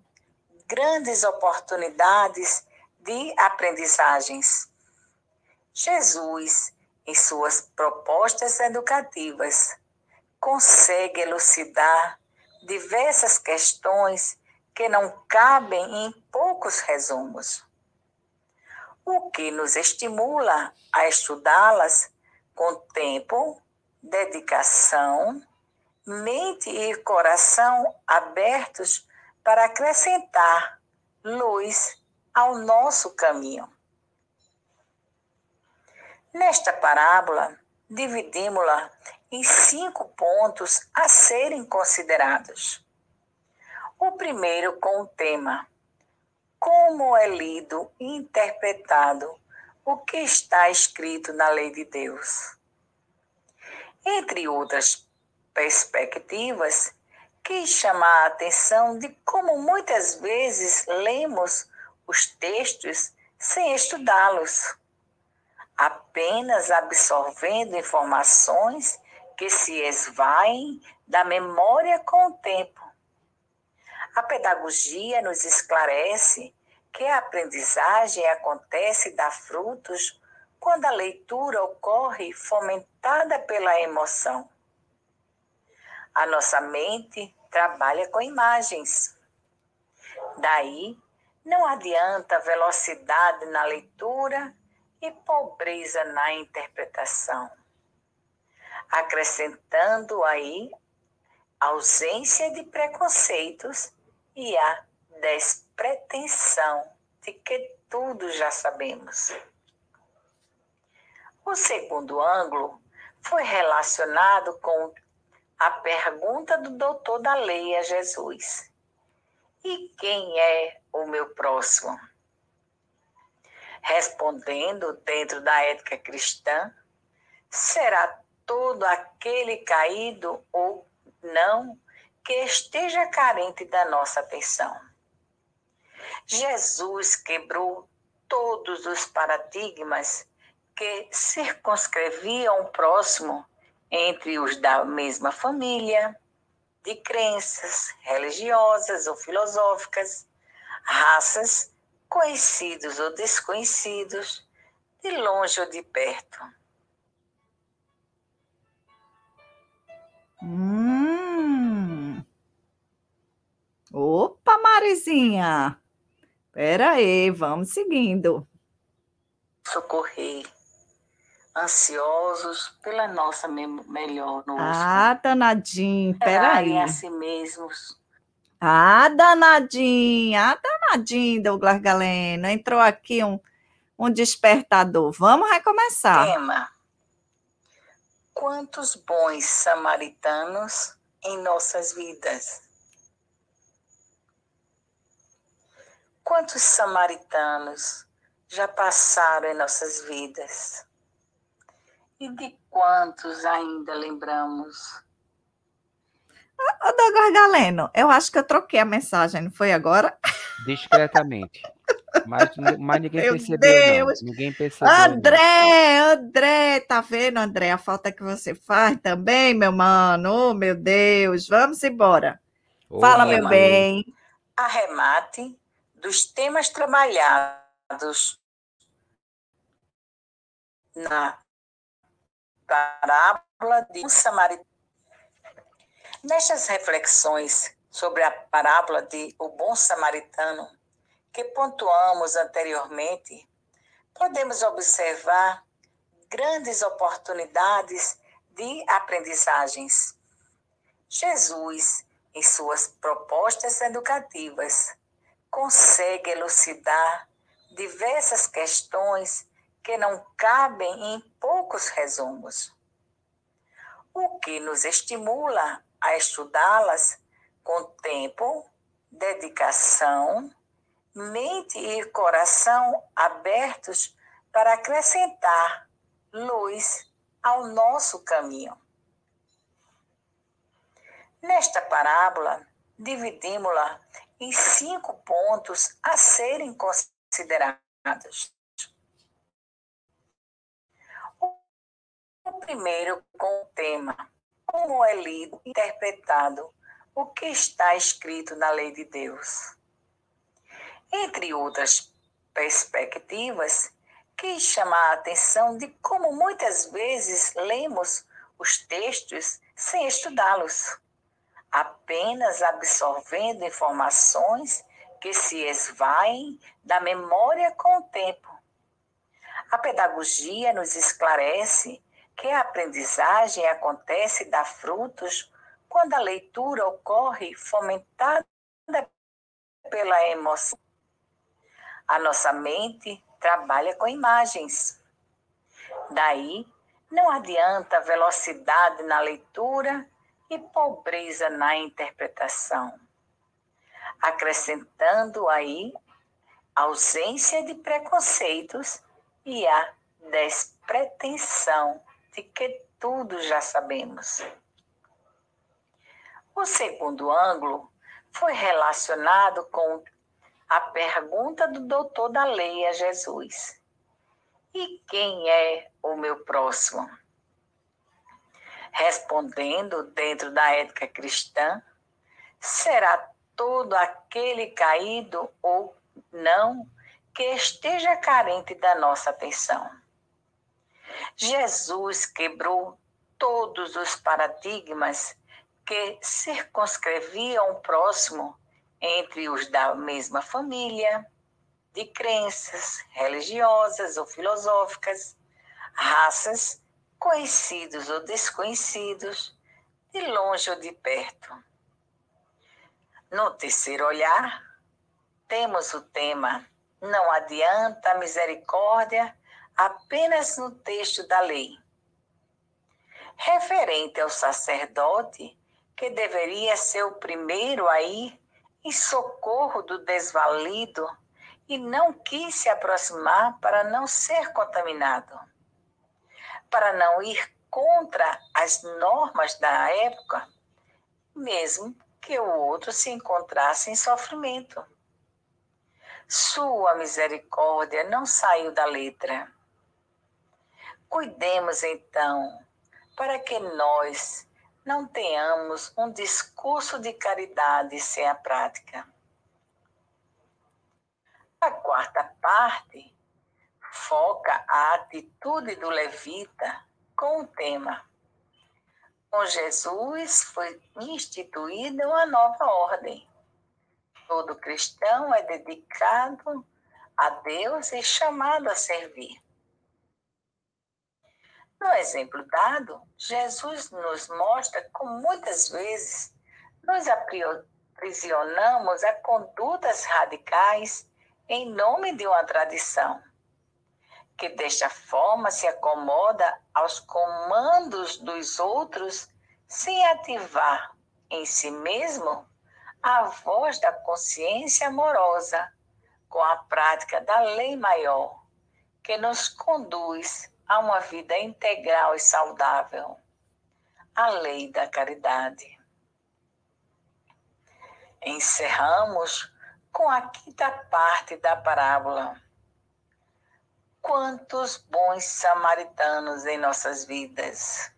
grandes 0.67 1.25
oportunidades 1.25 2.67
de 2.99 3.35
aprendizagens. 3.39 4.69
Jesus, 5.73 6.75
em 7.07 7.15
suas 7.15 7.63
propostas 7.75 8.61
educativas, 8.61 9.75
consegue 10.39 11.23
elucidar 11.23 12.21
diversas 12.67 13.39
questões 13.39 14.39
que 14.75 14.87
não 14.87 15.25
cabem 15.27 16.09
em 16.09 16.13
poucos 16.31 16.81
resumos, 16.81 17.65
o 19.07 19.31
que 19.31 19.53
nos 19.53 19.77
estimula 19.77 20.75
a 20.93 21.07
estudá-las 21.07 22.11
com 22.55 22.75
tempo 22.93 23.63
dedicação, 24.03 25.41
mente 26.05 26.69
e 26.69 26.97
coração 27.03 27.95
abertos 28.07 29.07
para 29.45 29.65
acrescentar 29.65 30.81
luz 31.25 32.03
ao 32.35 32.59
nosso 32.59 33.15
caminho. 33.15 33.73
Nesta 36.35 36.73
parábola, 36.73 37.59
dividimos-la 37.89 38.91
em 39.31 39.43
cinco 39.43 40.09
pontos 40.11 40.89
a 40.93 41.09
serem 41.09 41.65
considerados. 41.65 42.85
O 43.99 44.13
primeiro 44.13 44.79
com 44.79 45.03
o 45.03 45.07
tema: 45.07 45.67
Como 46.67 47.17
é 47.17 47.29
lido 47.29 47.91
e 48.01 48.17
interpretado 48.17 49.39
o 49.85 49.99
que 49.99 50.19
está 50.19 50.69
escrito 50.69 51.33
na 51.33 51.49
lei 51.51 51.71
de 51.71 51.85
Deus 51.85 52.57
entre 54.07 54.47
outras 54.47 55.05
perspectivas, 55.53 56.95
quis 57.43 57.71
chamar 57.71 58.23
a 58.23 58.27
atenção 58.27 58.99
de 58.99 59.09
como 59.25 59.61
muitas 59.61 60.14
vezes 60.21 60.87
lemos 60.87 61.69
os 62.07 62.27
textos 62.37 63.12
sem 63.37 63.75
estudá-los, 63.75 64.77
apenas 65.77 66.71
absorvendo 66.71 67.77
informações 67.77 69.01
que 69.37 69.51
se 69.51 69.75
esvaem 69.75 70.81
da 71.07 71.25
memória 71.25 71.99
com 71.99 72.29
o 72.29 72.33
tempo. 72.35 72.81
A 74.14 74.23
pedagogia 74.23 75.21
nos 75.21 75.45
esclarece 75.45 76.55
que 76.97 77.07
a 77.07 77.18
aprendizagem 77.18 78.26
acontece 78.28 79.11
e 79.11 79.16
dá 79.16 79.30
frutos 79.30 80.18
quando 80.59 80.86
a 80.86 80.90
leitura 80.90 81.62
ocorre 81.62 82.32
fomentada 82.32 83.38
pela 83.40 83.78
emoção. 83.82 84.49
A 86.14 86.24
nossa 86.26 86.59
mente 86.62 87.36
trabalha 87.51 88.09
com 88.09 88.22
imagens. 88.22 89.14
Daí, 90.38 90.99
não 91.44 91.66
adianta 91.66 92.40
velocidade 92.40 93.44
na 93.47 93.64
leitura 93.64 94.55
e 95.03 95.12
pobreza 95.12 96.03
na 96.05 96.32
interpretação. 96.32 97.51
acrescentando 98.88 100.24
aí 100.24 100.70
ausência 101.61 102.53
de 102.53 102.62
preconceitos 102.62 103.92
e 104.34 104.57
a 104.57 104.84
despretensão 105.21 106.91
de 107.23 107.33
que 107.33 107.77
tudo 107.89 108.31
já 108.33 108.51
sabemos. 108.51 109.33
O 111.45 111.55
segundo 111.55 112.21
ângulo 112.21 112.81
foi 113.23 113.43
relacionado 113.43 114.59
com 114.59 114.95
a 115.59 115.71
pergunta 115.71 116.59
do 116.59 116.71
doutor 116.71 117.19
da 117.19 117.35
lei 117.35 117.77
a 117.77 117.83
Jesus: 117.83 118.71
E 119.64 119.89
quem 119.99 120.39
é 120.41 120.81
o 120.93 121.07
meu 121.07 121.31
próximo? 121.35 121.99
Respondendo 123.83 124.95
dentro 125.05 125.41
da 125.41 125.62
ética 125.62 125.97
cristã, 125.99 126.75
será 127.51 128.21
todo 128.45 128.85
aquele 128.85 129.59
caído 129.59 130.45
ou 130.53 130.87
não 131.23 131.79
que 132.25 132.35
esteja 132.45 133.07
carente 133.07 133.64
da 133.64 133.85
nossa 133.87 134.21
atenção. 134.21 134.86
Jesus 136.27 137.17
quebrou 137.17 137.89
todos 138.29 138.87
os 138.87 139.07
paradigmas 139.07 140.27
que 140.75 141.09
circunscreviam 141.11 142.63
o 142.63 142.69
próximo 142.71 143.47
entre 143.91 144.39
os 144.39 144.57
da 144.57 144.85
mesma 144.85 145.33
família, 145.33 146.15
de 146.85 146.95
crenças 146.97 147.95
religiosas 148.03 149.07
ou 149.07 149.17
filosóficas, 149.17 150.27
raças, 150.85 151.73
conhecidos 152.09 152.99
ou 152.99 153.15
desconhecidos, 153.15 154.47
de 155.03 155.11
longe 155.17 155.61
ou 155.61 155.69
de 155.69 155.83
perto. 155.83 156.39
Hum. 160.43 162.25
Opa, 163.93 164.59
Marizinha! 164.59 165.81
Espera 166.57 166.93
aí, 166.93 167.31
vamos 167.31 167.69
seguindo. 167.69 168.49
Socorrer, 169.63 170.43
ansiosos 171.55 172.73
pela 172.83 173.07
nossa 173.09 173.47
melhor 173.47 174.43
noite. 174.47 174.63
Ah, 174.63 175.21
danadinho, 175.23 176.19
peraí. 176.19 176.79
a 176.79 176.89
si 176.89 177.11
mesmos. 177.11 178.01
Ah, 178.59 179.11
danadinho, 179.11 180.41
ah, 180.41 180.59
danadinho, 180.59 181.43
Douglas 181.43 181.79
Galeno. 181.79 182.47
Entrou 182.47 182.81
aqui 182.81 183.23
um, 183.23 183.39
um 183.99 184.11
despertador. 184.11 185.13
Vamos 185.13 185.51
recomeçar. 185.51 186.25
Tema. 186.25 186.71
Quantos 188.33 188.95
bons 188.95 189.45
samaritanos 189.45 190.97
em 191.23 191.37
nossas 191.43 191.93
vidas? 191.93 192.66
Quantos 196.27 196.61
samaritanos 196.61 198.05
já 198.49 198.66
passaram 198.66 199.49
em 199.49 199.55
nossas 199.55 200.05
vidas? 200.09 200.85
E 202.18 202.29
de 202.31 202.53
quantos 202.68 203.45
ainda 203.45 203.95
lembramos? 203.95 205.05
Ô, 206.83 206.93
Douglas 206.97 207.33
Galeno, 207.33 207.89
eu 207.95 208.11
acho 208.11 208.33
que 208.33 208.39
eu 208.39 208.43
troquei 208.43 208.81
a 208.81 208.85
mensagem, 208.85 209.41
não 209.41 209.53
foi 209.53 209.72
agora? 209.72 210.18
Discretamente. 210.66 211.62
Mas, 212.27 212.51
mas 212.77 213.03
ninguém 213.03 213.22
Meu 213.22 213.33
percebeu, 213.35 213.59
Deus. 213.59 214.20
não. 214.20 214.29
Ninguém 214.29 214.53
percebeu. 214.53 214.93
não. 214.93 215.05
André, 215.05 215.99
André, 216.01 216.81
tá 216.81 217.01
vendo, 217.03 217.39
André? 217.39 217.70
A 217.70 217.79
falta 217.79 218.11
que 218.11 218.24
você 218.24 218.53
faz 218.53 218.99
também, 219.01 219.55
meu 219.55 219.70
mano. 219.70 220.51
Oh, 220.51 220.55
meu 220.55 220.74
Deus. 220.74 221.47
Vamos 221.47 221.85
embora. 221.85 222.41
Ô, 222.91 223.01
Fala, 223.01 223.24
meu 223.24 223.47
bem. 223.49 224.05
Arremate 224.57 225.57
dos 225.97 226.24
temas 226.24 226.68
trabalhados 226.68 228.40
na 230.94 231.38
parábola 232.66 233.82
de 233.90 234.05
um 234.05 234.09
samaritano. 234.09 234.66
Nestas 236.22 236.66
reflexões 236.66 237.76
sobre 237.90 238.22
a 238.22 238.30
parábola 238.30 239.03
de 239.03 239.34
O 239.38 239.49
Bom 239.51 239.74
Samaritano, 239.76 240.68
que 241.32 241.44
pontuamos 241.44 242.36
anteriormente, 242.36 243.49
podemos 244.14 244.62
observar 244.62 245.64
grandes 246.28 246.82
oportunidades 246.82 248.18
de 248.51 248.84
aprendizagens. 248.88 250.18
Jesus, 251.09 252.05
em 252.34 252.42
suas 252.42 252.88
propostas 252.88 253.80
educativas, 253.80 254.97
consegue 255.51 256.30
elucidar 256.30 257.28
diversas 257.70 258.47
questões 258.47 259.47
que 259.82 259.97
não 259.97 260.24
cabem 260.36 261.14
em 261.14 261.20
poucos 261.40 261.88
resumos, 261.88 262.74
o 264.12 264.38
que 264.38 264.59
nos 264.61 264.84
estimula 264.84 265.82
a 266.01 266.16
estudá-las 266.16 267.18
com 267.62 267.84
tempo, 268.03 268.68
dedicação, 269.11 270.51
mente 271.14 271.78
e 271.78 272.05
coração 272.07 273.03
abertos 273.14 274.16
para 274.53 274.74
acrescentar 274.74 275.88
luz 276.32 277.11
ao 277.42 277.66
nosso 277.68 278.24
caminho. 278.24 278.77
Nesta 281.40 281.81
parábola, 281.82 282.66
dividimos-la 282.98 284.01
em 284.39 284.53
cinco 284.53 285.15
pontos 285.25 285.97
a 286.03 286.17
serem 286.17 286.75
considerados. 286.75 288.53
O 291.41 292.53
primeiro 292.61 293.23
com 293.39 293.63
o 293.63 293.67
tema: 293.75 294.31
como 294.65 295.05
é 295.05 295.15
lido 295.15 295.61
interpretado 295.65 296.75
o 297.15 297.27
que 297.27 297.47
está 297.47 297.97
escrito 297.97 298.55
na 298.57 298.71
lei 298.71 298.93
de 298.93 299.05
Deus. 299.05 299.75
Entre 301.11 301.55
outras 301.55 302.13
perspectivas, 302.53 303.91
quis 304.37 304.63
chamar 304.63 305.11
a 305.11 305.13
atenção 305.15 305.79
de 305.79 305.89
como 306.03 306.33
muitas 306.33 306.87
vezes 306.91 307.55
lemos 307.55 308.27
os 308.59 308.79
textos 308.87 309.61
sem 309.75 310.07
estudá-los, 310.07 310.99
apenas 311.70 312.62
absorvendo 312.62 313.64
informações 313.64 314.84
que 315.20 315.32
se 315.32 315.59
esvaem 315.64 316.60
da 316.84 317.01
memória 317.01 317.70
com 317.72 317.98
o 317.98 318.02
tempo. 318.05 318.48
A 319.70 319.78
pedagogia 319.78 320.72
nos 320.72 320.94
esclarece 320.94 322.02
que 322.36 322.48
a 322.48 322.60
aprendizagem 322.60 323.66
acontece 323.66 324.44
e 324.44 324.51
dá 324.51 324.64
frutos 324.64 325.52
quando 325.88 326.14
a 326.14 326.20
leitura 326.20 326.86
ocorre 326.86 327.55
fomentada 327.55 328.47
pela 329.90 330.28
emoção. 330.28 330.78
A 332.06 332.18
nossa 332.18 332.52
mente 332.52 333.22
trabalha 333.40 333.97
com 333.97 334.06
imagens. 334.06 335.02
Daí, 336.10 336.66
não 337.10 337.30
adianta 337.30 338.01
velocidade 338.01 339.02
na 339.05 339.20
leitura 339.20 340.09
e 340.51 340.59
pobreza 340.59 341.51
na 341.51 341.77
interpretação. 341.77 342.98
Acrescentando 344.20 345.48
aí 345.48 345.93
ausência 346.74 347.64
de 347.64 347.74
preconceitos 347.74 349.02
e 349.44 349.66
a 349.66 349.94
despretensão 350.31 352.02
de 352.32 352.43
que 352.43 352.82
tudo 352.98 353.40
já 353.43 353.60
sabemos. 353.60 354.44
O 356.55 356.64
segundo 356.64 357.31
ângulo 357.31 357.90
foi 358.31 358.52
relacionado 358.52 359.64
com 359.66 360.02
a 360.68 360.81
pergunta 360.81 361.68
do 361.68 361.81
doutor 361.81 362.28
da 362.28 362.44
lei 362.44 362.86
a 362.86 362.93
Jesus: 362.93 363.81
E 364.74 365.02
quem 365.09 365.48
é 365.48 365.90
o 366.02 366.16
meu 366.16 366.44
próximo? 366.44 367.09
Respondendo 368.98 370.05
dentro 370.12 370.51
da 370.51 370.74
ética 370.74 371.06
cristã, 371.06 371.82
será 372.59 373.28
todo 373.55 373.93
aquele 373.93 374.68
caído 374.68 375.51
ou 375.60 375.94
não 376.32 376.90
que 377.35 377.43
esteja 377.52 378.16
carente 378.16 378.74
da 378.74 378.94
nossa 378.94 379.28
atenção. 379.28 379.90
Jesus 381.36 382.24
quebrou 382.24 382.98
todos 383.39 383.97
os 383.97 384.16
paradigmas 384.16 385.36
que 385.85 386.18
circunscreviam 386.23 387.73
o 387.73 387.81
próximo 387.81 388.59
entre 388.98 389.47
os 389.51 389.68
da 389.68 389.94
mesma 389.94 390.40
família, 390.40 391.27
de 391.93 392.06
crenças 392.06 393.05
religiosas 393.10 394.16
ou 394.16 394.27
filosóficas, 394.27 395.36
raças, 395.93 396.81
conhecidos 397.18 398.09
ou 398.09 398.24
desconhecidos, 398.24 399.56
de 400.12 400.20
longe 400.26 400.70
ou 400.70 400.80
de 400.80 400.93
perto. 400.93 401.52
No 403.30 403.51
terceiro 403.52 404.06
olhar, 404.06 404.62
temos 405.48 405.93
o 405.94 406.02
tema 406.02 406.66
Não 407.01 407.30
adianta 407.32 408.12
a 408.12 408.18
misericórdia 408.18 409.36
apenas 409.76 410.56
no 410.56 410.70
texto 410.70 411.26
da 411.26 411.40
lei. 411.40 411.78
Referente 413.36 414.20
ao 414.20 414.30
sacerdote, 414.30 415.56
que 415.94 416.10
deveria 416.10 416.76
ser 416.76 417.05
o 417.05 417.12
primeiro 417.12 417.88
a 417.88 418.01
ir 418.02 418.40
em 418.84 418.93
socorro 418.93 419.82
do 419.82 419.98
desvalido 420.05 421.06
e 421.68 421.76
não 421.78 422.12
quis 422.12 422.55
se 422.55 422.68
aproximar 422.68 423.59
para 423.60 423.84
não 423.84 424.06
ser 424.06 424.52
contaminado, 424.52 425.38
para 426.70 426.93
não 426.94 427.22
ir 427.22 427.55
contra 427.70 428.40
as 428.55 428.82
normas 428.82 429.59
da 429.59 429.90
época, 430.05 430.48
mesmo 431.34 431.94
que 432.20 432.38
o 432.38 432.48
outro 432.60 432.93
se 432.93 433.10
encontrasse 433.10 433.90
em 433.90 433.97
sofrimento. 433.97 434.84
Sua 436.28 436.94
misericórdia 436.97 438.05
não 438.05 438.26
saiu 438.26 438.72
da 438.72 438.84
letra. 438.84 439.51
Cuidemos 441.09 441.82
então 441.82 442.64
para 443.14 443.38
que 443.38 443.59
nós 443.59 444.47
não 444.84 445.06
tenhamos 445.06 445.93
um 445.97 446.10
discurso 446.10 446.98
de 446.98 447.12
caridade 447.12 447.98
sem 448.01 448.26
a 448.28 448.34
prática. 448.34 449.06
A 451.60 451.70
quarta 451.70 452.24
parte 452.40 453.15
foca 453.97 454.64
a 454.68 454.94
atitude 454.94 455.77
do 455.77 455.89
levita 455.89 456.85
com 457.16 457.40
o 457.40 457.47
tema. 457.47 458.05
Com 459.31 459.44
Jesus 459.47 460.44
foi 460.44 460.81
instituída 461.01 462.06
uma 462.06 462.27
nova 462.27 462.64
ordem. 462.64 463.28
Todo 464.28 464.56
cristão 464.56 465.35
é 465.35 465.43
dedicado 465.43 466.66
a 467.16 467.31
Deus 467.31 467.93
e 467.93 468.02
chamado 468.02 468.68
a 468.68 468.74
servir. 468.74 469.40
No 471.81 471.93
exemplo 471.94 472.44
dado, 472.47 473.02
Jesus 473.16 473.90
nos 473.90 474.28
mostra 474.28 474.89
como 474.93 475.20
muitas 475.20 475.68
vezes 475.68 476.35
nos 476.82 477.06
aprisionamos 477.09 479.05
a 479.05 479.12
condutas 479.14 480.05
radicais 480.05 481.09
em 481.48 481.70
nome 481.70 482.16
de 482.16 482.27
uma 482.27 482.44
tradição, 482.44 483.23
que 484.37 484.51
desta 484.51 484.91
forma 484.91 485.51
se 485.51 485.67
acomoda 485.67 486.61
aos 486.75 487.01
comandos 487.01 488.19
dos 488.19 488.59
outros 488.59 489.29
sem 489.67 490.07
ativar 490.09 490.95
em 491.31 491.45
si 491.45 491.71
mesmo 491.71 492.47
a 493.03 493.23
voz 493.25 493.81
da 493.81 493.93
consciência 493.93 494.89
amorosa 494.89 495.73
com 496.29 496.43
a 496.43 496.57
prática 496.57 497.21
da 497.21 497.41
lei 497.41 497.77
maior, 497.77 498.43
que 499.03 499.17
nos 499.17 499.49
conduz 499.49 500.53
a 500.67 500.81
uma 500.81 501.01
vida 501.01 501.39
integral 501.39 502.15
e 502.15 502.19
saudável, 502.19 503.17
a 504.15 504.29
lei 504.31 504.71
da 504.71 504.89
caridade. 504.89 505.79
Encerramos 508.23 509.53
com 509.93 510.09
a 510.09 510.23
quinta 510.23 510.71
parte 510.91 511.37
da 511.37 511.57
parábola. 511.57 512.45
Quantos 514.07 514.77
bons 514.77 515.24
samaritanos 515.24 516.47
em 516.47 516.57
nossas 516.59 517.05
vidas! 517.05 517.91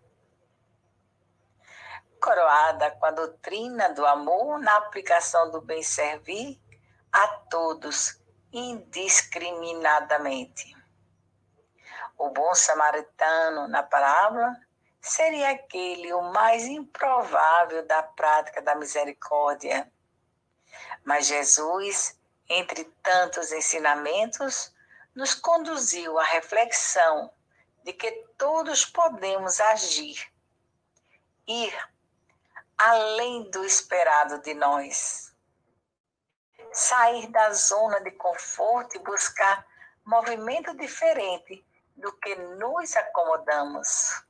Coroada 2.19 2.91
com 2.93 3.05
a 3.05 3.11
doutrina 3.11 3.91
do 3.91 4.07
amor 4.07 4.59
na 4.59 4.79
aplicação 4.79 5.51
do 5.51 5.61
bem 5.61 5.83
servir 5.83 6.59
a 7.13 7.29
todos 7.51 8.19
indiscriminadamente. 8.51 10.75
O 12.17 12.31
bom 12.31 12.55
samaritano 12.55 13.69
na 13.69 13.83
parábola 13.83 14.57
seria 15.03 15.51
aquele 15.51 16.15
o 16.15 16.23
mais 16.33 16.65
improvável 16.65 17.87
da 17.87 18.03
prática 18.03 18.63
da 18.63 18.75
misericórdia 18.75 19.87
mas 21.05 21.27
Jesus, 21.27 22.19
entre 22.49 22.85
tantos 23.03 23.53
ensinamentos, 23.53 24.73
nos 25.19 25.35
conduziu 25.35 26.17
à 26.17 26.23
reflexão 26.23 27.29
de 27.83 27.93
que 27.93 28.09
todos 28.39 28.85
podemos 28.85 29.59
agir, 29.59 30.33
ir 31.45 31.77
além 32.79 33.51
do 33.51 33.65
esperado 33.65 34.41
de 34.43 34.55
nós, 34.55 35.35
sair 36.73 37.27
da 37.33 37.53
zona 37.53 38.01
de 38.01 38.13
conforto 38.13 38.95
e 38.95 39.01
buscar 39.01 39.67
movimento 40.05 40.73
diferente 40.77 41.67
do 41.97 42.13
que 42.19 42.37
nos 42.37 42.95
acomodamos. 42.95 44.25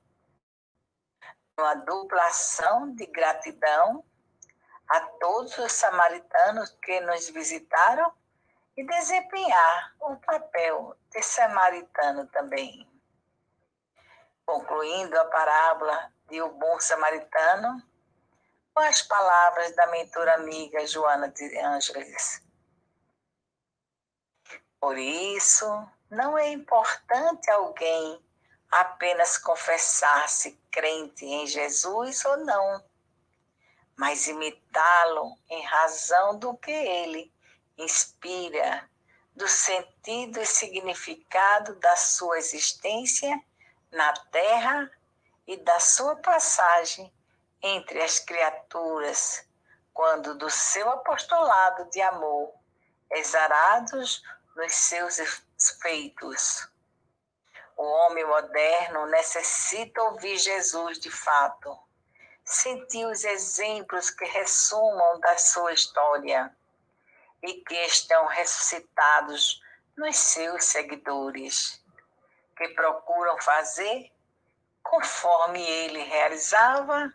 Uma 1.59 1.75
dupla 1.75 2.29
ação 2.29 2.95
de 2.95 3.05
gratidão 3.05 4.03
a 4.89 5.01
todos 5.01 5.59
os 5.59 5.71
samaritanos 5.71 6.71
que 6.81 6.99
nos 7.01 7.29
visitaram 7.29 8.11
e 8.79 8.85
desempenhar 8.85 9.93
o 9.99 10.15
papel 10.19 10.97
de 11.11 11.21
samaritano 11.21 12.29
também. 12.29 12.89
Concluindo 14.47 15.19
a 15.19 15.25
parábola 15.25 16.13
de 16.29 16.41
O 16.41 16.53
Bom 16.53 16.79
Samaritano, 16.79 17.83
com 18.73 18.81
as 18.81 19.03
palavras 19.03 19.75
da 19.75 19.89
mentora 19.89 20.35
amiga 20.35 20.87
Joana 20.87 21.29
de 21.29 21.59
Ângeles. 21.59 22.41
Por 24.79 24.97
isso, 24.97 25.67
não 26.09 26.39
é 26.39 26.49
importante 26.51 27.51
alguém 27.51 28.25
apenas 28.71 29.37
confessar-se 29.39 30.53
crente 30.71 31.25
em 31.25 31.49
Jesus 31.49 32.25
ou 32.25 32.37
não 32.37 32.85
mas 33.99 34.29
imitá-lo 34.29 35.37
em 35.51 35.61
razão 35.65 36.39
do 36.39 36.57
que 36.57 36.71
ele 36.71 37.33
inspira, 37.79 38.89
do 39.35 39.47
sentido 39.47 40.41
e 40.41 40.47
significado 40.47 41.77
da 41.77 41.97
sua 41.97 42.39
existência 42.39 43.41
na 43.91 44.13
terra 44.13 44.91
e 45.47 45.57
da 45.57 45.79
sua 45.79 46.17
passagem 46.17 47.13
entre 47.63 48.03
as 48.03 48.19
criaturas, 48.19 49.47
quando 49.95 50.37
do 50.37 50.51
seu 50.51 50.91
apostolado 50.91 51.89
de 51.91 52.01
amor, 52.03 52.53
exarados 53.11 54.23
nos 54.57 54.75
seus 54.75 55.19
feitos. 55.81 56.69
O 57.77 57.85
homem 57.85 58.27
moderno 58.27 59.07
necessita 59.07 60.03
ouvir 60.03 60.37
Jesus 60.37 60.99
de 60.99 61.11
fato 61.11 61.79
sentir 62.45 63.05
os 63.05 63.25
exemplos 63.25 64.11
que 64.11 64.25
ressumam 64.25 65.21
da 65.21 65.37
sua 65.37 65.73
história 65.73 66.53
e 67.43 67.55
que 67.55 67.75
estão 67.87 68.27
ressuscitados 68.27 69.63
nos 69.97 70.17
seus 70.17 70.65
seguidores, 70.65 71.83
que 72.57 72.69
procuram 72.71 73.39
fazer 73.41 74.13
conforme 74.83 75.63
ele 75.63 76.03
realizava 76.03 77.13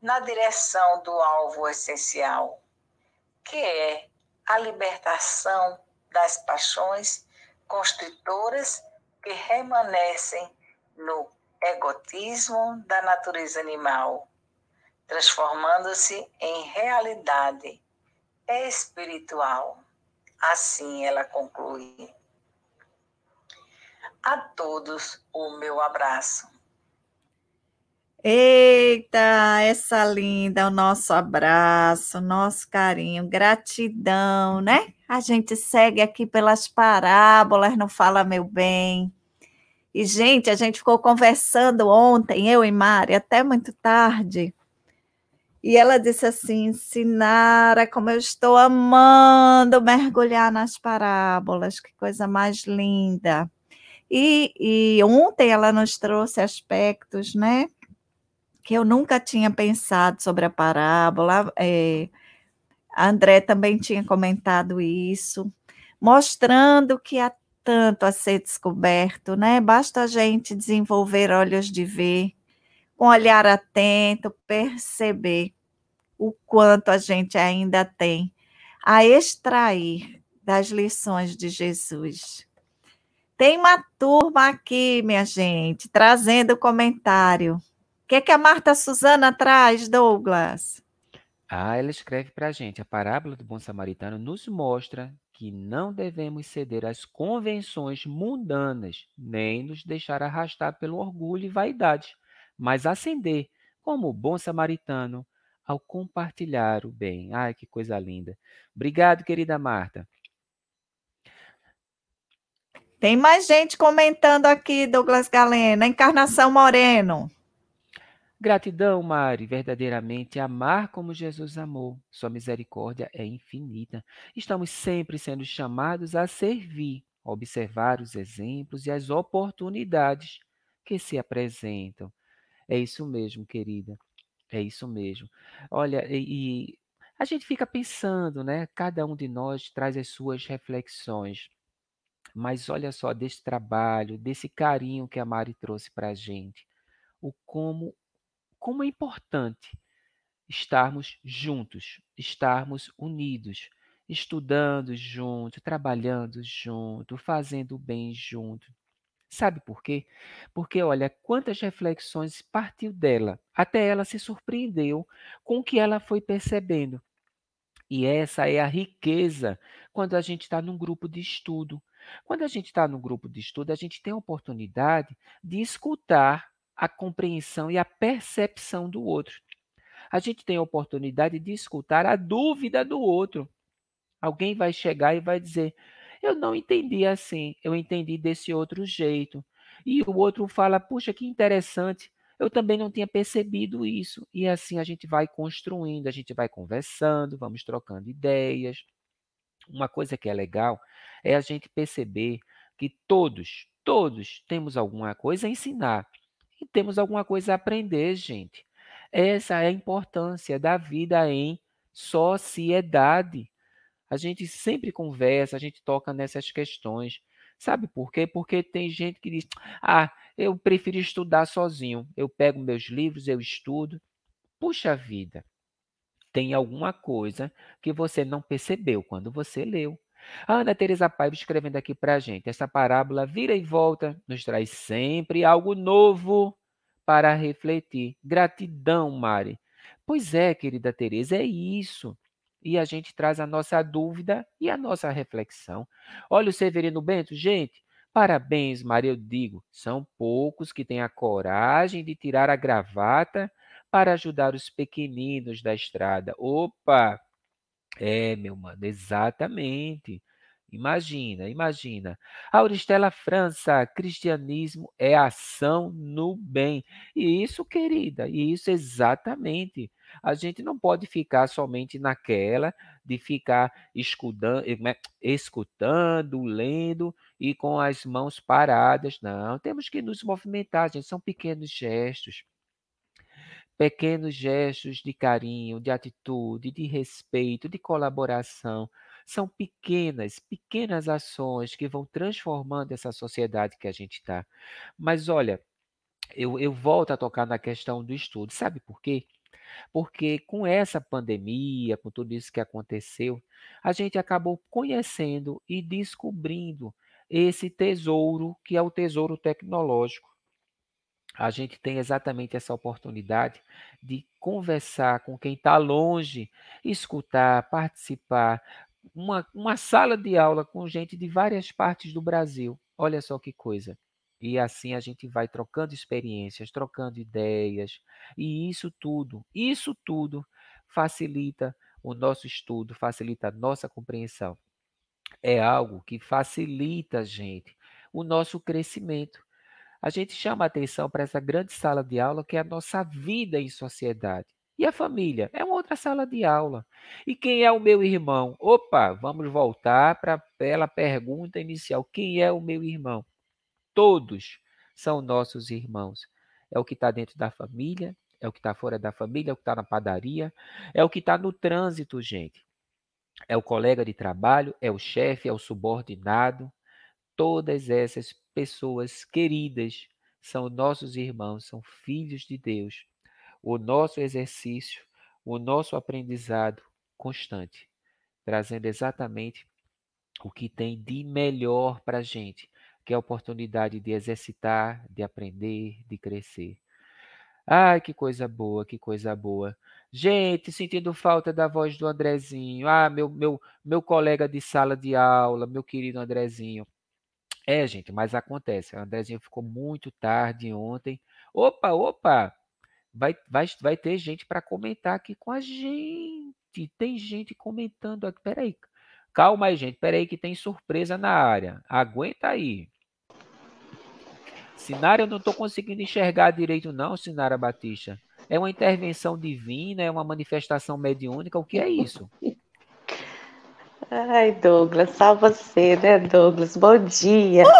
na 0.00 0.20
direção 0.20 1.02
do 1.02 1.12
alvo 1.12 1.68
essencial, 1.68 2.60
que 3.44 3.56
é 3.56 4.08
a 4.46 4.58
libertação 4.58 5.80
das 6.10 6.38
paixões 6.44 7.26
constritoras 7.66 8.82
que 9.22 9.32
remanescem 9.32 10.50
no 10.96 11.30
egotismo 11.62 12.82
da 12.86 13.00
natureza 13.02 13.60
animal 13.60 14.28
transformando-se 15.06 16.26
em 16.40 16.62
realidade 16.62 17.82
espiritual. 18.48 19.78
Assim 20.40 21.04
ela 21.04 21.24
conclui. 21.24 22.08
A 24.22 24.36
todos 24.38 25.24
o 25.32 25.58
meu 25.58 25.80
abraço. 25.80 26.48
Eita, 28.26 29.60
essa 29.60 30.02
linda, 30.06 30.66
o 30.66 30.70
nosso 30.70 31.12
abraço, 31.12 32.22
nosso 32.22 32.66
carinho, 32.70 33.28
gratidão, 33.28 34.62
né? 34.62 34.94
A 35.06 35.20
gente 35.20 35.54
segue 35.54 36.00
aqui 36.00 36.24
pelas 36.24 36.66
parábolas, 36.66 37.76
não 37.76 37.86
fala 37.86 38.24
meu 38.24 38.42
bem. 38.42 39.12
E, 39.92 40.06
gente, 40.06 40.48
a 40.48 40.54
gente 40.54 40.78
ficou 40.78 40.98
conversando 40.98 41.86
ontem, 41.88 42.48
eu 42.48 42.64
e 42.64 42.72
Mari, 42.72 43.14
até 43.14 43.42
muito 43.42 43.74
tarde. 43.74 44.54
E 45.64 45.78
ela 45.78 45.96
disse 45.98 46.26
assim: 46.26 46.74
Sinara, 46.74 47.86
como 47.86 48.10
eu 48.10 48.18
estou 48.18 48.54
amando 48.54 49.80
mergulhar 49.80 50.52
nas 50.52 50.76
parábolas, 50.78 51.80
que 51.80 51.90
coisa 51.94 52.28
mais 52.28 52.64
linda. 52.66 53.50
E, 54.10 54.52
e 54.60 55.02
ontem 55.04 55.50
ela 55.50 55.72
nos 55.72 55.96
trouxe 55.96 56.42
aspectos, 56.42 57.34
né? 57.34 57.66
Que 58.62 58.74
eu 58.74 58.84
nunca 58.84 59.18
tinha 59.18 59.50
pensado 59.50 60.22
sobre 60.22 60.44
a 60.44 60.50
parábola. 60.50 61.50
É, 61.58 62.10
a 62.94 63.08
André 63.08 63.40
também 63.40 63.78
tinha 63.78 64.04
comentado 64.04 64.82
isso, 64.82 65.50
mostrando 65.98 66.98
que 66.98 67.18
há 67.18 67.32
tanto 67.64 68.04
a 68.04 68.12
ser 68.12 68.42
descoberto, 68.42 69.34
né? 69.34 69.62
Basta 69.62 70.02
a 70.02 70.06
gente 70.06 70.54
desenvolver 70.54 71.30
olhos 71.30 71.72
de 71.72 71.86
ver, 71.86 72.32
com 72.96 73.06
olhar 73.06 73.46
atento, 73.46 74.30
perceber 74.46 75.53
o 76.26 76.32
quanto 76.46 76.88
a 76.88 76.96
gente 76.96 77.36
ainda 77.36 77.84
tem 77.84 78.32
a 78.82 79.04
extrair 79.04 80.22
das 80.42 80.68
lições 80.68 81.36
de 81.36 81.50
Jesus. 81.50 82.46
Tem 83.36 83.58
uma 83.58 83.84
turma 83.98 84.48
aqui, 84.48 85.02
minha 85.02 85.26
gente, 85.26 85.86
trazendo 85.86 86.56
comentário. 86.56 87.56
O 87.56 87.60
que, 88.08 88.14
é 88.14 88.20
que 88.22 88.32
a 88.32 88.38
Marta 88.38 88.74
Suzana 88.74 89.32
traz, 89.34 89.86
Douglas? 89.86 90.82
Ah, 91.46 91.76
ela 91.76 91.90
escreve 91.90 92.30
para 92.30 92.46
a 92.46 92.52
gente: 92.52 92.80
a 92.80 92.86
parábola 92.86 93.36
do 93.36 93.44
bom 93.44 93.58
samaritano 93.58 94.18
nos 94.18 94.48
mostra 94.48 95.14
que 95.30 95.50
não 95.50 95.92
devemos 95.92 96.46
ceder 96.46 96.86
às 96.86 97.04
convenções 97.04 98.06
mundanas, 98.06 99.06
nem 99.18 99.62
nos 99.62 99.84
deixar 99.84 100.22
arrastar 100.22 100.78
pelo 100.78 100.96
orgulho 100.96 101.44
e 101.44 101.50
vaidade, 101.50 102.16
mas 102.56 102.86
ascender 102.86 103.50
como 103.82 104.10
bom 104.10 104.38
samaritano 104.38 105.26
ao 105.66 105.78
compartilhar 105.80 106.84
o 106.84 106.92
bem. 106.92 107.32
Ai, 107.32 107.54
que 107.54 107.66
coisa 107.66 107.98
linda. 107.98 108.36
Obrigado, 108.74 109.24
querida 109.24 109.58
Marta. 109.58 110.06
Tem 113.00 113.16
mais 113.16 113.46
gente 113.46 113.76
comentando 113.76 114.46
aqui, 114.46 114.86
Douglas 114.86 115.28
Galena. 115.28 115.86
Encarnação 115.86 116.50
Moreno. 116.50 117.30
Gratidão, 118.40 119.02
Mari, 119.02 119.46
verdadeiramente 119.46 120.38
amar 120.38 120.88
como 120.88 121.14
Jesus 121.14 121.56
amou. 121.56 121.98
Sua 122.10 122.28
misericórdia 122.28 123.10
é 123.12 123.24
infinita. 123.24 124.04
Estamos 124.36 124.70
sempre 124.70 125.18
sendo 125.18 125.44
chamados 125.44 126.14
a 126.14 126.26
servir, 126.26 127.04
a 127.24 127.30
observar 127.30 128.00
os 128.00 128.14
exemplos 128.14 128.86
e 128.86 128.90
as 128.90 129.08
oportunidades 129.08 130.40
que 130.84 130.98
se 130.98 131.16
apresentam. 131.16 132.12
É 132.68 132.78
isso 132.78 133.06
mesmo, 133.06 133.46
querida. 133.46 133.98
É 134.54 134.60
isso 134.62 134.86
mesmo. 134.86 135.28
Olha, 135.70 136.06
e, 136.08 136.68
e 136.74 136.78
a 137.18 137.24
gente 137.24 137.44
fica 137.44 137.66
pensando, 137.66 138.44
né? 138.44 138.68
Cada 138.68 139.04
um 139.04 139.16
de 139.16 139.26
nós 139.26 139.68
traz 139.70 139.96
as 139.96 140.08
suas 140.08 140.46
reflexões. 140.46 141.48
Mas 142.34 142.68
olha 142.70 142.92
só 142.92 143.12
desse 143.14 143.42
trabalho, 143.44 144.18
desse 144.18 144.48
carinho 144.48 145.08
que 145.08 145.20
a 145.20 145.24
Mari 145.24 145.54
trouxe 145.54 145.90
para 145.92 146.10
a 146.10 146.14
gente, 146.14 146.66
o 147.20 147.32
como, 147.46 147.94
como 148.58 148.84
é 148.84 148.88
importante 148.88 149.78
estarmos 150.48 151.18
juntos, 151.24 152.00
estarmos 152.18 152.92
unidos, 152.98 153.70
estudando 154.08 154.94
junto, 154.96 155.60
trabalhando 155.62 156.40
junto, 156.44 157.16
fazendo 157.18 157.78
bem 157.78 158.14
junto. 158.14 158.66
Sabe 159.34 159.60
por 159.60 159.82
quê? 159.82 160.06
Porque 160.52 160.80
olha 160.80 161.10
quantas 161.10 161.60
reflexões 161.60 162.40
partiu 162.40 162.92
dela, 162.92 163.40
até 163.52 163.84
ela 163.84 164.04
se 164.04 164.18
surpreendeu 164.18 165.06
com 165.42 165.58
o 165.58 165.64
que 165.64 165.78
ela 165.78 165.98
foi 165.98 166.20
percebendo. 166.20 167.02
E 167.90 168.06
essa 168.06 168.48
é 168.48 168.60
a 168.60 168.66
riqueza 168.66 169.58
quando 169.92 170.14
a 170.14 170.20
gente 170.20 170.42
está 170.42 170.62
num 170.62 170.78
grupo 170.78 171.08
de 171.08 171.20
estudo. 171.20 171.82
Quando 172.24 172.42
a 172.42 172.48
gente 172.48 172.66
está 172.66 172.86
no 172.86 172.98
grupo 172.98 173.28
de 173.28 173.40
estudo, 173.40 173.72
a 173.72 173.74
gente 173.74 174.00
tem 174.00 174.12
a 174.12 174.16
oportunidade 174.16 175.16
de 175.42 175.60
escutar 175.60 176.48
a 176.76 176.88
compreensão 176.88 177.70
e 177.70 177.76
a 177.76 177.84
percepção 177.84 178.88
do 178.88 179.02
outro. 179.02 179.34
A 180.10 180.20
gente 180.20 180.44
tem 180.44 180.56
a 180.56 180.62
oportunidade 180.62 181.40
de 181.40 181.52
escutar 181.52 182.06
a 182.06 182.14
dúvida 182.14 182.84
do 182.84 183.00
outro. 183.00 183.48
Alguém 184.20 184.54
vai 184.54 184.72
chegar 184.72 185.14
e 185.14 185.20
vai 185.20 185.40
dizer: 185.40 185.74
Eu 186.24 186.34
não 186.34 186.54
entendi 186.54 187.04
assim, 187.04 187.54
eu 187.62 187.74
entendi 187.74 188.16
desse 188.16 188.54
outro 188.54 188.86
jeito. 188.86 189.44
E 189.84 190.00
o 190.02 190.16
outro 190.16 190.48
fala: 190.48 190.80
Puxa, 190.80 191.12
que 191.12 191.26
interessante, 191.26 192.10
eu 192.38 192.48
também 192.48 192.78
não 192.78 192.90
tinha 192.90 193.06
percebido 193.06 193.84
isso. 193.84 194.26
E 194.32 194.48
assim 194.48 194.78
a 194.78 194.84
gente 194.84 195.06
vai 195.06 195.28
construindo, 195.28 196.06
a 196.06 196.10
gente 196.10 196.32
vai 196.32 196.48
conversando, 196.48 197.36
vamos 197.36 197.62
trocando 197.62 198.08
ideias. 198.08 198.78
Uma 199.68 199.86
coisa 199.88 200.16
que 200.16 200.28
é 200.30 200.32
legal 200.34 200.80
é 201.22 201.34
a 201.36 201.40
gente 201.42 201.68
perceber 201.68 202.38
que 202.78 202.88
todos, 203.06 203.68
todos 203.84 204.42
temos 204.48 204.78
alguma 204.78 205.14
coisa 205.14 205.46
a 205.46 205.50
ensinar 205.50 206.08
e 206.60 206.66
temos 206.66 206.98
alguma 206.98 207.24
coisa 207.24 207.52
a 207.52 207.56
aprender, 207.56 208.14
gente. 208.16 208.66
Essa 209.12 209.62
é 209.62 209.66
a 209.68 209.70
importância 209.70 210.58
da 210.58 210.78
vida 210.78 211.30
em 211.30 211.60
sociedade. 211.92 213.50
A 214.10 214.16
gente 214.16 214.46
sempre 214.46 214.92
conversa, 214.92 215.56
a 215.56 215.60
gente 215.60 215.82
toca 215.84 216.12
nessas 216.12 216.50
questões. 216.52 217.20
Sabe 217.58 217.88
por 217.88 218.10
quê? 218.12 218.26
Porque 218.26 218.62
tem 218.62 218.88
gente 218.90 219.20
que 219.20 219.30
diz: 219.30 219.46
"Ah, 219.82 220.12
eu 220.36 220.56
prefiro 220.58 220.98
estudar 220.98 221.46
sozinho. 221.46 222.06
Eu 222.16 222.28
pego 222.28 222.58
meus 222.60 222.84
livros, 222.90 223.28
eu 223.28 223.40
estudo". 223.40 224.00
Puxa 224.60 224.96
vida. 224.96 225.44
Tem 226.32 226.52
alguma 226.52 226.92
coisa 226.92 227.52
que 227.80 227.92
você 227.92 228.24
não 228.24 228.42
percebeu 228.42 229.02
quando 229.02 229.30
você 229.30 229.64
leu. 229.64 229.98
A 230.46 230.54
Ana 230.54 230.74
Teresa 230.74 231.08
Paiva 231.08 231.34
escrevendo 231.34 231.76
aqui 231.76 231.94
para 231.94 232.14
a 232.16 232.18
gente. 232.18 232.48
Essa 232.48 232.66
parábola 232.66 233.26
vira 233.26 233.54
e 233.54 233.62
volta, 233.62 234.20
nos 234.26 234.42
traz 234.44 234.70
sempre 234.70 235.44
algo 235.44 235.74
novo 235.74 236.56
para 237.06 237.34
refletir. 237.34 238.16
Gratidão, 238.24 239.10
Mari. 239.10 239.58
Pois 240.06 240.34
é, 240.34 240.54
querida 240.54 240.92
Teresa, 240.92 241.36
é 241.36 241.44
isso. 241.44 242.16
E 242.64 242.78
a 242.78 242.84
gente 242.84 243.14
traz 243.14 243.38
a 243.38 243.46
nossa 243.46 243.82
dúvida 243.82 244.46
e 244.60 244.70
a 244.70 244.76
nossa 244.76 245.10
reflexão. 245.10 245.86
Olha 246.30 246.50
o 246.50 246.52
Severino 246.52 247.02
Bento, 247.02 247.34
gente. 247.34 247.84
Parabéns, 248.12 248.82
Maria, 248.82 249.10
eu 249.10 249.16
digo. 249.16 249.64
São 249.70 250.06
poucos 250.16 250.72
que 250.72 250.84
têm 250.84 251.00
a 251.00 251.08
coragem 251.08 252.04
de 252.04 252.14
tirar 252.14 252.48
a 252.48 252.56
gravata 252.56 253.50
para 253.90 254.12
ajudar 254.12 254.54
os 254.54 254.70
pequeninos 254.70 255.62
da 255.62 255.74
estrada. 255.74 256.32
Opa! 256.38 257.20
É, 257.98 258.36
meu 258.36 258.56
mano, 258.56 258.84
exatamente. 258.84 260.22
Imagina, 260.72 261.48
imagina. 261.48 262.18
Auristela 262.52 263.10
França, 263.10 263.86
cristianismo 263.86 264.92
é 264.98 265.14
ação 265.14 265.90
no 265.92 266.36
bem. 266.36 266.84
E 267.14 267.42
isso, 267.44 267.64
querida, 267.64 268.28
e 268.28 268.52
isso 268.52 268.70
exatamente. 268.70 269.90
A 270.22 270.34
gente 270.34 270.62
não 270.62 270.78
pode 270.78 271.06
ficar 271.06 271.46
somente 271.48 271.98
naquela 271.98 272.74
de 273.04 273.18
ficar 273.18 273.72
escutando, 273.94 274.64
eh, 274.66 274.96
escutando, 275.22 276.42
lendo 276.44 277.14
e 277.38 277.54
com 277.54 277.78
as 277.78 278.04
mãos 278.04 278.40
paradas. 278.40 279.18
Não, 279.20 279.58
temos 279.58 279.88
que 279.88 280.00
nos 280.02 280.22
movimentar, 280.22 280.90
gente. 280.92 281.06
São 281.06 281.20
pequenos 281.20 281.70
gestos. 281.70 282.44
Pequenos 283.76 284.34
gestos 284.34 284.98
de 284.98 285.12
carinho, 285.12 285.80
de 285.80 285.90
atitude, 285.90 286.70
de 286.70 286.86
respeito, 286.86 287.68
de 287.68 287.78
colaboração. 287.78 288.88
São 289.26 289.48
pequenas, 289.48 290.38
pequenas 290.38 291.08
ações 291.08 291.74
que 291.74 291.88
vão 291.88 292.06
transformando 292.06 292.92
essa 292.92 293.10
sociedade 293.12 293.76
que 293.78 293.88
a 293.88 293.92
gente 293.92 294.18
está. 294.18 294.46
Mas 294.98 295.28
olha, 295.28 295.60
eu, 296.34 296.58
eu 296.58 296.72
volto 296.72 297.12
a 297.12 297.16
tocar 297.16 297.46
na 297.46 297.58
questão 297.58 298.04
do 298.04 298.14
estudo. 298.14 298.52
Sabe 298.52 298.80
por 298.80 299.00
quê? 299.00 299.26
Porque 299.92 300.38
com 300.40 300.66
essa 300.66 301.00
pandemia, 301.00 301.96
com 301.96 302.10
tudo 302.10 302.32
isso 302.32 302.52
que 302.52 302.60
aconteceu, 302.60 303.42
a 303.82 303.92
gente 303.92 304.18
acabou 304.18 304.62
conhecendo 304.70 305.62
e 305.68 305.82
descobrindo 305.82 306.94
esse 307.28 307.70
tesouro 307.70 308.56
que 308.64 308.76
é 308.76 308.82
o 308.82 308.90
tesouro 308.90 309.36
tecnológico 309.36 310.34
a 311.36 311.50
gente 311.50 311.80
tem 311.80 311.98
exatamente 311.98 312.56
essa 312.56 312.72
oportunidade 312.72 313.60
de 314.00 314.24
conversar 314.38 315.20
com 315.20 315.36
quem 315.36 315.54
está 315.54 315.76
longe, 315.76 316.50
escutar, 316.84 317.68
participar. 317.68 318.62
Uma, 319.14 319.46
uma 319.52 319.76
sala 319.76 320.16
de 320.16 320.38
aula 320.38 320.64
com 320.64 320.88
gente 320.88 321.16
de 321.16 321.28
várias 321.28 321.72
partes 321.72 322.12
do 322.12 322.22
Brasil. 322.22 322.78
Olha 322.96 323.20
só 323.20 323.38
que 323.38 323.52
coisa. 323.52 323.98
E 324.40 324.58
assim 324.58 324.94
a 324.94 325.00
gente 325.00 325.26
vai 325.28 325.48
trocando 325.48 325.94
experiências, 325.94 326.70
trocando 326.70 327.18
ideias. 327.18 328.00
E 328.36 328.68
isso 328.68 328.92
tudo, 329.00 329.44
isso 329.54 329.96
tudo 330.04 330.46
facilita 330.88 331.74
o 332.02 332.14
nosso 332.14 332.46
estudo, 332.46 332.94
facilita 332.94 333.48
a 333.48 333.52
nossa 333.52 333.88
compreensão. 333.88 334.58
É 335.42 335.60
algo 335.62 336.02
que 336.02 336.18
facilita, 336.18 337.24
gente, 337.24 337.76
o 338.12 338.24
nosso 338.24 338.60
crescimento 338.60 339.44
a 340.02 340.10
gente 340.10 340.34
chama 340.34 340.64
a 340.64 340.66
atenção 340.66 341.08
para 341.08 341.22
essa 341.22 341.40
grande 341.40 341.72
sala 341.72 342.04
de 342.04 342.20
aula 342.20 342.44
que 342.44 342.56
é 342.58 342.60
a 342.60 342.64
nossa 342.64 343.02
vida 343.02 343.58
em 343.58 343.70
sociedade. 343.70 344.46
E 344.78 344.84
a 344.84 344.92
família 344.92 345.48
é 345.52 345.64
uma 345.64 345.76
outra 345.76 345.96
sala 345.96 346.26
de 346.26 346.44
aula. 346.44 346.84
E 347.26 347.34
quem 347.34 347.64
é 347.64 347.72
o 347.72 347.80
meu 347.80 348.02
irmão? 348.04 348.54
Opa, 348.60 349.14
vamos 349.14 349.50
voltar 349.50 350.20
para 350.20 350.34
aquela 350.34 350.86
pergunta 350.86 351.58
inicial: 351.58 352.04
quem 352.04 352.42
é 352.42 352.52
o 352.52 352.60
meu 352.60 352.84
irmão? 352.84 353.24
Todos 353.94 354.58
são 354.94 355.22
nossos 355.22 355.70
irmãos. 355.70 356.20
É 356.70 356.78
o 356.78 356.84
que 356.84 356.94
está 356.94 357.10
dentro 357.10 357.38
da 357.38 357.50
família, 357.50 358.16
é 358.40 358.48
o 358.48 358.52
que 358.52 358.58
está 358.58 358.74
fora 358.74 358.98
da 358.98 359.12
família, 359.12 359.50
é 359.50 359.52
o 359.52 359.56
que 359.56 359.62
está 359.62 359.76
na 359.76 359.84
padaria, 359.84 360.52
é 360.92 361.04
o 361.04 361.08
que 361.08 361.20
está 361.20 361.38
no 361.38 361.52
trânsito, 361.52 362.20
gente. 362.20 362.64
É 363.48 363.56
o 363.56 363.62
colega 363.62 364.04
de 364.04 364.12
trabalho, 364.12 364.74
é 364.80 364.90
o 364.90 364.98
chefe, 364.98 365.48
é 365.48 365.52
o 365.52 365.58
subordinado. 365.58 366.70
Todas 367.36 367.90
essas 367.90 368.32
pessoas 368.54 369.24
queridas 369.24 370.06
são 370.40 370.68
nossos 370.68 371.16
irmãos, 371.16 371.66
são 371.66 371.82
filhos 371.82 372.42
de 372.42 372.58
Deus. 372.58 373.06
O 373.62 373.78
nosso 373.78 374.20
exercício, 374.20 375.02
o 375.44 375.58
nosso 375.58 375.96
aprendizado 375.96 376.82
constante, 377.16 377.88
trazendo 378.44 378.86
exatamente 378.86 379.66
o 380.42 380.50
que 380.50 380.68
tem 380.68 381.00
de 381.00 381.24
melhor 381.24 382.00
para 382.00 382.18
a 382.18 382.22
gente, 382.22 382.68
que 383.04 383.12
é 383.12 383.16
a 383.16 383.18
oportunidade 383.18 384.00
de 384.00 384.12
exercitar, 384.12 385.04
de 385.10 385.22
aprender, 385.22 386.02
de 386.08 386.18
crescer. 386.18 386.78
Ai, 387.66 388.00
que 388.00 388.12
coisa 388.12 388.46
boa, 388.46 388.84
que 388.84 388.98
coisa 388.98 389.34
boa. 389.34 389.76
Gente, 390.12 390.70
sentindo 390.70 391.14
falta 391.14 391.52
da 391.52 391.66
voz 391.66 391.96
do 391.96 392.06
Andrezinho. 392.06 392.86
Ah, 392.88 393.08
meu, 393.10 393.28
meu, 393.28 393.60
meu 393.84 394.02
colega 394.02 394.48
de 394.48 394.60
sala 394.60 394.96
de 394.96 395.14
aula, 395.16 395.66
meu 395.66 395.82
querido 395.82 396.20
Andrezinho. 396.20 396.86
É, 397.66 397.86
gente, 397.86 398.12
mas 398.12 398.34
acontece. 398.34 398.94
O 398.94 398.98
Andrezinho 398.98 399.40
ficou 399.40 399.62
muito 399.62 400.10
tarde 400.12 400.72
ontem. 400.72 401.20
Opa, 401.54 401.92
opa! 401.92 402.54
Vai, 403.12 403.36
vai, 403.48 403.66
vai 403.80 403.96
ter 403.96 404.18
gente 404.18 404.46
para 404.46 404.60
comentar 404.60 405.14
aqui 405.16 405.34
com 405.34 405.50
a 405.50 405.60
gente. 405.60 406.92
Tem 406.98 407.16
gente 407.18 407.54
comentando 407.54 408.26
aqui. 408.26 408.40
Peraí. 408.42 408.76
Calma 409.32 409.66
aí, 409.66 409.76
gente. 409.76 409.98
Peraí 409.98 410.26
que 410.26 410.36
tem 410.36 410.54
surpresa 410.54 411.16
na 411.18 411.30
área. 411.30 411.82
Aguenta 411.88 412.48
aí. 412.48 412.88
Sinara, 414.76 415.22
eu 415.22 415.26
não 415.26 415.38
estou 415.38 415.54
conseguindo 415.54 416.02
enxergar 416.02 416.50
direito, 416.50 416.92
não, 416.92 417.16
Sinara 417.16 417.56
Batista. 417.56 418.18
É 418.48 418.58
uma 418.58 418.68
intervenção 418.68 419.38
divina, 419.38 420.02
é 420.02 420.10
uma 420.10 420.24
manifestação 420.24 420.98
mediúnica, 420.98 421.58
o 421.58 421.64
que 421.64 421.78
é 421.78 421.88
isso? 421.88 422.28
Ai, 424.10 424.52
Douglas, 424.52 425.10
só 425.10 425.34
você, 425.34 425.96
né, 425.96 426.18
Douglas? 426.18 426.76
Bom 426.76 426.98
dia. 426.98 427.64
Uhul! 427.64 427.72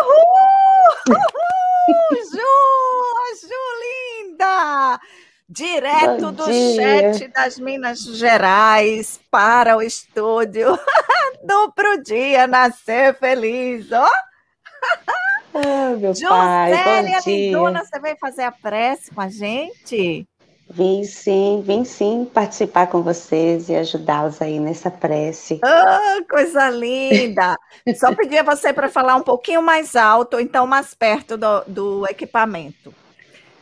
Uhul! 1.10 2.16
Ju, 2.32 3.46
Ju 3.46 4.24
linda! 4.24 5.00
Direto 5.46 6.26
Bom 6.26 6.32
do 6.32 6.46
dia. 6.46 7.12
chat 7.12 7.28
das 7.28 7.58
Minas 7.58 8.00
Gerais 8.00 9.20
para 9.30 9.76
o 9.76 9.82
estúdio 9.82 10.78
do 11.44 11.72
Pro 11.72 12.02
Dia 12.02 12.46
Nascer 12.46 13.14
Feliz, 13.18 13.92
ó! 13.92 14.08
Ah, 15.54 15.94
meu 15.96 16.12
pai, 16.28 16.72
bom 16.72 17.30
Lindona, 17.30 17.84
você 17.84 18.00
veio 18.00 18.16
fazer 18.18 18.42
a 18.42 18.50
prece 18.50 19.10
com 19.12 19.20
a 19.20 19.28
gente? 19.28 20.26
Vim 20.68 21.04
sim, 21.04 21.62
vim 21.64 21.84
sim 21.84 22.24
participar 22.24 22.88
com 22.88 23.02
vocês 23.02 23.68
e 23.68 23.76
ajudá-los 23.76 24.42
aí 24.42 24.58
nessa 24.58 24.90
prece. 24.90 25.60
Oh, 25.62 26.24
coisa 26.28 26.68
linda! 26.70 27.56
Só 27.96 28.12
pedir 28.14 28.38
a 28.38 28.42
você 28.42 28.72
para 28.72 28.88
falar 28.88 29.14
um 29.14 29.22
pouquinho 29.22 29.62
mais 29.62 29.94
alto, 29.94 30.34
ou 30.34 30.40
então 30.40 30.66
mais 30.66 30.92
perto 30.92 31.36
do, 31.36 31.60
do 31.68 32.06
equipamento. 32.08 32.92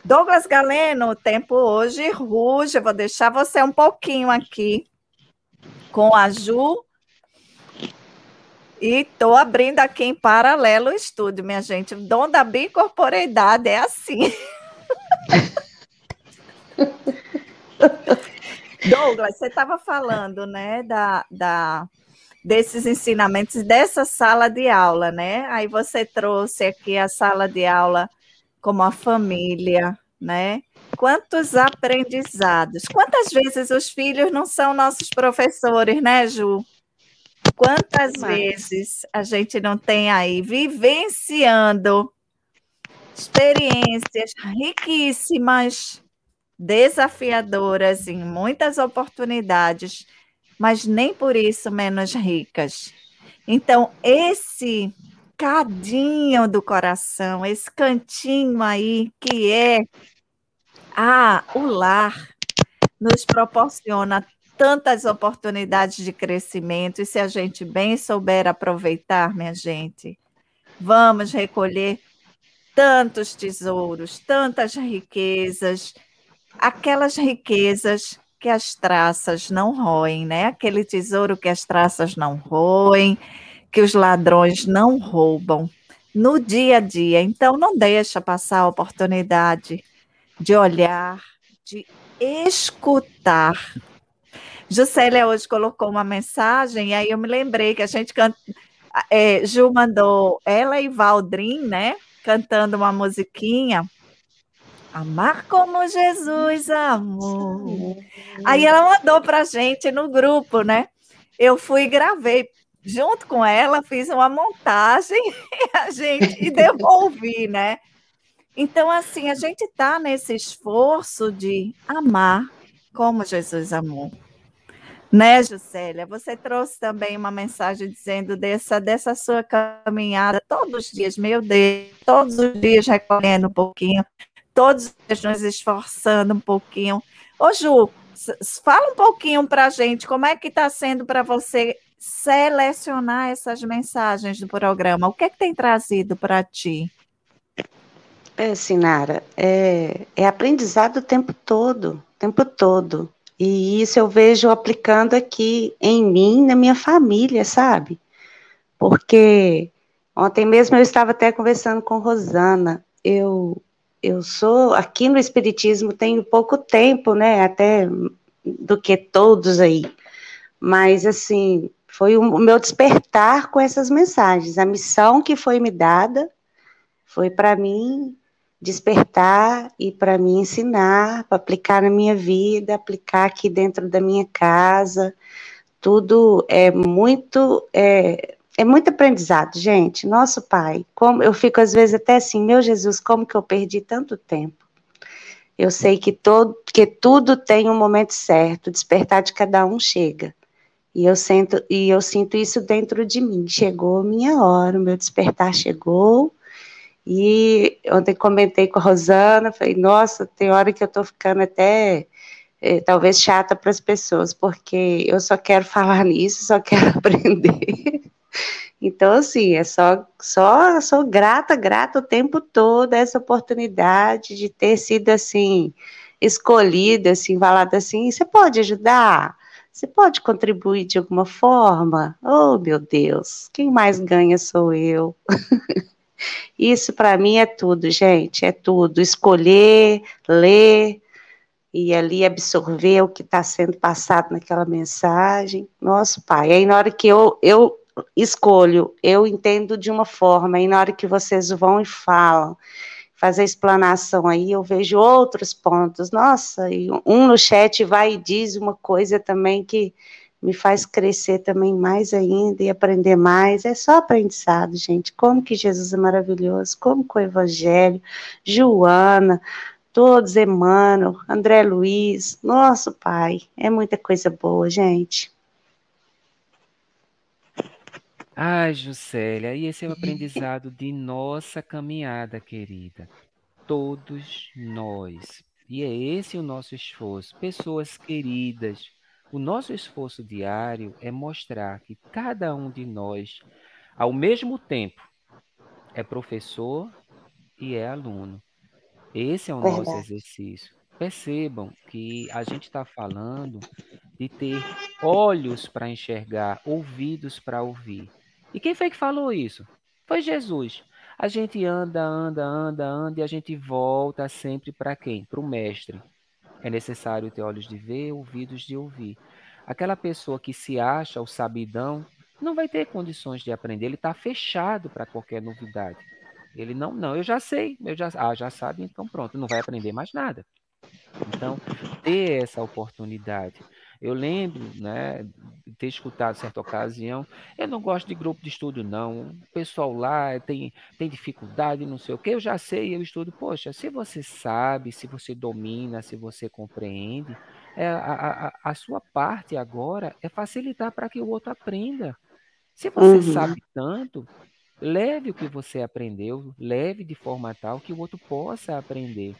Douglas 0.03 0.47
Galeno, 0.47 1.11
o 1.11 1.15
tempo 1.15 1.55
hoje 1.55 2.09
ruge, 2.09 2.77
eu 2.77 2.81
vou 2.81 2.93
deixar 2.93 3.29
você 3.29 3.61
um 3.61 3.71
pouquinho 3.71 4.31
aqui 4.31 4.87
com 5.91 6.15
a 6.15 6.29
Ju 6.31 6.83
e 8.83 8.99
estou 8.99 9.33
abrindo 9.33 9.79
aqui 9.79 10.03
em 10.03 10.13
paralelo 10.13 10.89
o 10.89 10.93
estúdio, 10.93 11.41
minha 11.41 11.61
gente. 11.61 11.95
O 11.95 12.01
dom 12.01 12.29
da 12.29 12.43
bicorporeidade 12.43 13.69
é 13.69 13.77
assim. 13.77 14.29
Douglas, 18.89 19.37
você 19.37 19.47
estava 19.47 19.77
falando, 19.77 20.45
né, 20.45 20.83
da, 20.83 21.23
da, 21.31 21.87
desses 22.43 22.85
ensinamentos 22.85 23.63
dessa 23.63 24.03
sala 24.03 24.49
de 24.49 24.67
aula, 24.67 25.13
né? 25.13 25.45
Aí 25.45 25.65
você 25.65 26.05
trouxe 26.05 26.65
aqui 26.65 26.97
a 26.97 27.07
sala 27.07 27.47
de 27.47 27.65
aula 27.65 28.09
como 28.59 28.83
a 28.83 28.91
família, 28.91 29.97
né? 30.19 30.61
Quantos 30.97 31.55
aprendizados. 31.55 32.83
Quantas 32.91 33.31
vezes 33.31 33.69
os 33.69 33.89
filhos 33.89 34.29
não 34.29 34.45
são 34.45 34.73
nossos 34.73 35.09
professores, 35.09 36.03
né, 36.03 36.27
Ju? 36.27 36.65
Quantas 37.55 38.13
Mas... 38.19 38.35
vezes 38.35 39.05
a 39.11 39.23
gente 39.23 39.59
não 39.59 39.77
tem 39.77 40.11
aí 40.11 40.41
vivenciando 40.41 42.11
experiências 43.15 44.31
riquíssimas, 44.57 46.03
desafiadoras 46.57 48.07
em 48.07 48.23
muitas 48.23 48.77
oportunidades, 48.77 50.05
mas 50.57 50.85
nem 50.85 51.13
por 51.13 51.35
isso 51.35 51.69
menos 51.69 52.13
ricas. 52.13 52.93
Então, 53.47 53.91
esse 54.01 54.93
cadinho 55.37 56.47
do 56.47 56.61
coração, 56.61 57.45
esse 57.45 57.69
cantinho 57.69 58.63
aí 58.63 59.11
que 59.19 59.51
é 59.51 59.81
ah, 60.95 61.43
o 61.53 61.65
lar, 61.65 62.29
nos 62.99 63.25
proporciona 63.25 64.25
tantas 64.57 65.05
oportunidades 65.05 66.03
de 66.03 66.11
crescimento, 66.11 67.01
e 67.01 67.05
se 67.05 67.19
a 67.19 67.27
gente 67.27 67.65
bem 67.65 67.97
souber 67.97 68.47
aproveitar, 68.47 69.35
minha 69.35 69.53
gente, 69.53 70.17
vamos 70.79 71.31
recolher 71.31 71.99
tantos 72.75 73.33
tesouros, 73.33 74.19
tantas 74.19 74.75
riquezas, 74.75 75.93
aquelas 76.57 77.15
riquezas 77.15 78.19
que 78.39 78.49
as 78.49 78.75
traças 78.75 79.49
não 79.49 79.73
roem, 79.75 80.25
né? 80.25 80.47
Aquele 80.47 80.83
tesouro 80.83 81.37
que 81.37 81.47
as 81.47 81.63
traças 81.63 82.15
não 82.15 82.35
roem, 82.35 83.17
que 83.71 83.81
os 83.81 83.93
ladrões 83.93 84.65
não 84.65 84.99
roubam 84.99 85.69
no 86.13 86.39
dia 86.39 86.77
a 86.77 86.79
dia. 86.79 87.21
Então 87.21 87.57
não 87.57 87.77
deixa 87.77 88.19
passar 88.19 88.59
a 88.59 88.67
oportunidade 88.67 89.83
de 90.39 90.55
olhar, 90.55 91.23
de 91.65 91.85
escutar 92.19 93.57
Juscelia 94.73 95.27
hoje 95.27 95.47
colocou 95.47 95.89
uma 95.89 96.03
mensagem, 96.03 96.89
e 96.89 96.93
aí 96.93 97.09
eu 97.09 97.17
me 97.17 97.27
lembrei 97.27 97.75
que 97.75 97.81
a 97.81 97.87
gente 97.87 98.13
canta. 98.13 98.37
É, 99.09 99.45
Ju 99.45 99.71
mandou 99.71 100.39
ela 100.45 100.79
e 100.81 100.87
Valdrin, 100.89 101.67
né? 101.67 101.95
Cantando 102.23 102.77
uma 102.77 102.91
musiquinha. 102.91 103.83
Amar 104.93 105.45
como 105.47 105.87
Jesus 105.87 106.69
amou. 106.69 107.97
Aí 108.45 108.65
ela 108.65 108.97
mandou 108.97 109.21
para 109.21 109.43
gente 109.43 109.91
no 109.91 110.09
grupo, 110.09 110.61
né? 110.61 110.87
Eu 111.39 111.57
fui 111.57 111.83
e 111.83 111.87
gravei 111.87 112.47
junto 112.83 113.25
com 113.25 113.43
ela, 113.43 113.81
fiz 113.81 114.09
uma 114.09 114.29
montagem 114.29 115.17
e 115.51 115.77
a 115.77 115.89
gente 115.89 116.45
e 116.45 116.51
devolvi, 116.51 117.47
né? 117.47 117.77
Então, 118.55 118.89
assim, 118.91 119.29
a 119.29 119.35
gente 119.35 119.63
está 119.63 119.97
nesse 119.97 120.35
esforço 120.35 121.31
de 121.31 121.73
amar 121.87 122.47
como 122.93 123.25
Jesus 123.25 123.73
amou. 123.73 124.11
Né, 125.13 125.43
Juscelia? 125.43 126.07
Você 126.07 126.35
trouxe 126.35 126.79
também 126.79 127.15
uma 127.15 127.29
mensagem 127.29 127.87
dizendo 127.87 128.35
dessa, 128.35 128.81
dessa 128.81 129.13
sua 129.13 129.43
caminhada 129.43 130.41
todos 130.49 130.87
os 130.87 130.91
dias, 130.91 131.19
meu 131.19 131.39
Deus, 131.39 131.91
todos 132.03 132.39
os 132.39 132.59
dias 132.59 132.87
recolhendo 132.87 133.45
um 133.45 133.53
pouquinho, 133.53 134.03
todos 134.55 134.85
os 134.85 134.95
dias 135.07 135.21
nos 135.21 135.43
esforçando 135.43 136.33
um 136.33 136.39
pouquinho. 136.39 136.99
Ô, 137.37 137.53
Ju, 137.53 137.91
fala 138.63 138.91
um 138.91 138.95
pouquinho 138.95 139.47
para 139.47 139.67
a 139.67 139.69
gente 139.69 140.07
como 140.07 140.25
é 140.25 140.35
que 140.35 140.47
está 140.47 140.67
sendo 140.67 141.05
para 141.05 141.21
você 141.21 141.77
selecionar 141.99 143.29
essas 143.29 143.61
mensagens 143.61 144.39
do 144.39 144.47
programa. 144.47 145.07
O 145.07 145.13
que 145.13 145.25
é 145.25 145.29
que 145.29 145.37
tem 145.37 145.53
trazido 145.53 146.15
para 146.15 146.43
ti? 146.43 146.91
É, 148.35 148.55
Sinara, 148.55 149.21
é, 149.37 150.07
é 150.15 150.25
aprendizado 150.25 150.97
o 150.97 151.03
tempo 151.03 151.33
todo, 151.33 152.03
o 152.15 152.17
tempo 152.17 152.43
todo. 152.43 153.13
E 153.39 153.81
isso 153.81 153.99
eu 153.99 154.07
vejo 154.07 154.49
aplicando 154.49 155.15
aqui 155.15 155.75
em 155.81 156.05
mim, 156.05 156.45
na 156.45 156.55
minha 156.55 156.75
família, 156.75 157.43
sabe? 157.43 157.99
Porque 158.77 159.71
ontem 160.15 160.45
mesmo 160.45 160.75
eu 160.77 160.81
estava 160.81 161.11
até 161.11 161.31
conversando 161.31 161.81
com 161.81 161.99
Rosana. 161.99 162.85
Eu 163.03 163.61
eu 164.01 164.21
sou 164.21 164.73
aqui 164.73 165.07
no 165.07 165.17
espiritismo 165.17 165.93
tenho 165.93 166.23
pouco 166.23 166.57
tempo, 166.57 167.13
né? 167.15 167.41
Até 167.43 167.87
do 168.45 168.79
que 168.79 168.97
todos 168.97 169.59
aí. 169.59 169.83
Mas 170.59 171.05
assim, 171.05 171.69
foi 171.87 172.17
o 172.17 172.37
meu 172.37 172.59
despertar 172.59 173.49
com 173.51 173.59
essas 173.59 173.89
mensagens. 173.89 174.57
A 174.57 174.65
missão 174.65 175.21
que 175.21 175.35
foi 175.35 175.59
me 175.59 175.71
dada 175.71 176.29
foi 177.05 177.29
para 177.29 177.55
mim 177.55 178.17
despertar 178.63 179.71
e 179.77 179.91
para 179.91 180.17
me 180.17 180.31
ensinar, 180.31 181.25
para 181.25 181.35
aplicar 181.35 181.81
na 181.81 181.89
minha 181.89 182.15
vida, 182.15 182.75
aplicar 182.75 183.25
aqui 183.25 183.49
dentro 183.49 183.89
da 183.89 183.99
minha 183.99 184.25
casa. 184.31 185.13
Tudo 185.81 186.45
é 186.49 186.71
muito 186.71 187.67
é, 187.73 188.37
é 188.57 188.63
muito 188.63 188.89
aprendizado, 188.89 189.59
gente. 189.59 190.07
Nosso 190.07 190.41
Pai, 190.41 190.85
como 190.95 191.21
eu 191.21 191.33
fico 191.33 191.59
às 191.59 191.73
vezes 191.73 191.95
até 191.95 192.15
assim, 192.15 192.43
meu 192.43 192.61
Jesus, 192.61 192.99
como 192.99 193.25
que 193.25 193.35
eu 193.35 193.43
perdi 193.43 193.81
tanto 193.81 194.15
tempo? 194.15 194.63
Eu 195.57 195.69
sei 195.69 195.97
que 195.97 196.11
todo, 196.11 196.55
que 196.73 196.85
tudo 196.85 197.37
tem 197.37 197.69
um 197.69 197.77
momento 197.77 198.13
certo, 198.13 198.67
o 198.67 198.71
despertar 198.71 199.21
de 199.21 199.33
cada 199.33 199.65
um 199.65 199.79
chega. 199.79 200.33
E 200.95 201.05
eu 201.05 201.15
sinto, 201.15 201.63
e 201.69 201.89
eu 201.89 202.01
sinto 202.01 202.37
isso 202.37 202.61
dentro 202.61 203.05
de 203.05 203.19
mim. 203.19 203.45
Chegou 203.47 204.03
minha 204.03 204.41
hora, 204.41 204.77
o 204.77 204.81
meu 204.81 204.95
despertar 204.95 205.53
chegou. 205.53 206.33
E 207.05 207.79
ontem 207.91 208.15
comentei 208.15 208.67
com 208.67 208.79
a 208.79 208.81
Rosana, 208.81 209.51
falei, 209.51 209.75
nossa, 209.75 210.25
tem 210.25 210.51
hora 210.51 210.71
que 210.71 210.83
eu 210.83 210.87
estou 210.87 211.03
ficando 211.03 211.41
até 211.43 212.07
é, 212.61 212.79
talvez 212.81 213.19
chata 213.21 213.55
para 213.55 213.69
as 213.69 213.81
pessoas, 213.81 214.33
porque 214.33 215.05
eu 215.07 215.19
só 215.19 215.37
quero 215.37 215.65
falar 215.65 216.05
nisso, 216.05 216.45
só 216.45 216.59
quero 216.61 216.89
aprender. 216.97 218.01
Então, 218.81 219.13
assim, 219.13 219.55
é 219.55 219.63
só, 219.63 220.05
só 220.21 220.79
sou 220.81 221.05
grata, 221.05 221.55
grata 221.55 221.99
o 221.99 222.01
tempo 222.01 222.41
todo 222.41 222.93
a 222.93 222.97
essa 222.97 223.17
oportunidade 223.17 224.35
de 224.35 224.49
ter 224.49 224.77
sido 224.77 225.09
assim, 225.09 225.73
escolhida, 226.21 227.11
assim, 227.11 227.37
falada 227.37 227.77
assim, 227.77 228.11
você 228.11 228.25
pode 228.25 228.59
ajudar? 228.59 229.37
Você 229.71 229.87
pode 229.87 230.21
contribuir 230.21 230.85
de 230.85 230.97
alguma 230.99 231.25
forma? 231.25 232.17
Oh, 232.21 232.57
meu 232.59 232.79
Deus, 232.79 233.49
quem 233.51 233.71
mais 233.71 233.99
ganha 233.99 234.37
sou 234.37 234.73
eu. 234.73 235.15
Isso 236.57 236.93
para 236.93 237.17
mim 237.17 237.37
é 237.37 237.45
tudo, 237.45 237.89
gente, 237.89 238.45
é 238.45 238.51
tudo. 238.51 239.01
Escolher, 239.01 240.01
ler 240.27 241.01
e 241.73 241.93
ali 241.93 242.23
absorver 242.23 243.01
o 243.01 243.09
que 243.09 243.23
está 243.23 243.41
sendo 243.43 243.77
passado 243.77 244.31
naquela 244.31 244.65
mensagem. 244.65 245.67
Nosso 245.81 246.21
Pai, 246.23 246.51
aí 246.51 246.65
na 246.65 246.77
hora 246.77 246.91
que 246.91 247.07
eu, 247.07 247.37
eu 247.41 247.75
escolho, 248.15 248.93
eu 249.01 249.25
entendo 249.25 249.77
de 249.77 249.91
uma 249.91 250.05
forma, 250.05 250.59
e 250.59 250.67
na 250.67 250.79
hora 250.79 250.91
que 250.91 251.07
vocês 251.07 251.49
vão 251.49 251.81
e 251.81 251.85
falam, 251.85 252.57
fazer 253.15 253.41
a 253.41 253.45
explanação 253.45 254.27
aí, 254.27 254.51
eu 254.51 254.61
vejo 254.61 254.97
outros 254.97 255.53
pontos. 255.53 256.11
Nossa, 256.11 256.69
e 256.69 256.89
um 257.05 257.27
no 257.27 257.37
chat 257.37 257.83
vai 257.83 258.13
e 258.13 258.17
diz 258.17 258.55
uma 258.55 258.75
coisa 258.75 259.19
também 259.19 259.63
que 259.63 259.93
me 260.43 260.53
faz 260.53 260.85
crescer 260.85 261.39
também 261.39 261.73
mais 261.73 262.13
ainda 262.13 262.61
e 262.61 262.69
aprender 262.69 263.15
mais. 263.15 263.65
É 263.65 263.73
só 263.73 263.97
aprendizado, 263.97 264.75
gente. 264.75 265.13
Como 265.13 265.41
que 265.41 265.55
Jesus 265.55 265.93
é 265.93 265.97
maravilhoso, 265.97 266.77
como 266.79 267.07
que 267.07 267.17
o 267.17 267.21
Evangelho, 267.21 268.01
Joana, 268.43 269.41
todos, 269.93 270.35
Emmanuel, 270.35 271.15
André 271.29 271.63
Luiz, 271.63 272.37
nosso 272.43 272.91
Pai, 272.91 273.41
é 273.55 273.69
muita 273.69 273.97
coisa 273.97 274.29
boa, 274.29 274.69
gente. 274.69 275.31
Ai, 278.35 278.73
Juscelia, 278.73 279.55
e 279.55 279.67
esse 279.67 279.85
é 279.85 279.87
o 279.87 279.91
aprendizado 279.91 280.71
de 280.71 280.91
nossa 280.91 281.61
caminhada, 281.61 282.39
querida. 282.39 283.07
Todos 283.67 284.51
nós. 284.55 285.43
E 285.69 285.83
é 285.83 285.93
esse 285.93 286.37
o 286.37 286.43
nosso 286.43 286.75
esforço. 286.75 287.35
Pessoas 287.37 287.95
queridas, 287.95 288.91
o 289.33 289.39
nosso 289.39 289.73
esforço 289.73 290.23
diário 290.23 290.93
é 291.01 291.09
mostrar 291.09 291.79
que 291.79 291.95
cada 292.11 292.53
um 292.53 292.69
de 292.69 292.85
nós, 292.85 293.39
ao 293.97 294.13
mesmo 294.13 294.59
tempo, 294.59 295.01
é 295.95 296.03
professor 296.03 296.95
e 297.59 297.73
é 297.73 297.87
aluno. 297.87 298.39
Esse 299.11 299.49
é 299.49 299.55
o 299.55 299.59
Verdade. 299.59 299.87
nosso 299.87 299.97
exercício. 299.97 300.71
Percebam 300.99 301.73
que 301.89 302.29
a 302.29 302.43
gente 302.43 302.65
está 302.65 302.85
falando 302.85 303.59
de 304.19 304.29
ter 304.29 304.61
olhos 305.01 305.67
para 305.67 305.89
enxergar, 305.89 306.61
ouvidos 306.63 307.39
para 307.39 307.63
ouvir. 307.63 308.11
E 308.53 308.59
quem 308.59 308.75
foi 308.75 308.91
que 308.91 308.95
falou 308.95 309.33
isso? 309.33 309.67
Foi 310.05 310.21
Jesus. 310.21 310.83
A 311.17 311.27
gente 311.27 311.65
anda, 311.65 312.03
anda, 312.03 312.45
anda, 312.45 312.85
anda 312.85 313.19
e 313.19 313.23
a 313.23 313.27
gente 313.27 313.55
volta 313.55 314.29
sempre 314.29 314.71
para 314.71 314.95
quem? 314.95 315.25
Para 315.25 315.39
o 315.39 315.47
mestre. 315.47 315.99
É 316.63 316.69
necessário 316.69 317.29
ter 317.29 317.41
olhos 317.41 317.67
de 317.67 317.77
ver, 317.77 318.13
ouvidos 318.13 318.61
de 318.61 318.75
ouvir. 318.75 319.17
Aquela 319.67 319.95
pessoa 319.95 320.39
que 320.39 320.53
se 320.53 320.79
acha 320.79 321.21
o 321.21 321.27
sabidão 321.27 322.05
não 322.41 322.55
vai 322.55 322.67
ter 322.67 322.87
condições 322.87 323.41
de 323.41 323.51
aprender, 323.51 323.85
ele 323.85 323.95
está 323.95 324.13
fechado 324.13 324.89
para 324.89 325.05
qualquer 325.05 325.41
novidade. 325.41 325.97
Ele 326.55 326.73
não, 326.73 326.93
não, 326.93 327.15
eu 327.15 327.23
já 327.23 327.39
sei, 327.39 327.77
eu 327.83 327.95
já, 327.95 328.09
ah, 328.15 328.35
já 328.35 328.49
sabe, 328.49 328.83
então 328.83 329.07
pronto, 329.07 329.37
não 329.37 329.47
vai 329.47 329.59
aprender 329.59 329.91
mais 329.91 330.11
nada. 330.13 330.45
Então, 331.35 331.57
ter 332.03 332.43
essa 332.43 332.61
oportunidade. 332.61 333.55
Eu 334.03 334.13
lembro, 334.13 334.59
né, 334.75 335.25
de 335.65 335.73
ter 335.73 335.87
escutado 335.87 336.35
certa 336.35 336.59
ocasião, 336.59 337.25
eu 337.57 337.65
não 337.65 337.81
gosto 337.81 338.05
de 338.05 338.13
grupo 338.13 338.43
de 338.43 338.49
estudo, 338.49 338.83
não. 338.83 339.29
O 339.29 339.53
pessoal 339.53 339.93
lá 339.93 340.37
tem, 340.41 340.73
tem 340.97 341.07
dificuldade, 341.07 341.85
não 341.85 341.97
sei 341.97 342.13
o 342.13 342.17
que, 342.17 342.31
eu 342.31 342.39
já 342.39 342.57
sei, 342.57 342.93
eu 342.93 343.01
estudo. 343.01 343.31
Poxa, 343.31 343.71
se 343.71 343.87
você 343.87 344.21
sabe, 344.21 344.91
se 344.91 345.07
você 345.07 345.33
domina, 345.33 346.01
se 346.01 346.17
você 346.17 346.49
compreende, 346.49 347.37
é, 347.77 347.87
a, 347.87 348.49
a, 348.49 348.71
a 348.71 348.75
sua 348.75 348.99
parte 348.99 349.55
agora 349.55 350.13
é 350.21 350.27
facilitar 350.27 350.91
para 350.91 351.07
que 351.07 351.21
o 351.21 351.29
outro 351.29 351.53
aprenda. 351.53 352.13
Se 352.75 352.89
você 352.89 353.15
uhum. 353.15 353.33
sabe 353.33 353.63
tanto, 353.73 354.27
leve 354.81 355.29
o 355.29 355.33
que 355.33 355.47
você 355.47 355.81
aprendeu, 355.81 356.53
leve 356.59 357.05
de 357.05 357.15
forma 357.15 357.55
tal 357.55 357.79
que 357.79 357.93
o 357.93 357.99
outro 357.99 358.17
possa 358.17 358.77
aprender. 358.77 359.33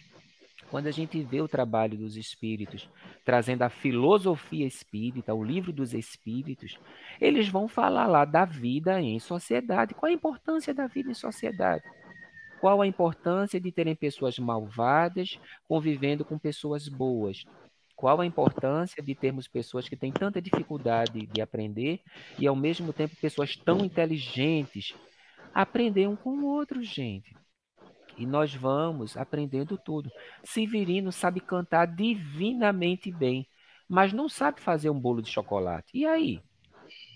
Quando 0.74 0.88
a 0.88 0.92
gente 0.92 1.22
vê 1.22 1.40
o 1.40 1.48
trabalho 1.48 1.96
dos 1.96 2.18
espíritos 2.18 2.90
trazendo 3.24 3.62
a 3.62 3.70
filosofia 3.70 4.66
espírita, 4.66 5.32
o 5.32 5.44
livro 5.44 5.72
dos 5.72 5.94
espíritos, 5.94 6.80
eles 7.22 7.48
vão 7.48 7.68
falar 7.68 8.08
lá 8.08 8.26
da 8.26 8.44
vida 8.44 9.00
em 9.00 9.20
sociedade. 9.20 9.94
Qual 9.94 10.10
a 10.10 10.12
importância 10.12 10.74
da 10.74 10.88
vida 10.88 11.12
em 11.12 11.14
sociedade? 11.14 11.84
Qual 12.60 12.82
a 12.82 12.88
importância 12.88 13.62
de 13.62 13.72
terem 13.72 13.94
pessoas 13.94 14.40
malvadas 14.40 15.40
convivendo 15.68 16.26
com 16.26 16.40
pessoas 16.40 16.88
boas? 16.88 17.46
Qual 17.96 18.20
a 18.20 18.26
importância 18.26 19.04
de 19.04 19.14
termos 19.14 19.48
pessoas 19.48 19.88
que 19.88 19.96
têm 19.96 20.12
tanta 20.12 20.42
dificuldade 20.42 21.28
de 21.28 21.40
aprender 21.40 22.02
e, 22.40 22.48
ao 22.48 22.56
mesmo 22.56 22.92
tempo, 22.92 23.16
pessoas 23.22 23.56
tão 23.56 23.86
inteligentes 23.86 24.96
aprender 25.54 26.08
um 26.08 26.16
com 26.16 26.32
o 26.32 26.48
outro, 26.48 26.82
gente? 26.82 27.43
E 28.18 28.26
nós 28.26 28.54
vamos 28.54 29.18
aprendendo 29.18 29.78
tudo. 29.78 30.12
Severino 30.44 31.12
sabe 31.12 31.40
cantar 31.40 31.86
divinamente 31.88 33.12
bem, 33.12 33.48
mas 33.88 34.14
não 34.14 34.30
sabe 34.30 34.62
fazer 34.62 34.90
um 34.90 35.00
bolo 35.00 35.22
de 35.22 35.30
chocolate. 35.30 35.88
E 35.94 36.06
aí? 36.06 36.42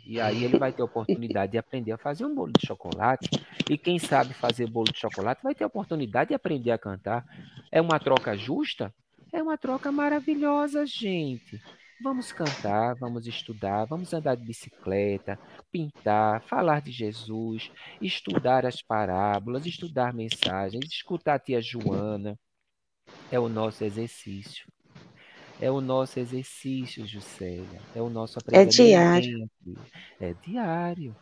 E 0.05 0.21
aí 0.21 0.43
ele 0.43 0.57
vai 0.57 0.71
ter 0.71 0.81
a 0.81 0.85
oportunidade 0.85 1.51
de 1.51 1.57
aprender 1.57 1.91
a 1.91 1.97
fazer 1.97 2.25
um 2.25 2.33
bolo 2.33 2.53
de 2.57 2.65
chocolate. 2.65 3.29
E 3.69 3.77
quem 3.77 3.99
sabe 3.99 4.33
fazer 4.33 4.69
bolo 4.69 4.91
de 4.91 4.97
chocolate 4.97 5.43
vai 5.43 5.53
ter 5.53 5.65
a 5.65 5.67
oportunidade 5.67 6.29
de 6.29 6.33
aprender 6.33 6.71
a 6.71 6.77
cantar. 6.77 7.25
É 7.69 7.81
uma 7.81 7.99
troca 7.99 8.35
justa? 8.37 8.93
É 9.33 9.43
uma 9.43 9.57
troca 9.57 9.91
maravilhosa, 9.91 10.85
gente. 10.85 11.61
Vamos 11.99 12.31
cantar, 12.31 12.95
vamos 12.95 13.25
estudar, 13.25 13.85
vamos 13.87 14.13
andar 14.13 14.37
de 14.37 14.45
bicicleta, 14.45 15.39
pintar, 15.71 16.41
falar 16.43 16.79
de 16.79 16.91
Jesus, 16.91 17.71
estudar 17.99 18.65
as 18.67 18.81
parábolas, 18.83 19.65
estudar 19.65 20.13
mensagens, 20.13 20.85
escutar 20.85 21.35
a 21.35 21.39
tia 21.39 21.59
Joana. 21.59 22.37
É 23.31 23.39
o 23.39 23.49
nosso 23.49 23.83
exercício. 23.83 24.65
É 25.59 25.71
o 25.71 25.81
nosso 25.81 26.19
exercício, 26.19 27.07
Juscelia. 27.07 27.81
É 27.95 28.01
o 28.01 28.09
nosso 28.09 28.37
aprendizado. 28.37 28.85
É 28.85 28.87
diário. 28.87 29.49
É 30.19 30.33
diário. 30.33 31.15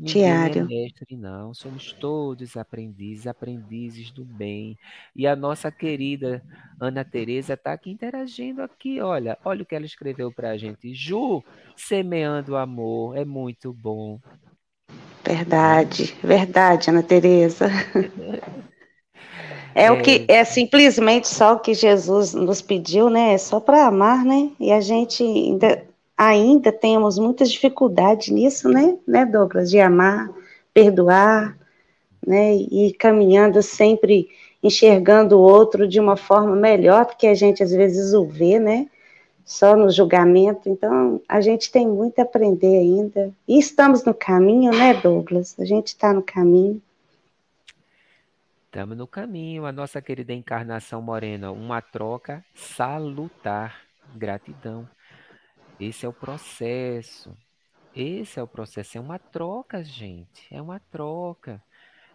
Ninguém 0.00 0.22
é 0.22 0.48
Diário. 0.48 0.62
é 0.62 0.64
mestre, 0.64 1.14
não. 1.14 1.52
Somos 1.52 1.92
todos 1.92 2.56
aprendizes, 2.56 3.26
aprendizes 3.26 4.10
do 4.10 4.24
bem. 4.24 4.78
E 5.14 5.26
a 5.26 5.36
nossa 5.36 5.70
querida 5.70 6.42
Ana 6.80 7.04
Tereza 7.04 7.52
está 7.52 7.74
aqui 7.74 7.90
interagindo 7.90 8.62
aqui. 8.62 8.98
Olha, 8.98 9.36
olha 9.44 9.62
o 9.62 9.66
que 9.66 9.74
ela 9.74 9.84
escreveu 9.84 10.32
para 10.32 10.52
a 10.52 10.56
gente. 10.56 10.94
Ju, 10.94 11.44
semeando 11.76 12.56
amor, 12.56 13.14
é 13.18 13.26
muito 13.26 13.74
bom. 13.74 14.18
Verdade, 15.22 16.16
verdade, 16.24 16.88
Ana 16.88 17.02
Tereza. 17.02 17.66
É, 19.74 19.84
é, 19.84 19.92
o 19.92 20.00
que 20.00 20.24
é 20.28 20.42
simplesmente 20.44 21.28
só 21.28 21.56
o 21.56 21.60
que 21.60 21.74
Jesus 21.74 22.32
nos 22.32 22.62
pediu, 22.62 23.10
né? 23.10 23.34
É 23.34 23.38
só 23.38 23.60
para 23.60 23.86
amar, 23.86 24.24
né? 24.24 24.50
E 24.58 24.72
a 24.72 24.80
gente 24.80 25.22
ainda 25.22 25.89
ainda 26.20 26.70
temos 26.70 27.18
muitas 27.18 27.50
dificuldades 27.50 28.28
nisso, 28.28 28.68
né, 28.68 28.98
né, 29.08 29.24
Douglas, 29.24 29.70
de 29.70 29.80
amar, 29.80 30.30
perdoar, 30.74 31.56
né, 32.26 32.54
e 32.56 32.92
caminhando 32.92 33.62
sempre 33.62 34.28
enxergando 34.62 35.38
o 35.38 35.40
outro 35.40 35.88
de 35.88 35.98
uma 35.98 36.18
forma 36.18 36.54
melhor 36.54 37.06
do 37.06 37.16
que 37.16 37.26
a 37.26 37.32
gente 37.32 37.62
às 37.62 37.70
vezes 37.70 38.12
o 38.12 38.26
vê, 38.26 38.58
né, 38.58 38.86
só 39.46 39.74
no 39.74 39.88
julgamento. 39.90 40.68
Então, 40.68 41.22
a 41.26 41.40
gente 41.40 41.72
tem 41.72 41.88
muito 41.88 42.18
a 42.18 42.22
aprender 42.22 42.76
ainda. 42.76 43.32
E 43.48 43.58
estamos 43.58 44.04
no 44.04 44.12
caminho, 44.12 44.72
né, 44.72 44.92
Douglas? 44.92 45.56
A 45.58 45.64
gente 45.64 45.88
está 45.88 46.12
no 46.12 46.22
caminho. 46.22 46.82
Estamos 48.66 48.96
no 48.96 49.06
caminho, 49.06 49.64
a 49.64 49.72
nossa 49.72 50.02
querida 50.02 50.34
encarnação 50.34 51.00
morena, 51.00 51.50
uma 51.50 51.80
troca 51.80 52.44
salutar. 52.54 53.80
Gratidão. 54.14 54.86
Esse 55.80 56.04
é 56.04 56.08
o 56.08 56.12
processo. 56.12 57.34
Esse 57.96 58.38
é 58.38 58.42
o 58.42 58.46
processo, 58.46 58.98
é 58.98 59.00
uma 59.00 59.18
troca, 59.18 59.82
gente, 59.82 60.46
é 60.50 60.62
uma 60.62 60.78
troca. 60.78 61.60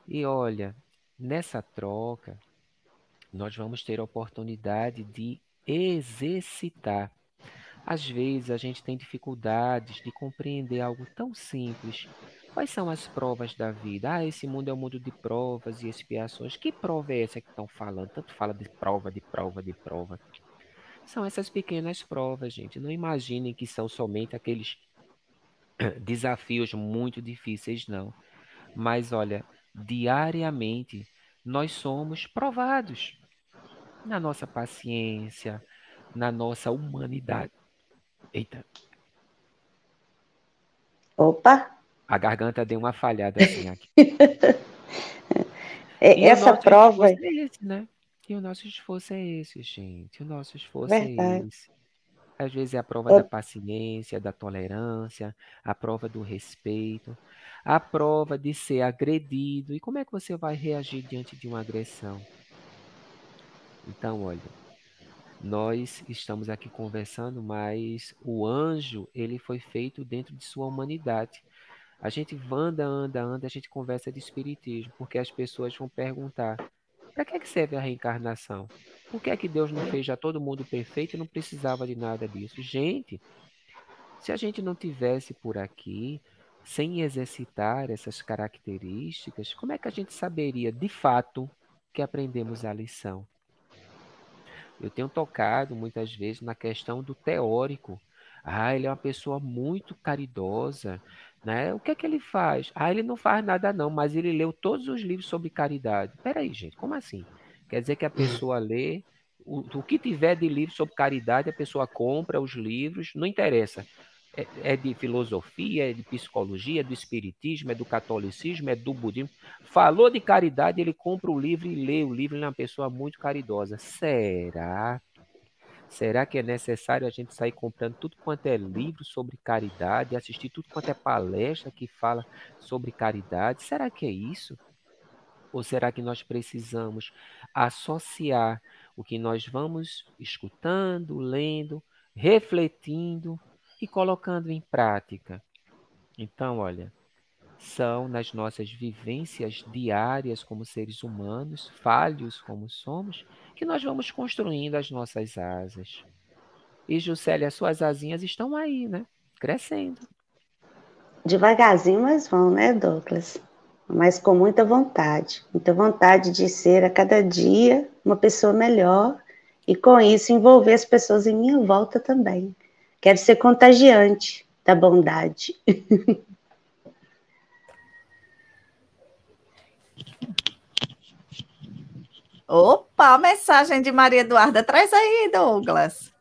E 0.07 0.23
olha, 0.23 0.73
nessa 1.19 1.61
troca, 1.61 2.39
nós 3.33 3.55
vamos 3.57 3.83
ter 3.83 3.99
a 3.99 4.03
oportunidade 4.03 5.03
de 5.03 5.41
exercitar. 5.67 7.11
Às 7.85 8.07
vezes 8.07 8.51
a 8.51 8.57
gente 8.57 8.83
tem 8.83 8.95
dificuldades 8.95 9.97
de 9.97 10.11
compreender 10.11 10.79
algo 10.79 11.05
tão 11.15 11.33
simples. 11.33 12.07
Quais 12.53 12.69
são 12.69 12.89
as 12.89 13.05
provas 13.07 13.53
da 13.53 13.71
vida? 13.71 14.13
Ah, 14.13 14.25
esse 14.25 14.47
mundo 14.47 14.69
é 14.69 14.73
um 14.73 14.77
mundo 14.77 14.97
de 14.97 15.11
provas 15.11 15.83
e 15.83 15.89
expiações. 15.89 16.55
Que 16.55 16.71
prova 16.71 17.13
é 17.13 17.23
essa 17.23 17.41
que 17.41 17.49
estão 17.49 17.67
falando? 17.67 18.09
Tanto 18.09 18.33
fala 18.33 18.53
de 18.53 18.69
prova, 18.69 19.11
de 19.11 19.19
prova, 19.19 19.61
de 19.61 19.73
prova. 19.73 20.17
São 21.05 21.23
essas 21.23 21.49
pequenas 21.49 22.01
provas, 22.01 22.53
gente. 22.53 22.79
Não 22.79 22.91
imaginem 22.91 23.53
que 23.53 23.67
são 23.67 23.87
somente 23.87 24.35
aqueles 24.35 24.77
desafios 26.01 26.73
muito 26.73 27.21
difíceis, 27.21 27.87
não. 27.87 28.13
Mas 28.75 29.13
olha, 29.13 29.45
diariamente 29.73 31.07
nós 31.43 31.71
somos 31.71 32.25
provados 32.25 33.17
na 34.05 34.19
nossa 34.19 34.47
paciência, 34.47 35.63
na 36.15 36.31
nossa 36.31 36.71
humanidade. 36.71 37.51
Eita. 38.33 38.65
Opa! 41.17 41.71
A 42.07 42.17
garganta 42.17 42.65
deu 42.65 42.79
uma 42.79 42.93
falhada 42.93 43.43
assim 43.43 43.69
aqui. 43.69 43.89
É, 45.99 46.25
essa 46.25 46.55
prova. 46.55 47.09
É 47.09 47.13
esse, 47.13 47.65
né? 47.65 47.87
E 48.27 48.35
o 48.35 48.41
nosso 48.41 48.67
esforço 48.67 49.13
é 49.13 49.23
esse, 49.23 49.61
gente. 49.61 50.23
O 50.23 50.25
nosso 50.25 50.57
esforço 50.57 50.93
é 50.93 50.99
Verdade. 50.99 51.43
é 51.43 51.47
esse. 51.47 51.69
Às 52.37 52.53
vezes 52.53 52.73
é 52.73 52.77
a 52.77 52.83
prova 52.83 53.13
da 53.13 53.23
paciência, 53.23 54.19
da 54.19 54.31
tolerância, 54.31 55.33
a 55.63 55.73
prova 55.73 56.09
do 56.09 56.21
respeito, 56.21 57.17
a 57.63 57.79
prova 57.79 58.37
de 58.37 58.53
ser 58.53 58.81
agredido. 58.81 59.73
E 59.73 59.79
como 59.79 59.99
é 59.99 60.05
que 60.05 60.11
você 60.11 60.35
vai 60.35 60.53
reagir 60.53 61.01
diante 61.01 61.35
de 61.35 61.47
uma 61.47 61.61
agressão? 61.61 62.21
Então, 63.87 64.23
olha, 64.23 64.41
nós 65.41 66.03
estamos 66.09 66.49
aqui 66.49 66.69
conversando, 66.69 67.41
mas 67.41 68.13
o 68.21 68.45
anjo, 68.45 69.07
ele 69.13 69.37
foi 69.37 69.59
feito 69.59 70.03
dentro 70.03 70.35
de 70.35 70.43
sua 70.43 70.65
humanidade. 70.65 71.41
A 72.01 72.09
gente 72.09 72.39
anda, 72.51 72.85
anda, 72.85 73.23
anda, 73.23 73.47
a 73.47 73.49
gente 73.49 73.69
conversa 73.69 74.11
de 74.11 74.19
espiritismo, 74.19 74.91
porque 74.97 75.17
as 75.17 75.31
pessoas 75.31 75.75
vão 75.77 75.87
perguntar: 75.87 76.57
para 77.15 77.23
que, 77.23 77.33
é 77.33 77.39
que 77.39 77.47
serve 77.47 77.77
a 77.77 77.79
reencarnação? 77.79 78.67
Por 79.09 79.21
que 79.21 79.29
é 79.29 79.37
que 79.37 79.47
Deus 79.47 79.71
não 79.71 79.85
fez 79.87 80.05
já 80.05 80.17
todo 80.17 80.41
mundo 80.41 80.65
perfeito 80.65 81.15
e 81.15 81.17
não 81.17 81.25
precisava 81.25 81.87
de 81.87 81.95
nada 81.95 82.27
disso? 82.27 82.61
Gente, 82.61 83.21
se 84.19 84.33
a 84.33 84.35
gente 84.35 84.61
não 84.61 84.75
tivesse 84.75 85.33
por 85.33 85.57
aqui, 85.57 86.21
sem 86.61 87.01
exercitar 87.01 87.89
essas 87.89 88.21
características, 88.21 89.53
como 89.53 89.71
é 89.71 89.77
que 89.77 89.87
a 89.87 89.91
gente 89.91 90.13
saberia 90.13 90.73
de 90.73 90.89
fato 90.89 91.49
que 91.93 92.01
aprendemos 92.01 92.65
a 92.65 92.73
lição? 92.73 93.25
Eu 94.81 94.89
tenho 94.89 95.07
tocado 95.07 95.73
muitas 95.73 96.13
vezes 96.13 96.41
na 96.41 96.53
questão 96.53 97.01
do 97.01 97.15
teórico. 97.15 97.97
Ah, 98.43 98.75
ele 98.75 98.87
é 98.87 98.89
uma 98.89 98.97
pessoa 98.97 99.39
muito 99.39 99.95
caridosa, 99.95 101.01
né? 101.45 101.73
O 101.73 101.79
que 101.79 101.91
é 101.91 101.95
que 101.95 102.05
ele 102.05 102.19
faz? 102.19 102.71
Ah, 102.73 102.89
ele 102.89 103.03
não 103.03 103.15
faz 103.15 103.45
nada 103.45 103.71
não, 103.71 103.89
mas 103.89 104.15
ele 104.15 104.31
leu 104.31 104.51
todos 104.51 104.87
os 104.87 105.01
livros 105.01 105.27
sobre 105.27 105.49
caridade. 105.49 106.13
Peraí, 106.23 106.51
gente, 106.53 106.75
como 106.75 106.95
assim? 106.95 107.23
Quer 107.69 107.81
dizer 107.81 107.95
que 107.95 108.05
a 108.05 108.09
pessoa 108.09 108.57
lê 108.57 109.03
o, 109.45 109.59
o 109.59 109.83
que 109.83 109.99
tiver 109.99 110.35
de 110.35 110.49
livro 110.49 110.73
sobre 110.73 110.95
caridade, 110.95 111.49
a 111.49 111.53
pessoa 111.53 111.85
compra 111.85 112.41
os 112.41 112.53
livros, 112.53 113.11
não 113.15 113.27
interessa. 113.27 113.85
É, 114.37 114.73
é, 114.73 114.75
de 114.75 114.93
filosofia, 114.93 115.89
é 115.89 115.93
de 115.93 116.03
psicologia, 116.03 116.81
é 116.81 116.83
do 116.83 116.91
espiritismo, 116.91 117.71
é 117.71 117.75
do 117.75 117.85
catolicismo, 117.85 118.69
é 118.69 118.75
do 118.75 118.93
budismo. 118.93 119.29
Falou 119.61 120.09
de 120.09 120.19
caridade, 120.19 120.81
ele 120.81 120.93
compra 120.93 121.31
o 121.31 121.39
livro 121.39 121.67
e 121.67 121.85
lê 121.85 122.03
o 122.03 122.13
livro, 122.13 122.35
ele 122.35 122.43
é 122.43 122.47
uma 122.47 122.53
pessoa 122.53 122.89
muito 122.89 123.17
caridosa. 123.17 123.77
Será? 123.77 125.01
Será 125.95 126.25
que 126.25 126.37
é 126.37 126.43
necessário 126.43 127.07
a 127.07 127.09
gente 127.09 127.33
sair 127.33 127.53
comprando 127.53 127.95
tudo 127.95 128.17
quanto 128.17 128.47
é 128.47 128.57
livro 128.57 129.05
sobre 129.05 129.37
caridade, 129.37 130.13
assistir 130.13 130.49
tudo 130.49 130.67
quanto 130.69 130.89
é 130.89 130.93
palestra 130.93 131.71
que 131.71 131.87
fala 131.87 132.25
sobre 132.59 132.91
caridade? 132.91 133.63
Será 133.63 133.89
que 133.89 134.05
é 134.05 134.11
isso? 134.11 134.59
Ou 135.53 135.63
será 135.63 135.93
que 135.93 136.01
nós 136.01 136.21
precisamos 136.21 137.13
associar 137.53 138.61
o 138.93 139.05
que 139.05 139.17
nós 139.17 139.47
vamos 139.47 140.05
escutando, 140.19 141.17
lendo, 141.17 141.81
refletindo 142.13 143.39
e 143.81 143.87
colocando 143.87 144.51
em 144.51 144.59
prática? 144.59 145.41
Então, 146.17 146.57
olha, 146.57 146.91
são 147.57 148.07
nas 148.07 148.33
nossas 148.33 148.71
vivências 148.71 149.63
diárias 149.71 150.43
como 150.43 150.65
seres 150.65 151.03
humanos, 151.03 151.71
falhos 151.81 152.41
como 152.41 152.69
somos, 152.69 153.25
que 153.55 153.65
nós 153.65 153.83
vamos 153.83 154.11
construindo 154.11 154.75
as 154.75 154.91
nossas 154.91 155.37
asas. 155.37 156.03
E 156.87 156.99
Juscelia, 156.99 157.47
as 157.47 157.53
suas 157.53 157.81
asinhas 157.81 158.21
estão 158.21 158.55
aí, 158.55 158.87
né? 158.87 159.05
Crescendo. 159.39 159.99
Devagarzinho, 161.25 162.01
mas 162.01 162.27
vão, 162.27 162.51
né, 162.51 162.73
Douglas? 162.73 163.37
Mas 163.87 164.19
com 164.19 164.35
muita 164.35 164.63
vontade, 164.63 165.43
muita 165.53 165.73
vontade 165.73 166.31
de 166.31 166.47
ser 166.49 166.83
a 166.83 166.89
cada 166.89 167.21
dia 167.21 167.87
uma 168.03 168.15
pessoa 168.15 168.53
melhor 168.53 169.17
e 169.67 169.75
com 169.75 169.99
isso 169.99 170.31
envolver 170.31 170.73
as 170.73 170.85
pessoas 170.85 171.25
em 171.25 171.35
minha 171.35 171.59
volta 171.59 171.99
também. 171.99 172.55
Quero 173.01 173.17
ser 173.17 173.35
contagiante 173.37 174.45
da 174.63 174.75
bondade. 174.75 175.55
Opa, 182.47 183.17
mensagem 183.17 183.81
de 183.81 183.91
Maria 183.91 184.21
Eduarda. 184.21 184.63
Traz 184.63 184.93
aí, 184.93 185.31
Douglas. 185.33 186.13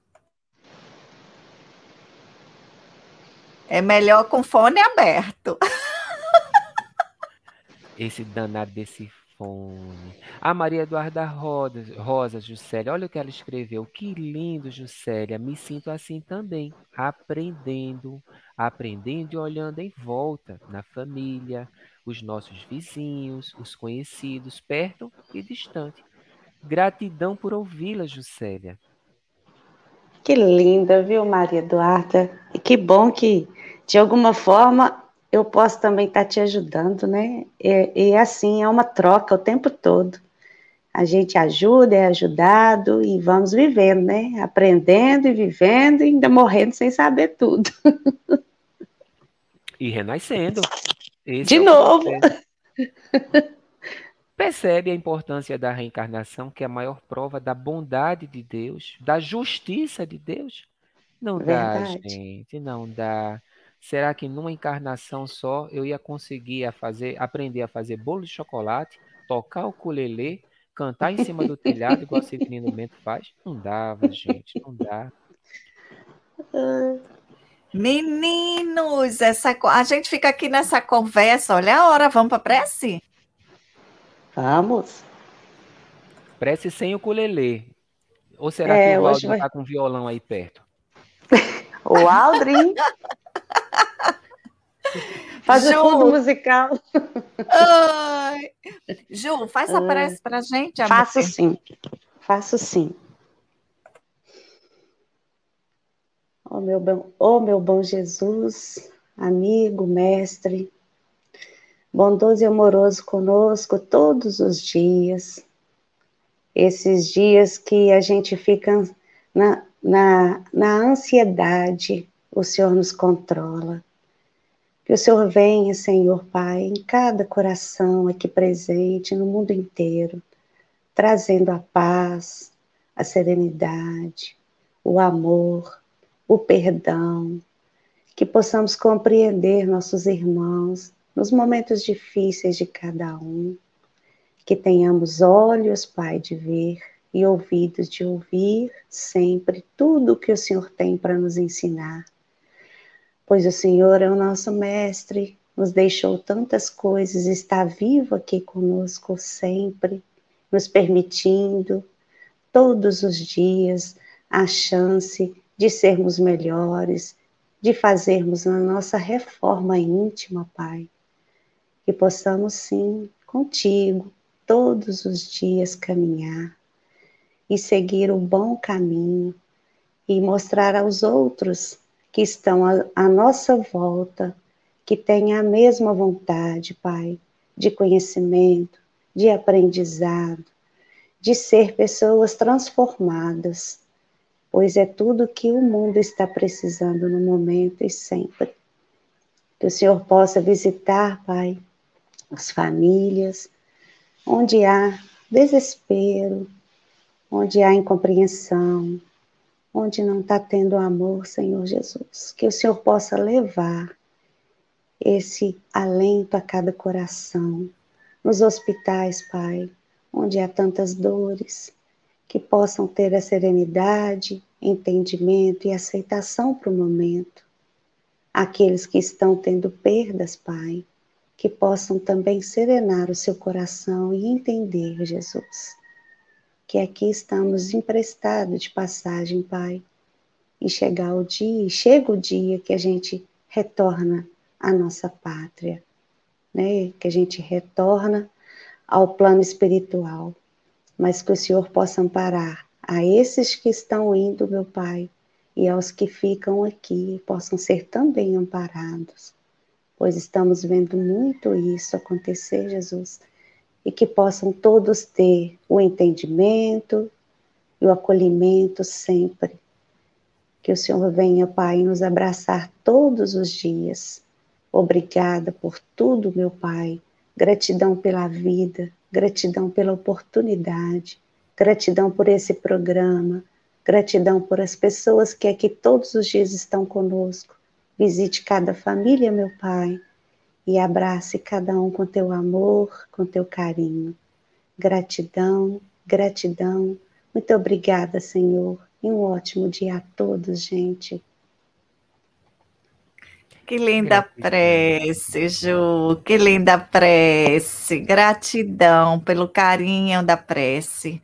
É 3.69 3.83
melhor 3.83 4.25
com 4.25 4.43
fone 4.43 4.81
aberto. 4.81 5.59
Esse 7.99 8.25
danado 8.25 8.71
desse 8.71 9.11
fone. 9.37 10.19
A 10.41 10.55
Maria 10.55 10.83
Eduarda 10.83 11.27
Rosa, 11.27 11.85
Rosa 12.01 12.41
Juscelia, 12.41 12.93
olha 12.93 13.07
o 13.07 13.09
que 13.09 13.19
ela 13.19 13.29
escreveu. 13.29 13.85
Que 13.85 14.15
lindo, 14.15 14.71
Juscelia. 14.71 15.39
Me 15.39 15.57
sinto 15.57 15.91
assim 15.91 16.21
também, 16.21 16.73
aprendendo, 16.97 18.23
aprendendo 18.57 19.35
e 19.35 19.37
olhando 19.37 19.81
em 19.81 19.93
volta, 19.99 20.59
na 20.69 20.83
família, 20.83 21.69
os 22.07 22.23
nossos 22.23 22.63
vizinhos, 22.65 23.55
os 23.59 23.77
conhecidos, 23.77 24.61
perto 24.61 25.13
e 25.33 25.43
distante. 25.43 26.03
Gratidão 26.67 27.37
por 27.37 27.53
ouvi-la, 27.53 28.07
Juscelia. 28.07 28.79
Que 30.23 30.35
linda, 30.35 31.03
viu, 31.03 31.25
Maria 31.25 31.59
Eduarda? 31.59 32.31
E 32.55 32.59
que 32.59 32.77
bom 32.77 33.13
que, 33.13 33.47
de 33.87 33.99
alguma 33.99 34.33
forma, 34.33 35.05
eu 35.31 35.45
posso 35.45 35.81
também 35.81 36.07
estar 36.07 36.25
te 36.25 36.41
ajudando, 36.41 37.07
né? 37.07 37.45
E, 37.61 37.93
e 37.95 38.17
assim, 38.17 38.63
é 38.63 38.69
uma 38.69 38.85
troca 38.85 39.35
o 39.35 39.39
tempo 39.39 39.69
todo. 39.69 40.19
A 40.93 41.05
gente 41.05 41.37
ajuda, 41.37 41.97
é 41.97 42.07
ajudado 42.07 43.03
e 43.05 43.21
vamos 43.21 43.53
vivendo, 43.53 44.03
né? 44.03 44.41
Aprendendo 44.41 45.27
e 45.27 45.35
vivendo 45.35 46.03
e 46.03 46.05
ainda 46.05 46.29
morrendo 46.29 46.73
sem 46.73 46.91
saber 46.91 47.35
tudo. 47.37 47.71
E 49.79 49.91
renascendo. 49.91 50.63
Esse 51.27 51.49
de 51.49 51.57
é 51.57 51.59
novo. 51.59 52.05
Percebe 54.37 54.91
a 54.91 54.95
importância 54.95 55.57
da 55.57 55.73
reencarnação, 55.73 56.51
que 56.51 56.65
é 56.65 56.67
a 56.67 56.69
maior 56.69 57.01
prova 57.03 57.39
da 57.39 57.55
bondade 57.55 58.27
de 58.27 58.43
Deus, 58.43 58.97
da 59.01 59.21
justiça 59.21 60.05
de 60.07 60.19
Deus? 60.19 60.67
Não 61.21 61.39
Verdade. 61.39 62.01
dá, 62.03 62.09
gente, 62.09 62.59
não 62.59 62.89
dá. 62.89 63.41
Será 63.81 64.13
que 64.13 64.29
numa 64.29 64.51
encarnação 64.51 65.27
só 65.27 65.69
eu 65.71 65.85
ia 65.85 65.99
conseguir 65.99 66.65
a 66.65 66.73
fazer, 66.73 67.21
aprender 67.21 67.63
a 67.63 67.69
fazer 67.69 67.97
bolo 67.97 68.23
de 68.23 68.29
chocolate, 68.29 68.99
tocar 69.29 69.67
o 69.67 69.69
ukulele, 69.69 70.43
cantar 70.75 71.13
em 71.13 71.19
cima 71.25 71.47
do 71.47 71.57
telhado, 71.57 72.03
igual 72.03 72.21
o 72.21 72.25
Citrino 72.25 72.73
Bento 72.73 72.97
faz? 73.05 73.33
Não 73.45 73.55
dava, 73.55 74.11
gente, 74.11 74.61
não 74.61 74.75
dá. 74.75 75.13
Meninos, 77.73 79.21
essa, 79.21 79.57
a 79.65 79.85
gente 79.85 80.09
fica 80.09 80.29
aqui 80.29 80.49
nessa 80.49 80.81
conversa, 80.81 81.55
olha 81.55 81.77
a 81.77 81.91
hora, 81.91 82.09
vamos 82.09 82.31
para 82.31 82.39
prece? 82.39 83.03
Vamos. 84.35 85.03
Prece 86.39 86.71
sem 86.71 86.95
o 86.95 86.97
ukulele. 86.97 87.75
Ou 88.39 88.51
será 88.51 88.77
é, 88.77 88.93
que 88.93 88.99
o 88.99 89.03
Valdir 89.03 89.29
vai... 89.29 89.39
tá 89.39 89.49
com 89.49 89.63
violão 89.63 90.09
aí 90.09 90.21
perto? 90.21 90.63
o 91.85 91.97
Aldrin. 91.97 92.75
Faz 95.43 95.65
Ju. 95.65 95.79
o 95.79 95.91
fundo 95.91 96.07
musical. 96.07 96.71
Ai. 97.49 98.51
Ju, 99.11 99.47
faz 99.47 99.75
a 99.75 99.81
prece 99.83 100.21
para 100.23 100.41
gente. 100.41 100.81
Amor. 100.81 100.97
Faço 100.97 101.23
sim. 101.23 101.59
Faço 102.21 102.57
sim. 102.57 102.95
Oh 106.49 106.61
meu, 106.61 106.81
bom, 106.81 107.11
oh, 107.19 107.41
meu 107.41 107.61
bom 107.61 107.83
Jesus, 107.83 108.91
amigo, 109.17 109.87
mestre, 109.87 110.73
bondoso 111.95 112.43
e 112.43 112.45
amoroso 112.45 113.05
conosco 113.05 113.79
todos 113.79 114.41
os 114.41 114.61
dias. 114.61 115.45
Esses 116.53 117.07
dias 117.13 117.57
que 117.57 117.93
a 117.93 118.01
gente 118.01 118.37
fica 118.37 118.83
na, 119.33 119.63
na, 119.81 120.43
na 120.53 120.91
ansiedade, 120.91 122.09
o 122.33 122.43
Senhor 122.43 122.75
nos 122.75 122.91
controla. 122.91 123.83
Que 124.85 124.93
o 124.93 124.99
Senhor 124.99 125.31
venha, 125.31 125.73
Senhor 125.73 126.25
Pai, 126.25 126.63
em 126.63 126.83
cada 126.83 127.25
coração 127.25 128.09
aqui 128.09 128.27
presente, 128.27 129.15
no 129.15 129.25
mundo 129.25 129.53
inteiro, 129.53 130.21
trazendo 130.97 131.51
a 131.51 131.61
paz, 131.73 132.51
a 132.97 133.05
serenidade, 133.05 134.37
o 134.83 134.99
amor, 134.99 135.81
o 136.27 136.39
perdão, 136.39 137.41
que 138.17 138.27
possamos 138.27 138.75
compreender 138.75 139.65
nossos 139.65 140.07
irmãos 140.07 140.93
nos 141.15 141.31
momentos 141.31 141.83
difíceis 141.83 142.57
de 142.57 142.67
cada 142.67 143.17
um, 143.17 143.57
que 144.45 144.57
tenhamos 144.57 145.21
olhos, 145.21 145.87
Pai, 145.87 146.19
de 146.19 146.35
ver 146.35 146.79
e 147.13 147.25
ouvidos 147.25 147.89
de 147.89 148.05
ouvir 148.05 148.73
sempre 148.89 149.65
tudo 149.77 150.13
o 150.13 150.17
que 150.17 150.33
o 150.33 150.37
Senhor 150.37 150.71
tem 150.71 150.97
para 150.97 151.19
nos 151.19 151.37
ensinar 151.37 152.05
pois 153.27 153.47
o 153.47 153.53
Senhor 153.53 154.03
é 154.03 154.11
o 154.11 154.17
nosso 154.17 154.53
Mestre, 154.53 155.39
nos 155.57 155.73
deixou 155.73 156.19
tantas 156.19 156.69
coisas, 156.69 157.27
está 157.27 157.65
vivo 157.65 158.15
aqui 158.15 158.41
conosco 158.41 159.17
sempre, 159.17 160.03
nos 160.51 160.69
permitindo 160.69 161.85
todos 162.53 163.03
os 163.03 163.17
dias 163.17 163.97
a 164.29 164.47
chance 164.47 165.35
de 165.57 165.71
sermos 165.71 166.19
melhores, 166.19 167.17
de 167.61 167.73
fazermos 167.73 168.47
a 168.47 168.59
nossa 168.59 168.99
reforma 168.99 169.79
íntima, 169.79 170.51
Pai. 170.55 170.89
Que 171.85 171.93
possamos 171.93 172.55
sim, 172.55 173.09
contigo, 173.27 174.13
todos 174.47 175.05
os 175.05 175.31
dias 175.31 175.75
caminhar 175.75 176.57
e 177.49 177.59
seguir 177.59 178.11
o 178.11 178.17
bom 178.17 178.57
caminho 178.57 179.35
e 180.09 180.21
mostrar 180.21 180.75
aos 180.77 181.03
outros 181.03 181.79
que 182.13 182.23
estão 182.23 182.65
à, 182.95 183.09
nossa 183.09 183.57
volta, 183.57 184.37
que 184.87 184.97
têm 184.97 185.35
a 185.35 185.43
mesma 185.43 185.93
vontade, 185.93 186.75
Pai, 186.75 187.19
de 187.57 187.71
conhecimento, 187.71 188.79
de 189.15 189.31
aprendizado, 189.31 190.45
de 191.21 191.35
ser 191.35 191.75
pessoas 191.75 192.35
transformadas, 192.35 193.81
pois 194.53 194.77
é 194.77 194.87
tudo 194.87 195.27
que 195.27 195.51
o 195.51 195.61
mundo 195.61 195.97
está 195.97 196.27
precisando 196.27 197.09
no 197.09 197.19
momento 197.19 197.83
e 197.83 197.91
sempre. 197.91 198.55
Que 199.59 199.67
o 199.67 199.71
Senhor 199.71 200.05
possa 200.05 200.41
visitar, 200.41 201.25
Pai, 201.25 201.59
as 202.31 202.51
famílias, 202.51 203.49
onde 204.27 204.65
há 204.65 204.99
desespero, 205.31 206.49
onde 207.31 207.63
há 207.63 207.75
incompreensão, 207.75 209.01
onde 209.73 210.03
não 210.03 210.21
está 210.21 210.39
tendo 210.39 210.77
amor, 210.77 211.27
Senhor 211.27 211.67
Jesus. 211.67 212.33
Que 212.37 212.47
o 212.47 212.53
Senhor 212.53 212.77
possa 212.77 213.17
levar 213.17 213.95
esse 215.01 215.61
alento 215.73 216.37
a 216.37 216.41
cada 216.41 216.73
coração, 216.73 217.69
nos 218.23 218.41
hospitais, 218.41 219.21
Pai, 219.31 219.71
onde 220.13 220.39
há 220.39 220.49
tantas 220.49 220.95
dores, 220.95 221.73
que 222.27 222.39
possam 222.39 222.87
ter 222.87 223.15
a 223.15 223.21
serenidade, 223.21 224.43
entendimento 224.63 225.67
e 225.67 225.73
aceitação 225.73 226.55
para 226.55 226.71
o 226.71 226.75
momento. 226.75 227.45
Aqueles 228.33 228.87
que 228.87 228.99
estão 228.99 229.37
tendo 229.37 229.71
perdas, 229.71 230.35
Pai, 230.35 230.85
que 231.37 231.49
possam 231.49 231.99
também 231.99 232.41
serenar 232.41 233.11
o 233.11 233.15
seu 233.15 233.35
coração 233.35 234.13
e 234.15 234.27
entender, 234.27 235.05
Jesus 235.05 235.77
que 236.67 236.79
aqui 236.79 237.09
estamos 237.09 237.73
emprestados 237.73 238.63
de 238.63 238.71
passagem, 238.71 239.43
Pai. 239.43 239.83
E 240.61 240.69
chegar 240.69 241.15
o 241.15 241.25
dia, 241.25 241.69
chega 241.69 242.11
o 242.11 242.17
dia 242.17 242.59
que 242.59 242.73
a 242.73 242.77
gente 242.79 243.25
retorna 243.49 244.27
à 244.59 244.73
nossa 244.73 245.09
pátria, 245.09 245.83
né? 246.53 246.93
Que 246.99 247.07
a 247.07 247.11
gente 247.11 247.43
retorna 247.43 248.31
ao 248.89 249.15
plano 249.15 249.41
espiritual, 249.41 250.35
mas 250.99 251.23
que 251.23 251.33
o 251.33 251.37
Senhor 251.37 251.69
possa 251.69 252.01
amparar 252.01 252.67
a 252.83 253.05
esses 253.05 253.55
que 253.55 253.69
estão 253.69 254.15
indo, 254.15 254.49
meu 254.49 254.65
Pai, 254.65 255.09
e 255.57 255.69
aos 255.69 255.91
que 255.91 256.07
ficam 256.07 256.65
aqui 256.65 257.23
possam 257.27 257.57
ser 257.59 257.87
também 257.87 258.37
amparados, 258.37 259.33
pois 259.97 260.17
estamos 260.17 260.65
vendo 260.65 260.97
muito 260.97 261.55
isso 261.55 261.97
acontecer, 261.97 262.69
Jesus 262.69 263.21
e 263.85 263.93
que 263.93 264.07
possam 264.07 264.51
todos 264.51 265.05
ter 265.05 265.59
o 265.69 265.81
entendimento 265.81 267.11
e 267.81 267.87
o 267.87 267.93
acolhimento 267.93 268.83
sempre. 268.83 269.53
Que 270.63 270.73
o 270.73 270.77
Senhor 270.77 271.13
venha, 271.13 271.47
Pai, 271.47 271.83
nos 271.83 272.03
abraçar 272.03 272.71
todos 272.83 273.35
os 273.35 273.51
dias. 273.51 274.23
Obrigada 274.73 275.53
por 275.53 275.79
tudo, 275.95 276.33
meu 276.35 276.51
Pai. 276.51 277.01
Gratidão 277.37 277.95
pela 277.95 278.27
vida, 278.27 278.91
gratidão 279.13 279.69
pela 279.69 279.93
oportunidade, 279.93 281.21
gratidão 281.57 282.11
por 282.11 282.29
esse 282.29 282.55
programa, 282.55 283.45
gratidão 283.85 284.41
por 284.41 284.61
as 284.61 284.75
pessoas 284.75 285.35
que 285.35 285.49
aqui 285.49 285.69
todos 285.69 286.15
os 286.15 286.27
dias 286.27 286.53
estão 286.53 286.87
conosco. 286.87 287.55
Visite 287.99 288.45
cada 288.45 288.75
família, 288.75 289.31
meu 289.31 289.51
Pai 289.59 290.01
e 290.67 290.79
abrace 290.79 291.39
cada 291.39 291.79
um 291.79 291.91
com 291.91 292.07
teu 292.07 292.33
amor, 292.33 293.07
com 293.13 293.27
teu 293.27 293.45
carinho. 293.45 294.17
Gratidão, 294.79 295.81
gratidão. 296.07 296.97
Muito 297.33 297.55
obrigada, 297.55 298.19
Senhor. 298.19 298.79
E 299.03 299.07
um 299.09 299.21
ótimo 299.23 299.69
dia 299.69 299.97
a 299.97 300.03
todos, 300.17 300.63
gente. 300.63 301.23
Que 303.67 303.77
linda 303.77 304.23
prece, 304.23 305.49
Ju. 305.49 306.21
Que 306.25 306.37
linda 306.37 306.79
prece. 306.79 307.99
Gratidão 308.01 309.21
pelo 309.21 309.49
carinho 309.49 310.23
da 310.23 310.37
prece. 310.37 311.23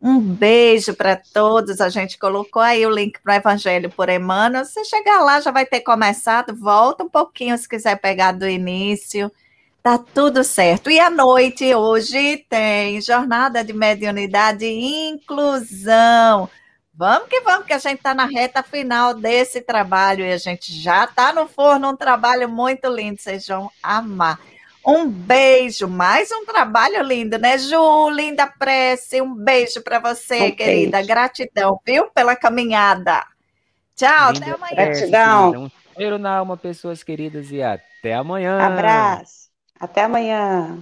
Um 0.00 0.20
beijo 0.20 0.94
para 0.94 1.16
todos. 1.16 1.80
A 1.80 1.88
gente 1.88 2.18
colocou 2.18 2.62
aí 2.62 2.86
o 2.86 2.90
link 2.90 3.20
para 3.20 3.34
o 3.34 3.36
Evangelho 3.36 3.90
por 3.90 4.08
Emmanuel. 4.08 4.64
Você 4.64 4.84
chegar 4.84 5.22
lá, 5.22 5.40
já 5.40 5.50
vai 5.50 5.66
ter 5.66 5.80
começado. 5.80 6.54
Volta 6.54 7.04
um 7.04 7.08
pouquinho 7.08 7.58
se 7.58 7.68
quiser 7.68 7.96
pegar 8.00 8.32
do 8.32 8.48
início. 8.48 9.30
Tá 9.82 9.98
tudo 9.98 10.44
certo. 10.44 10.90
E 10.90 11.00
à 11.00 11.10
noite, 11.10 11.74
hoje, 11.74 12.44
tem 12.48 13.00
Jornada 13.00 13.64
de 13.64 13.72
Mediunidade 13.72 14.64
e 14.64 15.08
Inclusão. 15.08 16.48
Vamos 16.94 17.28
que 17.28 17.40
vamos, 17.42 17.64
que 17.64 17.72
a 17.72 17.78
gente 17.78 17.98
está 17.98 18.12
na 18.12 18.24
reta 18.24 18.60
final 18.60 19.14
desse 19.14 19.60
trabalho 19.60 20.24
e 20.24 20.32
a 20.32 20.36
gente 20.36 20.72
já 20.72 21.04
está 21.04 21.32
no 21.32 21.46
forno, 21.46 21.90
um 21.90 21.96
trabalho 21.96 22.48
muito 22.48 22.88
lindo, 22.88 23.20
vocês 23.20 23.46
vão 23.46 23.70
amar. 23.80 24.40
Um 24.86 25.08
beijo, 25.08 25.86
mais 25.86 26.30
um 26.32 26.46
trabalho 26.46 27.02
lindo, 27.02 27.38
né, 27.38 27.58
Ju? 27.58 28.08
Linda 28.10 28.46
prece. 28.46 29.20
Um 29.20 29.34
beijo 29.34 29.82
para 29.82 29.98
você, 29.98 30.48
um 30.48 30.50
querida. 30.56 30.98
Beijo. 30.98 31.08
Gratidão, 31.08 31.80
viu, 31.84 32.10
pela 32.10 32.34
caminhada. 32.34 33.24
Tchau, 33.94 34.32
Linda 34.32 34.46
até 34.46 34.54
amanhã. 34.54 34.74
Gratidão. 34.74 35.64
Um 35.64 35.70
cheiro 35.94 36.18
na 36.18 36.36
alma, 36.36 36.56
pessoas 36.56 37.02
queridas, 37.02 37.50
e 37.50 37.62
até 37.62 38.14
amanhã. 38.14 38.58
Abraço. 38.60 39.48
Até 39.78 40.04
amanhã. 40.04 40.78